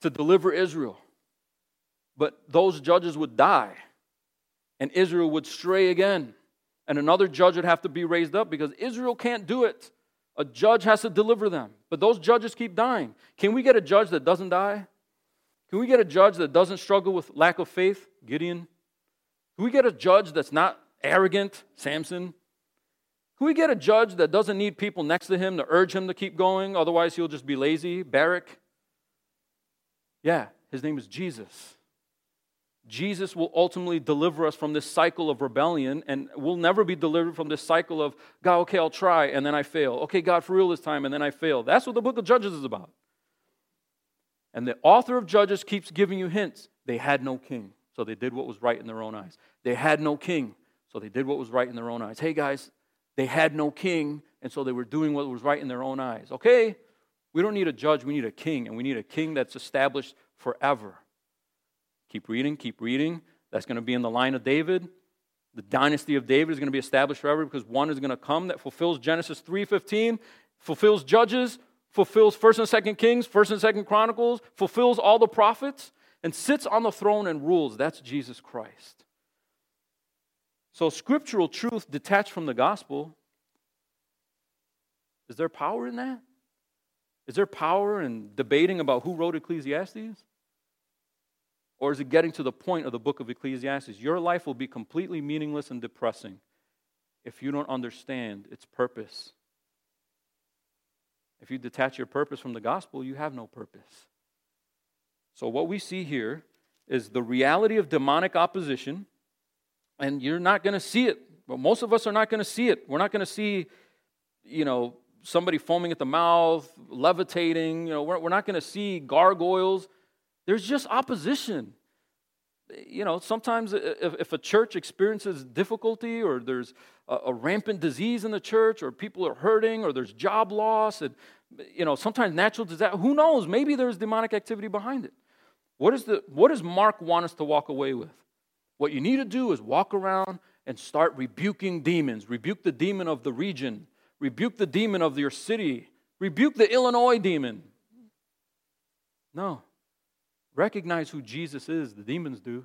to 0.00 0.08
deliver 0.08 0.50
Israel. 0.50 0.96
But 2.16 2.40
those 2.48 2.80
judges 2.80 3.18
would 3.18 3.36
die, 3.36 3.74
and 4.80 4.90
Israel 4.92 5.30
would 5.32 5.46
stray 5.46 5.90
again. 5.90 6.32
And 6.92 6.98
another 6.98 7.26
judge 7.26 7.56
would 7.56 7.64
have 7.64 7.80
to 7.80 7.88
be 7.88 8.04
raised 8.04 8.36
up 8.36 8.50
because 8.50 8.70
Israel 8.72 9.14
can't 9.14 9.46
do 9.46 9.64
it. 9.64 9.90
A 10.36 10.44
judge 10.44 10.84
has 10.84 11.00
to 11.00 11.08
deliver 11.08 11.48
them. 11.48 11.70
But 11.88 12.00
those 12.00 12.18
judges 12.18 12.54
keep 12.54 12.74
dying. 12.74 13.14
Can 13.38 13.54
we 13.54 13.62
get 13.62 13.76
a 13.76 13.80
judge 13.80 14.10
that 14.10 14.26
doesn't 14.26 14.50
die? 14.50 14.86
Can 15.70 15.78
we 15.78 15.86
get 15.86 16.00
a 16.00 16.04
judge 16.04 16.36
that 16.36 16.52
doesn't 16.52 16.76
struggle 16.76 17.14
with 17.14 17.30
lack 17.34 17.58
of 17.58 17.70
faith? 17.70 18.10
Gideon. 18.26 18.68
Can 19.56 19.64
we 19.64 19.70
get 19.70 19.86
a 19.86 19.90
judge 19.90 20.34
that's 20.34 20.52
not 20.52 20.78
arrogant? 21.02 21.64
Samson. 21.76 22.34
Can 23.38 23.46
we 23.46 23.54
get 23.54 23.70
a 23.70 23.74
judge 23.74 24.16
that 24.16 24.30
doesn't 24.30 24.58
need 24.58 24.76
people 24.76 25.02
next 25.02 25.28
to 25.28 25.38
him 25.38 25.56
to 25.56 25.64
urge 25.70 25.96
him 25.96 26.08
to 26.08 26.12
keep 26.12 26.36
going? 26.36 26.76
Otherwise, 26.76 27.16
he'll 27.16 27.26
just 27.26 27.46
be 27.46 27.56
lazy? 27.56 28.02
Barak. 28.02 28.60
Yeah, 30.22 30.48
his 30.70 30.82
name 30.82 30.98
is 30.98 31.06
Jesus. 31.06 31.78
Jesus 32.88 33.36
will 33.36 33.52
ultimately 33.54 34.00
deliver 34.00 34.46
us 34.46 34.56
from 34.56 34.72
this 34.72 34.84
cycle 34.84 35.30
of 35.30 35.40
rebellion, 35.40 36.02
and 36.08 36.28
we'll 36.36 36.56
never 36.56 36.82
be 36.82 36.96
delivered 36.96 37.36
from 37.36 37.48
this 37.48 37.62
cycle 37.62 38.02
of, 38.02 38.16
God, 38.42 38.58
okay, 38.60 38.78
I'll 38.78 38.90
try, 38.90 39.26
and 39.26 39.46
then 39.46 39.54
I 39.54 39.62
fail. 39.62 39.94
Okay, 40.04 40.20
God, 40.20 40.42
for 40.42 40.56
real 40.56 40.68
this 40.68 40.80
time, 40.80 41.04
and 41.04 41.14
then 41.14 41.22
I 41.22 41.30
fail. 41.30 41.62
That's 41.62 41.86
what 41.86 41.94
the 41.94 42.02
book 42.02 42.18
of 42.18 42.24
Judges 42.24 42.52
is 42.52 42.64
about. 42.64 42.90
And 44.52 44.66
the 44.66 44.76
author 44.82 45.16
of 45.16 45.26
Judges 45.26 45.64
keeps 45.64 45.90
giving 45.90 46.18
you 46.18 46.28
hints. 46.28 46.68
They 46.84 46.98
had 46.98 47.24
no 47.24 47.38
king, 47.38 47.72
so 47.94 48.04
they 48.04 48.16
did 48.16 48.34
what 48.34 48.46
was 48.46 48.60
right 48.60 48.78
in 48.78 48.86
their 48.86 49.00
own 49.00 49.14
eyes. 49.14 49.38
They 49.62 49.74
had 49.74 50.00
no 50.00 50.16
king, 50.16 50.54
so 50.92 50.98
they 50.98 51.08
did 51.08 51.24
what 51.24 51.38
was 51.38 51.50
right 51.50 51.68
in 51.68 51.76
their 51.76 51.88
own 51.88 52.02
eyes. 52.02 52.18
Hey, 52.18 52.34
guys, 52.34 52.70
they 53.16 53.26
had 53.26 53.54
no 53.54 53.70
king, 53.70 54.22
and 54.42 54.50
so 54.50 54.64
they 54.64 54.72
were 54.72 54.84
doing 54.84 55.14
what 55.14 55.28
was 55.28 55.42
right 55.42 55.60
in 55.60 55.68
their 55.68 55.82
own 55.82 56.00
eyes. 56.00 56.28
Okay, 56.32 56.76
we 57.32 57.42
don't 57.42 57.54
need 57.54 57.68
a 57.68 57.72
judge, 57.72 58.04
we 58.04 58.12
need 58.12 58.24
a 58.24 58.32
king, 58.32 58.66
and 58.66 58.76
we 58.76 58.82
need 58.82 58.96
a 58.96 59.02
king 59.02 59.34
that's 59.34 59.54
established 59.54 60.16
forever. 60.36 60.98
Keep 62.12 62.28
reading, 62.28 62.58
keep 62.58 62.82
reading. 62.82 63.22
That's 63.50 63.64
going 63.64 63.76
to 63.76 63.82
be 63.82 63.94
in 63.94 64.02
the 64.02 64.10
line 64.10 64.34
of 64.34 64.44
David. 64.44 64.86
The 65.54 65.62
dynasty 65.62 66.14
of 66.16 66.26
David 66.26 66.52
is 66.52 66.58
going 66.58 66.66
to 66.66 66.72
be 66.72 66.78
established 66.78 67.22
forever 67.22 67.46
because 67.46 67.64
one 67.64 67.88
is 67.88 68.00
going 68.00 68.10
to 68.10 68.18
come 68.18 68.48
that 68.48 68.60
fulfills 68.60 68.98
Genesis 68.98 69.40
3:15, 69.40 70.18
fulfills 70.58 71.04
Judges, 71.04 71.58
fulfills 71.88 72.36
1st 72.36 72.58
and 72.58 72.84
2nd 72.86 72.98
Kings, 72.98 73.26
1st 73.26 73.52
and 73.52 73.76
2nd 73.76 73.86
Chronicles, 73.86 74.42
fulfills 74.56 74.98
all 74.98 75.18
the 75.18 75.26
prophets 75.26 75.90
and 76.22 76.34
sits 76.34 76.66
on 76.66 76.82
the 76.82 76.92
throne 76.92 77.26
and 77.26 77.46
rules. 77.46 77.78
That's 77.78 78.02
Jesus 78.02 78.40
Christ. 78.40 79.04
So 80.74 80.90
scriptural 80.90 81.48
truth 81.48 81.90
detached 81.90 82.30
from 82.30 82.44
the 82.44 82.54
gospel 82.54 83.16
is 85.30 85.36
there 85.36 85.48
power 85.48 85.86
in 85.86 85.96
that? 85.96 86.20
Is 87.26 87.36
there 87.36 87.46
power 87.46 88.02
in 88.02 88.34
debating 88.34 88.80
about 88.80 89.04
who 89.04 89.14
wrote 89.14 89.34
Ecclesiastes? 89.34 90.24
Or 91.82 91.90
is 91.90 91.98
it 91.98 92.10
getting 92.10 92.30
to 92.32 92.44
the 92.44 92.52
point 92.52 92.86
of 92.86 92.92
the 92.92 93.00
book 93.00 93.18
of 93.18 93.28
Ecclesiastes? 93.28 93.98
Your 93.98 94.20
life 94.20 94.46
will 94.46 94.54
be 94.54 94.68
completely 94.68 95.20
meaningless 95.20 95.72
and 95.72 95.80
depressing 95.82 96.38
if 97.24 97.42
you 97.42 97.50
don't 97.50 97.68
understand 97.68 98.46
its 98.52 98.64
purpose. 98.64 99.32
If 101.40 101.50
you 101.50 101.58
detach 101.58 101.98
your 101.98 102.06
purpose 102.06 102.38
from 102.38 102.52
the 102.52 102.60
gospel, 102.60 103.02
you 103.02 103.16
have 103.16 103.34
no 103.34 103.48
purpose. 103.48 104.06
So, 105.34 105.48
what 105.48 105.66
we 105.66 105.80
see 105.80 106.04
here 106.04 106.44
is 106.86 107.08
the 107.08 107.20
reality 107.20 107.78
of 107.78 107.88
demonic 107.88 108.36
opposition, 108.36 109.06
and 109.98 110.22
you're 110.22 110.38
not 110.38 110.62
going 110.62 110.74
to 110.74 110.80
see 110.80 111.08
it. 111.08 111.18
But 111.48 111.58
most 111.58 111.82
of 111.82 111.92
us 111.92 112.06
are 112.06 112.12
not 112.12 112.30
going 112.30 112.38
to 112.38 112.44
see 112.44 112.68
it. 112.68 112.88
We're 112.88 112.98
not 112.98 113.10
going 113.10 113.26
to 113.26 113.26
see, 113.26 113.66
you 114.44 114.64
know, 114.64 114.98
somebody 115.24 115.58
foaming 115.58 115.90
at 115.90 115.98
the 115.98 116.06
mouth, 116.06 116.72
levitating. 116.88 117.88
You 117.88 117.94
know, 117.94 118.04
we're, 118.04 118.20
we're 118.20 118.28
not 118.28 118.46
going 118.46 118.54
to 118.54 118.60
see 118.60 119.00
gargoyles. 119.00 119.88
There's 120.46 120.66
just 120.66 120.86
opposition. 120.88 121.74
You 122.86 123.04
know, 123.04 123.18
sometimes 123.18 123.72
if, 123.72 124.14
if 124.18 124.32
a 124.32 124.38
church 124.38 124.76
experiences 124.76 125.44
difficulty 125.44 126.22
or 126.22 126.40
there's 126.40 126.74
a, 127.08 127.18
a, 127.26 127.34
rampant 127.34 127.80
disease 127.80 128.24
in 128.24 128.30
the 128.30 128.40
church 128.40 128.82
or 128.82 128.90
people 128.90 129.26
are 129.26 129.34
hurting 129.34 129.84
or 129.84 129.92
there's 129.92 130.12
job 130.12 130.52
loss 130.52 131.02
and, 131.02 131.14
you 131.74 131.84
know, 131.84 131.96
sometimes 131.96 132.34
natural 132.34 132.64
disaster, 132.64 132.96
who 132.96 133.14
knows? 133.14 133.46
Maybe 133.46 133.74
there's 133.74 133.98
demonic 133.98 134.32
activity 134.32 134.68
behind 134.68 135.04
it. 135.04 135.12
What, 135.76 135.92
is 135.92 136.04
the, 136.04 136.22
what 136.28 136.48
does 136.48 136.62
Mark 136.62 137.02
want 137.02 137.24
us 137.24 137.34
to 137.34 137.44
walk 137.44 137.68
away 137.68 137.92
with? 137.92 138.12
What 138.78 138.92
you 138.92 139.00
need 139.00 139.16
to 139.16 139.24
do 139.24 139.52
is 139.52 139.60
walk 139.60 139.92
around 139.92 140.38
and 140.66 140.78
start 140.78 141.14
rebuking 141.16 141.82
demons. 141.82 142.28
Rebuke 142.28 142.62
the 142.62 142.72
demon 142.72 143.06
of 143.06 143.22
the 143.22 143.32
region 143.32 143.86
rebuke 144.22 144.56
the 144.56 144.66
demon 144.66 145.02
of 145.02 145.18
your 145.18 145.30
city, 145.30 145.90
rebuke 146.20 146.54
the 146.54 146.72
Illinois 146.72 147.18
demon. 147.18 147.62
No. 149.34 149.62
Recognize 150.54 151.08
who 151.08 151.22
Jesus 151.22 151.68
is, 151.68 151.94
the 151.94 152.02
demons 152.02 152.40
do, 152.40 152.64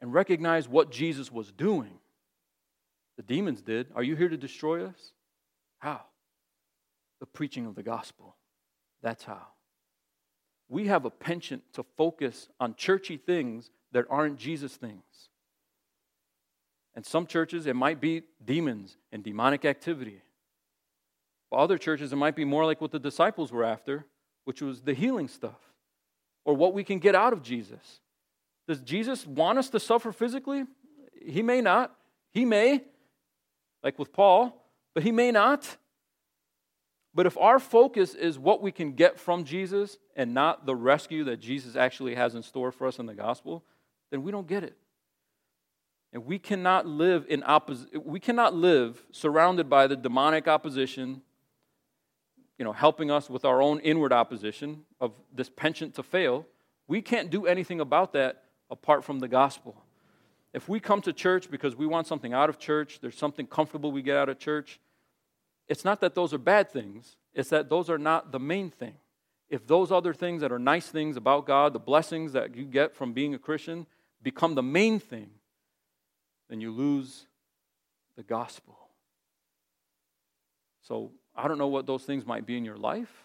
and 0.00 0.12
recognize 0.12 0.68
what 0.68 0.90
Jesus 0.90 1.32
was 1.32 1.50
doing. 1.52 1.98
The 3.16 3.22
demons 3.22 3.62
did. 3.62 3.88
Are 3.94 4.02
you 4.02 4.16
here 4.16 4.28
to 4.28 4.36
destroy 4.36 4.84
us? 4.84 5.12
How? 5.78 6.02
The 7.20 7.26
preaching 7.26 7.66
of 7.66 7.74
the 7.74 7.82
gospel. 7.82 8.36
That's 9.02 9.24
how. 9.24 9.46
We 10.68 10.88
have 10.88 11.04
a 11.04 11.10
penchant 11.10 11.62
to 11.74 11.84
focus 11.96 12.48
on 12.58 12.74
churchy 12.74 13.16
things 13.16 13.70
that 13.92 14.06
aren't 14.10 14.38
Jesus 14.38 14.76
things. 14.76 15.02
And 16.94 17.06
some 17.06 17.26
churches, 17.26 17.66
it 17.66 17.76
might 17.76 18.00
be 18.00 18.22
demons 18.44 18.96
and 19.12 19.22
demonic 19.22 19.64
activity. 19.64 20.20
For 21.48 21.58
other 21.58 21.78
churches, 21.78 22.12
it 22.12 22.16
might 22.16 22.36
be 22.36 22.44
more 22.44 22.66
like 22.66 22.80
what 22.80 22.90
the 22.90 22.98
disciples 22.98 23.50
were 23.50 23.64
after, 23.64 24.06
which 24.44 24.60
was 24.60 24.82
the 24.82 24.94
healing 24.94 25.28
stuff 25.28 25.71
or 26.44 26.54
what 26.54 26.74
we 26.74 26.84
can 26.84 26.98
get 26.98 27.14
out 27.14 27.32
of 27.32 27.42
Jesus. 27.42 28.00
Does 28.66 28.80
Jesus 28.80 29.26
want 29.26 29.58
us 29.58 29.68
to 29.70 29.80
suffer 29.80 30.12
physically? 30.12 30.64
He 31.20 31.42
may 31.42 31.60
not. 31.60 31.94
He 32.32 32.44
may, 32.44 32.82
like 33.82 33.98
with 33.98 34.12
Paul, 34.12 34.66
but 34.94 35.02
he 35.02 35.12
may 35.12 35.30
not. 35.30 35.76
But 37.14 37.26
if 37.26 37.36
our 37.36 37.58
focus 37.58 38.14
is 38.14 38.38
what 38.38 38.62
we 38.62 38.72
can 38.72 38.92
get 38.92 39.20
from 39.20 39.44
Jesus 39.44 39.98
and 40.16 40.32
not 40.32 40.64
the 40.64 40.74
rescue 40.74 41.24
that 41.24 41.38
Jesus 41.38 41.76
actually 41.76 42.14
has 42.14 42.34
in 42.34 42.42
store 42.42 42.72
for 42.72 42.86
us 42.86 42.98
in 42.98 43.06
the 43.06 43.14
gospel, 43.14 43.64
then 44.10 44.22
we 44.22 44.32
don't 44.32 44.46
get 44.46 44.64
it. 44.64 44.76
And 46.12 46.24
we 46.24 46.38
cannot 46.38 46.86
live 46.86 47.26
in 47.28 47.42
oppos- 47.42 47.86
we 48.04 48.20
cannot 48.20 48.54
live 48.54 49.02
surrounded 49.12 49.68
by 49.68 49.86
the 49.86 49.96
demonic 49.96 50.46
opposition, 50.46 51.22
you 52.62 52.64
know, 52.64 52.72
helping 52.72 53.10
us 53.10 53.28
with 53.28 53.44
our 53.44 53.60
own 53.60 53.80
inward 53.80 54.12
opposition 54.12 54.84
of 55.00 55.10
this 55.34 55.50
penchant 55.50 55.96
to 55.96 56.02
fail. 56.04 56.46
We 56.86 57.02
can't 57.02 57.28
do 57.28 57.44
anything 57.44 57.80
about 57.80 58.12
that 58.12 58.44
apart 58.70 59.02
from 59.02 59.18
the 59.18 59.26
gospel. 59.26 59.82
If 60.52 60.68
we 60.68 60.78
come 60.78 61.00
to 61.00 61.12
church 61.12 61.50
because 61.50 61.74
we 61.74 61.88
want 61.88 62.06
something 62.06 62.32
out 62.32 62.48
of 62.48 62.60
church, 62.60 63.00
there's 63.00 63.18
something 63.18 63.48
comfortable 63.48 63.90
we 63.90 64.00
get 64.00 64.16
out 64.16 64.28
of 64.28 64.38
church, 64.38 64.78
it's 65.66 65.84
not 65.84 66.00
that 66.02 66.14
those 66.14 66.32
are 66.32 66.38
bad 66.38 66.70
things, 66.70 67.16
it's 67.34 67.48
that 67.48 67.68
those 67.68 67.90
are 67.90 67.98
not 67.98 68.30
the 68.30 68.38
main 68.38 68.70
thing. 68.70 68.94
If 69.50 69.66
those 69.66 69.90
other 69.90 70.14
things 70.14 70.40
that 70.42 70.52
are 70.52 70.60
nice 70.60 70.86
things 70.86 71.16
about 71.16 71.46
God, 71.46 71.72
the 71.72 71.80
blessings 71.80 72.32
that 72.34 72.54
you 72.54 72.64
get 72.64 72.94
from 72.94 73.12
being 73.12 73.34
a 73.34 73.40
Christian, 73.40 73.88
become 74.22 74.54
the 74.54 74.62
main 74.62 75.00
thing, 75.00 75.30
then 76.48 76.60
you 76.60 76.70
lose 76.70 77.26
the 78.14 78.22
gospel. 78.22 78.78
So 80.82 81.10
I 81.34 81.48
don't 81.48 81.58
know 81.58 81.68
what 81.68 81.86
those 81.86 82.04
things 82.04 82.26
might 82.26 82.46
be 82.46 82.56
in 82.56 82.64
your 82.64 82.76
life. 82.76 83.24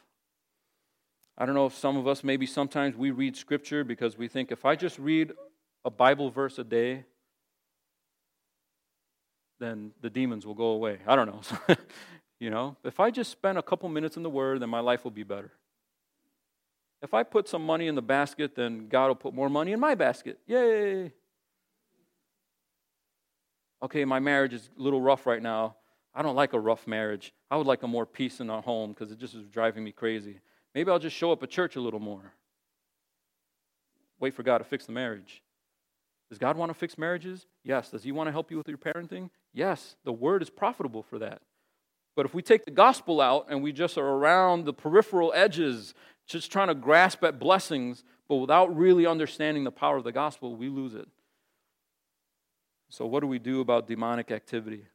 I 1.37 1.45
don't 1.45 1.55
know 1.55 1.65
if 1.65 1.75
some 1.75 1.97
of 1.97 2.07
us, 2.07 2.23
maybe 2.23 2.45
sometimes 2.45 2.95
we 2.95 3.11
read 3.11 3.35
scripture 3.35 3.83
because 3.83 4.17
we 4.17 4.27
think 4.27 4.51
if 4.51 4.65
I 4.65 4.75
just 4.75 4.97
read 4.97 5.33
a 5.85 5.89
Bible 5.89 6.31
verse 6.31 6.57
a 6.57 6.63
day, 6.63 7.05
then 9.59 9.91
the 10.01 10.09
demons 10.09 10.45
will 10.45 10.55
go 10.55 10.67
away. 10.67 10.99
I 11.05 11.15
don't 11.15 11.27
know. 11.27 11.75
you 12.39 12.49
know, 12.49 12.75
if 12.83 12.99
I 12.99 13.11
just 13.11 13.31
spend 13.31 13.57
a 13.57 13.61
couple 13.61 13.87
minutes 13.89 14.17
in 14.17 14.23
the 14.23 14.29
Word, 14.29 14.61
then 14.61 14.69
my 14.69 14.79
life 14.79 15.03
will 15.03 15.11
be 15.11 15.23
better. 15.23 15.51
If 17.01 17.13
I 17.13 17.23
put 17.23 17.47
some 17.47 17.63
money 17.63 17.87
in 17.87 17.95
the 17.95 18.01
basket, 18.01 18.55
then 18.55 18.87
God 18.87 19.07
will 19.07 19.15
put 19.15 19.33
more 19.33 19.49
money 19.49 19.71
in 19.71 19.79
my 19.79 19.93
basket. 19.93 20.39
Yay! 20.47 21.13
okay, 23.81 24.05
my 24.05 24.19
marriage 24.19 24.53
is 24.53 24.69
a 24.77 24.81
little 24.81 25.01
rough 25.01 25.25
right 25.25 25.41
now. 25.41 25.75
I 26.17 26.23
don't 26.23 26.35
like 26.35 26.53
a 26.53 26.59
rough 26.59 26.87
marriage. 26.87 27.31
I 27.51 27.57
would 27.57 27.67
like 27.67 27.83
a 27.83 27.87
more 27.87 28.07
peace 28.07 28.39
in 28.39 28.49
our 28.49 28.63
home 28.63 28.89
because 28.89 29.11
it 29.11 29.19
just 29.19 29.35
is 29.35 29.47
driving 29.49 29.83
me 29.83 29.91
crazy. 29.91 30.39
Maybe 30.73 30.89
I'll 30.89 30.97
just 30.97 31.15
show 31.15 31.31
up 31.31 31.43
at 31.43 31.51
church 31.51 31.75
a 31.75 31.79
little 31.79 31.99
more. 31.99 32.33
Wait 34.19 34.33
for 34.33 34.41
God 34.41 34.57
to 34.57 34.63
fix 34.63 34.87
the 34.87 34.93
marriage. 34.93 35.43
Does 36.29 36.39
God 36.39 36.57
want 36.57 36.71
to 36.71 36.73
fix 36.73 36.97
marriages? 36.97 37.45
Yes. 37.63 37.91
Does 37.91 38.01
He 38.01 38.11
want 38.11 38.29
to 38.29 38.31
help 38.31 38.49
you 38.49 38.57
with 38.57 38.67
your 38.67 38.79
parenting? 38.79 39.29
Yes. 39.53 39.95
The 40.05 40.11
Word 40.11 40.41
is 40.41 40.49
profitable 40.49 41.03
for 41.03 41.19
that. 41.19 41.39
But 42.15 42.25
if 42.25 42.33
we 42.33 42.41
take 42.41 42.65
the 42.65 42.71
gospel 42.71 43.21
out 43.21 43.45
and 43.47 43.61
we 43.61 43.71
just 43.71 43.95
are 43.95 44.07
around 44.07 44.65
the 44.65 44.73
peripheral 44.73 45.31
edges, 45.35 45.93
just 46.25 46.51
trying 46.51 46.69
to 46.69 46.75
grasp 46.75 47.23
at 47.23 47.37
blessings, 47.37 48.03
but 48.27 48.37
without 48.37 48.75
really 48.75 49.05
understanding 49.05 49.65
the 49.65 49.71
power 49.71 49.97
of 49.97 50.03
the 50.03 50.11
gospel, 50.11 50.55
we 50.55 50.67
lose 50.67 50.95
it. 50.95 51.07
So, 52.89 53.05
what 53.05 53.19
do 53.19 53.27
we 53.27 53.37
do 53.37 53.61
about 53.61 53.87
demonic 53.87 54.31
activity? 54.31 54.87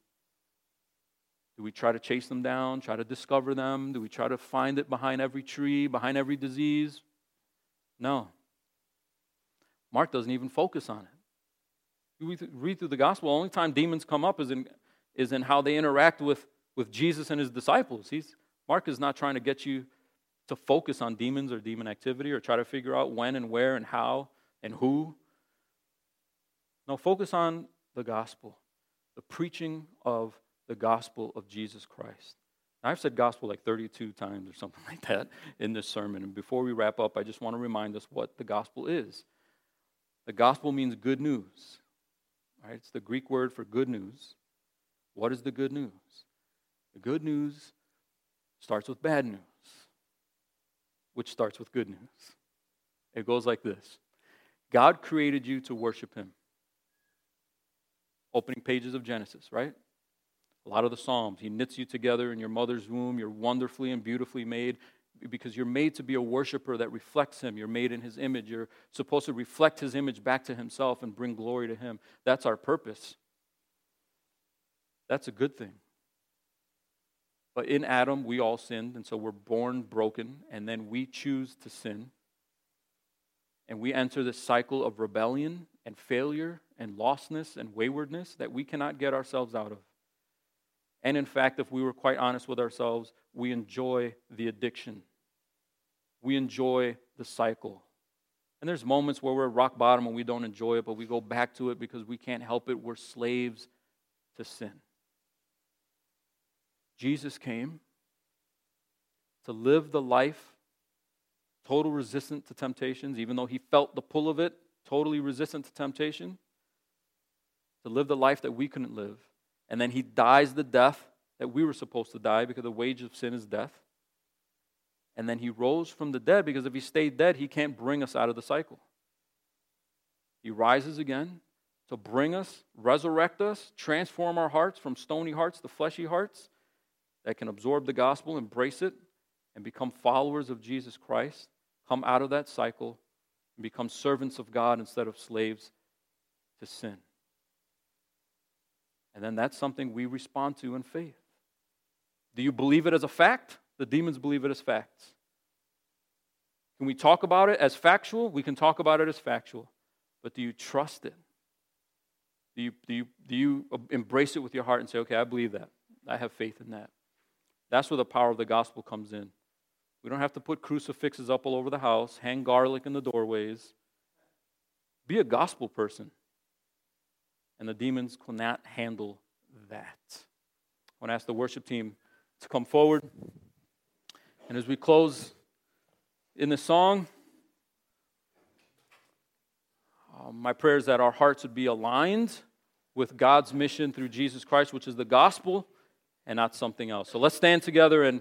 Do 1.63 1.65
we 1.65 1.71
try 1.71 1.93
to 1.93 2.01
chase 2.01 2.27
them 2.27 2.43
down, 2.43 2.81
try 2.81 2.97
to 2.97 3.05
discover 3.05 3.55
them? 3.55 3.93
Do 3.93 4.01
we 4.01 4.09
try 4.09 4.27
to 4.27 4.37
find 4.37 4.81
it 4.81 4.91
behind 4.91 5.21
every 5.21 5.45
tree, 5.45 5.87
behind 5.87 6.19
every 6.19 6.35
disease? 6.35 7.03
No. 8.01 8.31
Mark 9.93 10.11
doesn't 10.11 10.33
even 10.33 10.49
focus 10.49 10.91
on 10.91 11.03
it. 11.03 11.07
You 12.19 12.37
read 12.53 12.81
through 12.81 12.89
the 12.89 12.97
gospel, 12.97 13.29
the 13.29 13.37
only 13.37 13.49
time 13.49 13.71
demons 13.71 14.05
come 14.05 14.25
up 14.25 14.41
is 14.41 14.51
in, 14.51 14.67
is 15.15 15.31
in 15.31 15.43
how 15.43 15.63
they 15.63 15.77
interact 15.77 16.21
with, 16.21 16.47
with 16.75 16.91
Jesus 16.91 17.31
and 17.31 17.39
his 17.39 17.49
disciples. 17.49 18.09
He's, 18.11 18.35
Mark 18.69 18.89
is 18.89 18.99
not 18.99 19.15
trying 19.15 19.35
to 19.35 19.41
get 19.41 19.65
you 19.65 19.87
to 20.49 20.57
focus 20.57 21.01
on 21.01 21.15
demons 21.15 21.53
or 21.53 21.61
demon 21.61 21.87
activity 21.87 22.33
or 22.33 22.41
try 22.41 22.57
to 22.57 22.65
figure 22.65 22.97
out 22.97 23.13
when 23.13 23.37
and 23.37 23.51
where 23.51 23.77
and 23.77 23.87
how 23.87 24.31
and 24.65 24.75
who. 24.75 25.15
No, 26.89 26.97
focus 26.97 27.33
on 27.33 27.67
the 27.95 28.03
gospel, 28.03 28.59
the 29.15 29.23
preaching 29.23 29.87
of 30.05 30.35
the 30.69 30.75
gospel 30.75 31.33
of 31.37 31.49
Jesus 31.49 31.87
Christ. 31.87 32.37
Now, 32.83 32.91
I've 32.91 33.01
said 33.01 33.15
gospel 33.15 33.49
like 33.49 33.65
32 33.65 34.13
times 34.13 34.49
or 34.49 34.55
something 34.55 34.83
like 34.89 35.01
that 35.03 35.29
in 35.59 35.73
this 35.73 35.89
sermon. 35.89 36.23
And 36.23 36.35
before 36.35 36.63
we 36.63 36.73
wrap 36.73 36.99
up, 37.01 37.17
I 37.17 37.23
just 37.23 37.41
want 37.41 37.55
to 37.55 37.59
remind 37.59 37.97
us 37.97 38.07
what 38.11 38.37
the 38.39 38.45
gospel 38.45 38.87
is. 38.87 39.25
The 40.27 40.33
gospel 40.33 40.73
means 40.73 40.95
good 40.95 41.21
news. 41.21 41.79
Right? 42.65 42.75
It's 42.75 42.91
the 42.91 43.01
Greek 43.01 43.29
word 43.31 43.53
for 43.53 43.65
good 43.65 43.89
news. 43.89 44.35
What 45.15 45.33
is 45.33 45.43
the 45.43 45.51
good 45.51 45.73
news? 45.73 45.91
The 46.95 47.01
good 47.01 47.25
news 47.25 47.73
starts 48.61 48.89
with 48.89 49.03
bad 49.03 49.27
news, 49.27 49.39
which 51.15 51.31
starts 51.31 51.59
with 51.59 51.73
good 51.73 51.89
news. 51.89 51.99
It 53.15 53.27
goes 53.27 53.47
like 53.47 53.63
this 53.63 53.99
God 54.71 55.03
created 55.03 55.47
you 55.47 55.61
to 55.63 55.75
worship 55.75 56.15
Him 56.15 56.33
opening 58.35 58.63
pages 58.63 58.95
of 58.95 59.03
Genesis, 59.03 59.53
right? 59.53 59.75
A 60.67 60.69
lot 60.69 60.85
of 60.85 60.91
the 60.91 60.97
Psalms. 60.97 61.41
He 61.41 61.49
knits 61.49 61.77
you 61.77 61.85
together 61.85 62.33
in 62.33 62.39
your 62.39 62.49
mother's 62.49 62.89
womb. 62.89 63.19
You're 63.19 63.31
wonderfully 63.31 63.91
and 63.91 64.03
beautifully 64.03 64.45
made 64.45 64.79
because 65.29 65.57
you're 65.57 65.67
made 65.67 65.95
to 65.97 66.03
be 66.03 66.15
a 66.15 66.23
worshiper 66.23 66.77
that 66.77 66.91
reflects 66.91 67.41
Him. 67.41 67.57
You're 67.57 67.69
made 67.69 67.93
in 67.93 68.01
His 68.01 68.19
image. 68.19 68.49
You're 68.49 68.69
supposed 68.93 69.27
to 69.27 69.33
reflect 69.33 69.81
His 69.81 69.95
image 69.95 70.23
back 70.23 70.45
to 70.45 70.55
Himself 70.55 71.03
and 71.03 71.15
bring 71.15 71.35
glory 71.35 71.69
to 71.69 71.75
Him. 71.75 71.99
That's 72.25 72.47
our 72.47 72.57
purpose. 72.57 73.17
That's 75.09 75.29
a 75.29 75.33
good 75.33 75.57
thing. 75.57 75.73
But 77.55 77.67
in 77.67 77.85
Adam, 77.85 78.25
we 78.25 78.41
all 78.41 78.57
sinned, 78.57 78.97
and 78.97 79.07
so 79.07 79.17
we're 79.17 79.31
born 79.31 79.83
broken, 79.83 80.39
and 80.51 80.67
then 80.69 80.89
we 80.89 81.07
choose 81.07 81.55
to 81.57 81.69
sin. 81.69 82.11
And 83.69 83.79
we 83.79 83.93
enter 83.93 84.25
this 84.25 84.39
cycle 84.39 84.85
of 84.85 85.01
rebellion 85.01 85.67
and 85.85 85.97
failure 85.99 86.61
and 86.79 86.97
lostness 86.97 87.57
and 87.57 87.75
waywardness 87.75 88.35
that 88.37 88.53
we 88.53 88.65
cannot 88.65 88.99
get 88.99 89.13
ourselves 89.13 89.55
out 89.55 89.73
of. 89.73 89.79
And 91.03 91.17
in 91.17 91.25
fact, 91.25 91.59
if 91.59 91.71
we 91.73 91.83
were 91.83 91.93
quite 91.93 92.19
honest 92.19 92.49
with 92.49 92.59
ourselves, 92.59 93.13
we 93.35 93.53
enjoy 93.53 94.15
the 94.31 94.49
addiction. 94.49 95.03
We 96.21 96.37
enjoy 96.37 96.97
the 97.19 97.25
cycle. 97.25 97.83
And 98.61 98.69
there's 98.69 98.85
moments 98.85 99.21
where 99.23 99.35
we're 99.35 99.49
rock 99.49 99.77
bottom 99.77 100.07
and 100.07 100.15
we 100.15 100.23
don't 100.23 100.45
enjoy 100.45 100.79
it, 100.79 100.85
but 100.85 100.93
we 100.93 101.05
go 101.05 101.21
back 101.21 101.55
to 101.57 101.71
it 101.71 101.81
because 101.81 102.07
we 102.07 102.17
can't 102.17 102.43
help 102.43 102.69
it. 102.69 102.75
We're 102.75 102.95
slaves 102.95 103.67
to 104.37 104.45
sin. 104.45 104.73
Jesus 106.97 107.39
came 107.39 107.81
to 109.47 109.53
live 109.53 109.91
the 109.91 110.01
life 110.01 110.55
total 111.67 111.91
resistant 111.91 112.47
to 112.47 112.55
temptations, 112.55 113.19
even 113.19 113.35
though 113.35 113.47
he 113.47 113.59
felt 113.59 113.95
the 113.95 114.03
pull 114.03 114.29
of 114.29 114.39
it 114.39 114.55
totally 114.85 115.21
resistant 115.21 115.65
to 115.65 115.73
temptation, 115.73 116.39
to 117.83 117.89
live 117.89 118.09
the 118.09 118.17
life 118.17 118.43
that 118.43 118.53
we 118.53 118.69
couldn't 118.69 118.95
live. 118.95 119.19
And 119.73 119.81
then 119.81 119.91
he 119.91 120.03
dies 120.03 120.53
the 120.53 120.63
death 120.63 121.09
that 121.39 121.49
we 121.49 121.65
were 121.65 121.73
supposed 121.73 122.13
to 122.13 122.19
die 122.19 122.45
because 122.45 122.63
the 122.63 122.71
wage 122.71 123.01
of 123.01 123.17
sin 123.17 123.33
is 123.33 123.47
death. 123.47 123.73
And 125.17 125.27
then 125.27 125.39
he 125.39 125.49
rose 125.49 125.89
from 125.89 126.13
the 126.13 126.21
dead 126.21 126.45
because 126.45 126.67
if 126.67 126.75
he 126.75 126.81
stayed 126.81 127.17
dead, 127.17 127.37
he 127.37 127.49
can't 127.49 127.77
bring 127.77 128.03
us 128.03 128.15
out 128.15 128.29
of 128.29 128.37
the 128.37 128.43
cycle. 128.43 128.79
He 130.43 130.51
rises 130.51 130.99
again 130.99 131.41
to 131.89 131.97
bring 131.97 132.35
us, 132.35 132.65
resurrect 132.77 133.41
us, 133.41 133.73
transform 133.75 134.37
our 134.37 134.51
hearts 134.51 134.79
from 134.79 134.95
stony 134.95 135.33
hearts 135.33 135.59
to 135.61 135.69
fleshy 135.69 136.05
hearts 136.05 136.51
that 137.25 137.39
can 137.39 137.49
absorb 137.49 137.87
the 137.87 137.93
gospel, 137.95 138.37
embrace 138.37 138.83
it, 138.83 138.93
and 139.55 139.65
become 139.65 139.91
followers 139.91 140.51
of 140.51 140.61
Jesus 140.61 140.99
Christ, 140.99 141.49
come 141.89 142.05
out 142.05 142.21
of 142.21 142.29
that 142.31 142.49
cycle, 142.49 142.99
and 143.57 143.63
become 143.63 143.89
servants 143.89 144.39
of 144.39 144.51
God 144.51 144.81
instead 144.81 145.09
of 145.09 145.19
slaves 145.19 145.73
to 146.61 146.67
sin. 146.67 146.99
And 149.15 149.23
then 149.23 149.35
that's 149.35 149.59
something 149.59 149.93
we 149.93 150.07
respond 150.07 150.57
to 150.59 150.75
in 150.75 150.83
faith. 150.83 151.17
Do 152.35 152.43
you 152.43 152.53
believe 152.53 152.87
it 152.87 152.95
as 152.95 153.05
a 153.05 153.09
fact? 153.09 153.59
The 153.79 153.87
demons 153.87 154.19
believe 154.19 154.45
it 154.45 154.51
as 154.51 154.61
facts. 154.61 155.13
Can 156.79 156.87
we 156.87 156.95
talk 156.95 157.23
about 157.23 157.49
it 157.49 157.61
as 157.61 157.75
factual? 157.75 158.31
We 158.31 158.43
can 158.43 158.55
talk 158.55 158.79
about 158.79 159.01
it 159.01 159.09
as 159.09 159.19
factual. 159.19 159.71
But 160.23 160.35
do 160.35 160.43
you 160.43 160.53
trust 160.53 161.05
it? 161.05 161.15
Do 162.57 162.63
you, 162.63 162.73
do, 162.87 162.95
you, 162.95 163.07
do 163.27 163.37
you 163.37 163.65
embrace 163.91 164.37
it 164.37 164.41
with 164.41 164.55
your 164.55 164.65
heart 164.65 164.81
and 164.81 164.89
say, 164.89 164.99
okay, 164.99 165.17
I 165.17 165.25
believe 165.25 165.53
that? 165.53 165.69
I 166.07 166.17
have 166.17 166.33
faith 166.33 166.61
in 166.61 166.71
that. 166.71 166.91
That's 167.71 167.91
where 167.91 167.97
the 167.97 168.05
power 168.05 168.31
of 168.31 168.37
the 168.37 168.45
gospel 168.45 168.83
comes 168.83 169.13
in. 169.13 169.31
We 170.03 170.11
don't 170.11 170.19
have 170.19 170.33
to 170.35 170.41
put 170.41 170.61
crucifixes 170.61 171.31
up 171.31 171.47
all 171.47 171.55
over 171.55 171.71
the 171.71 171.79
house, 171.79 172.19
hang 172.21 172.43
garlic 172.43 172.87
in 172.87 172.93
the 172.93 173.01
doorways. 173.01 173.75
Be 175.07 175.19
a 175.19 175.25
gospel 175.25 175.69
person. 175.69 176.11
And 177.63 177.69
the 177.69 177.75
demons 177.75 178.19
cannot 178.27 178.59
handle 178.65 179.21
that. 179.71 179.97
I 180.11 180.95
want 181.01 181.11
to 181.11 181.15
ask 181.15 181.27
the 181.27 181.33
worship 181.33 181.65
team 181.65 181.95
to 182.41 182.49
come 182.49 182.65
forward. 182.65 183.05
And 184.49 184.59
as 184.59 184.67
we 184.67 184.75
close 184.75 185.33
in 186.35 186.49
the 186.49 186.57
song, 186.57 187.07
um, 190.13 190.39
my 190.39 190.53
prayer 190.53 190.77
is 190.77 190.87
that 190.87 190.99
our 190.99 191.13
hearts 191.13 191.45
would 191.45 191.55
be 191.55 191.67
aligned 191.67 192.33
with 192.97 193.17
God's 193.17 193.55
mission 193.55 193.93
through 193.93 194.09
Jesus 194.09 194.45
Christ, 194.45 194.73
which 194.73 194.89
is 194.89 194.97
the 194.97 195.05
gospel 195.05 195.69
and 196.27 196.39
not 196.39 196.57
something 196.57 196.91
else. 196.91 197.13
So 197.13 197.21
let's 197.21 197.37
stand 197.37 197.63
together 197.63 198.03
and 198.03 198.21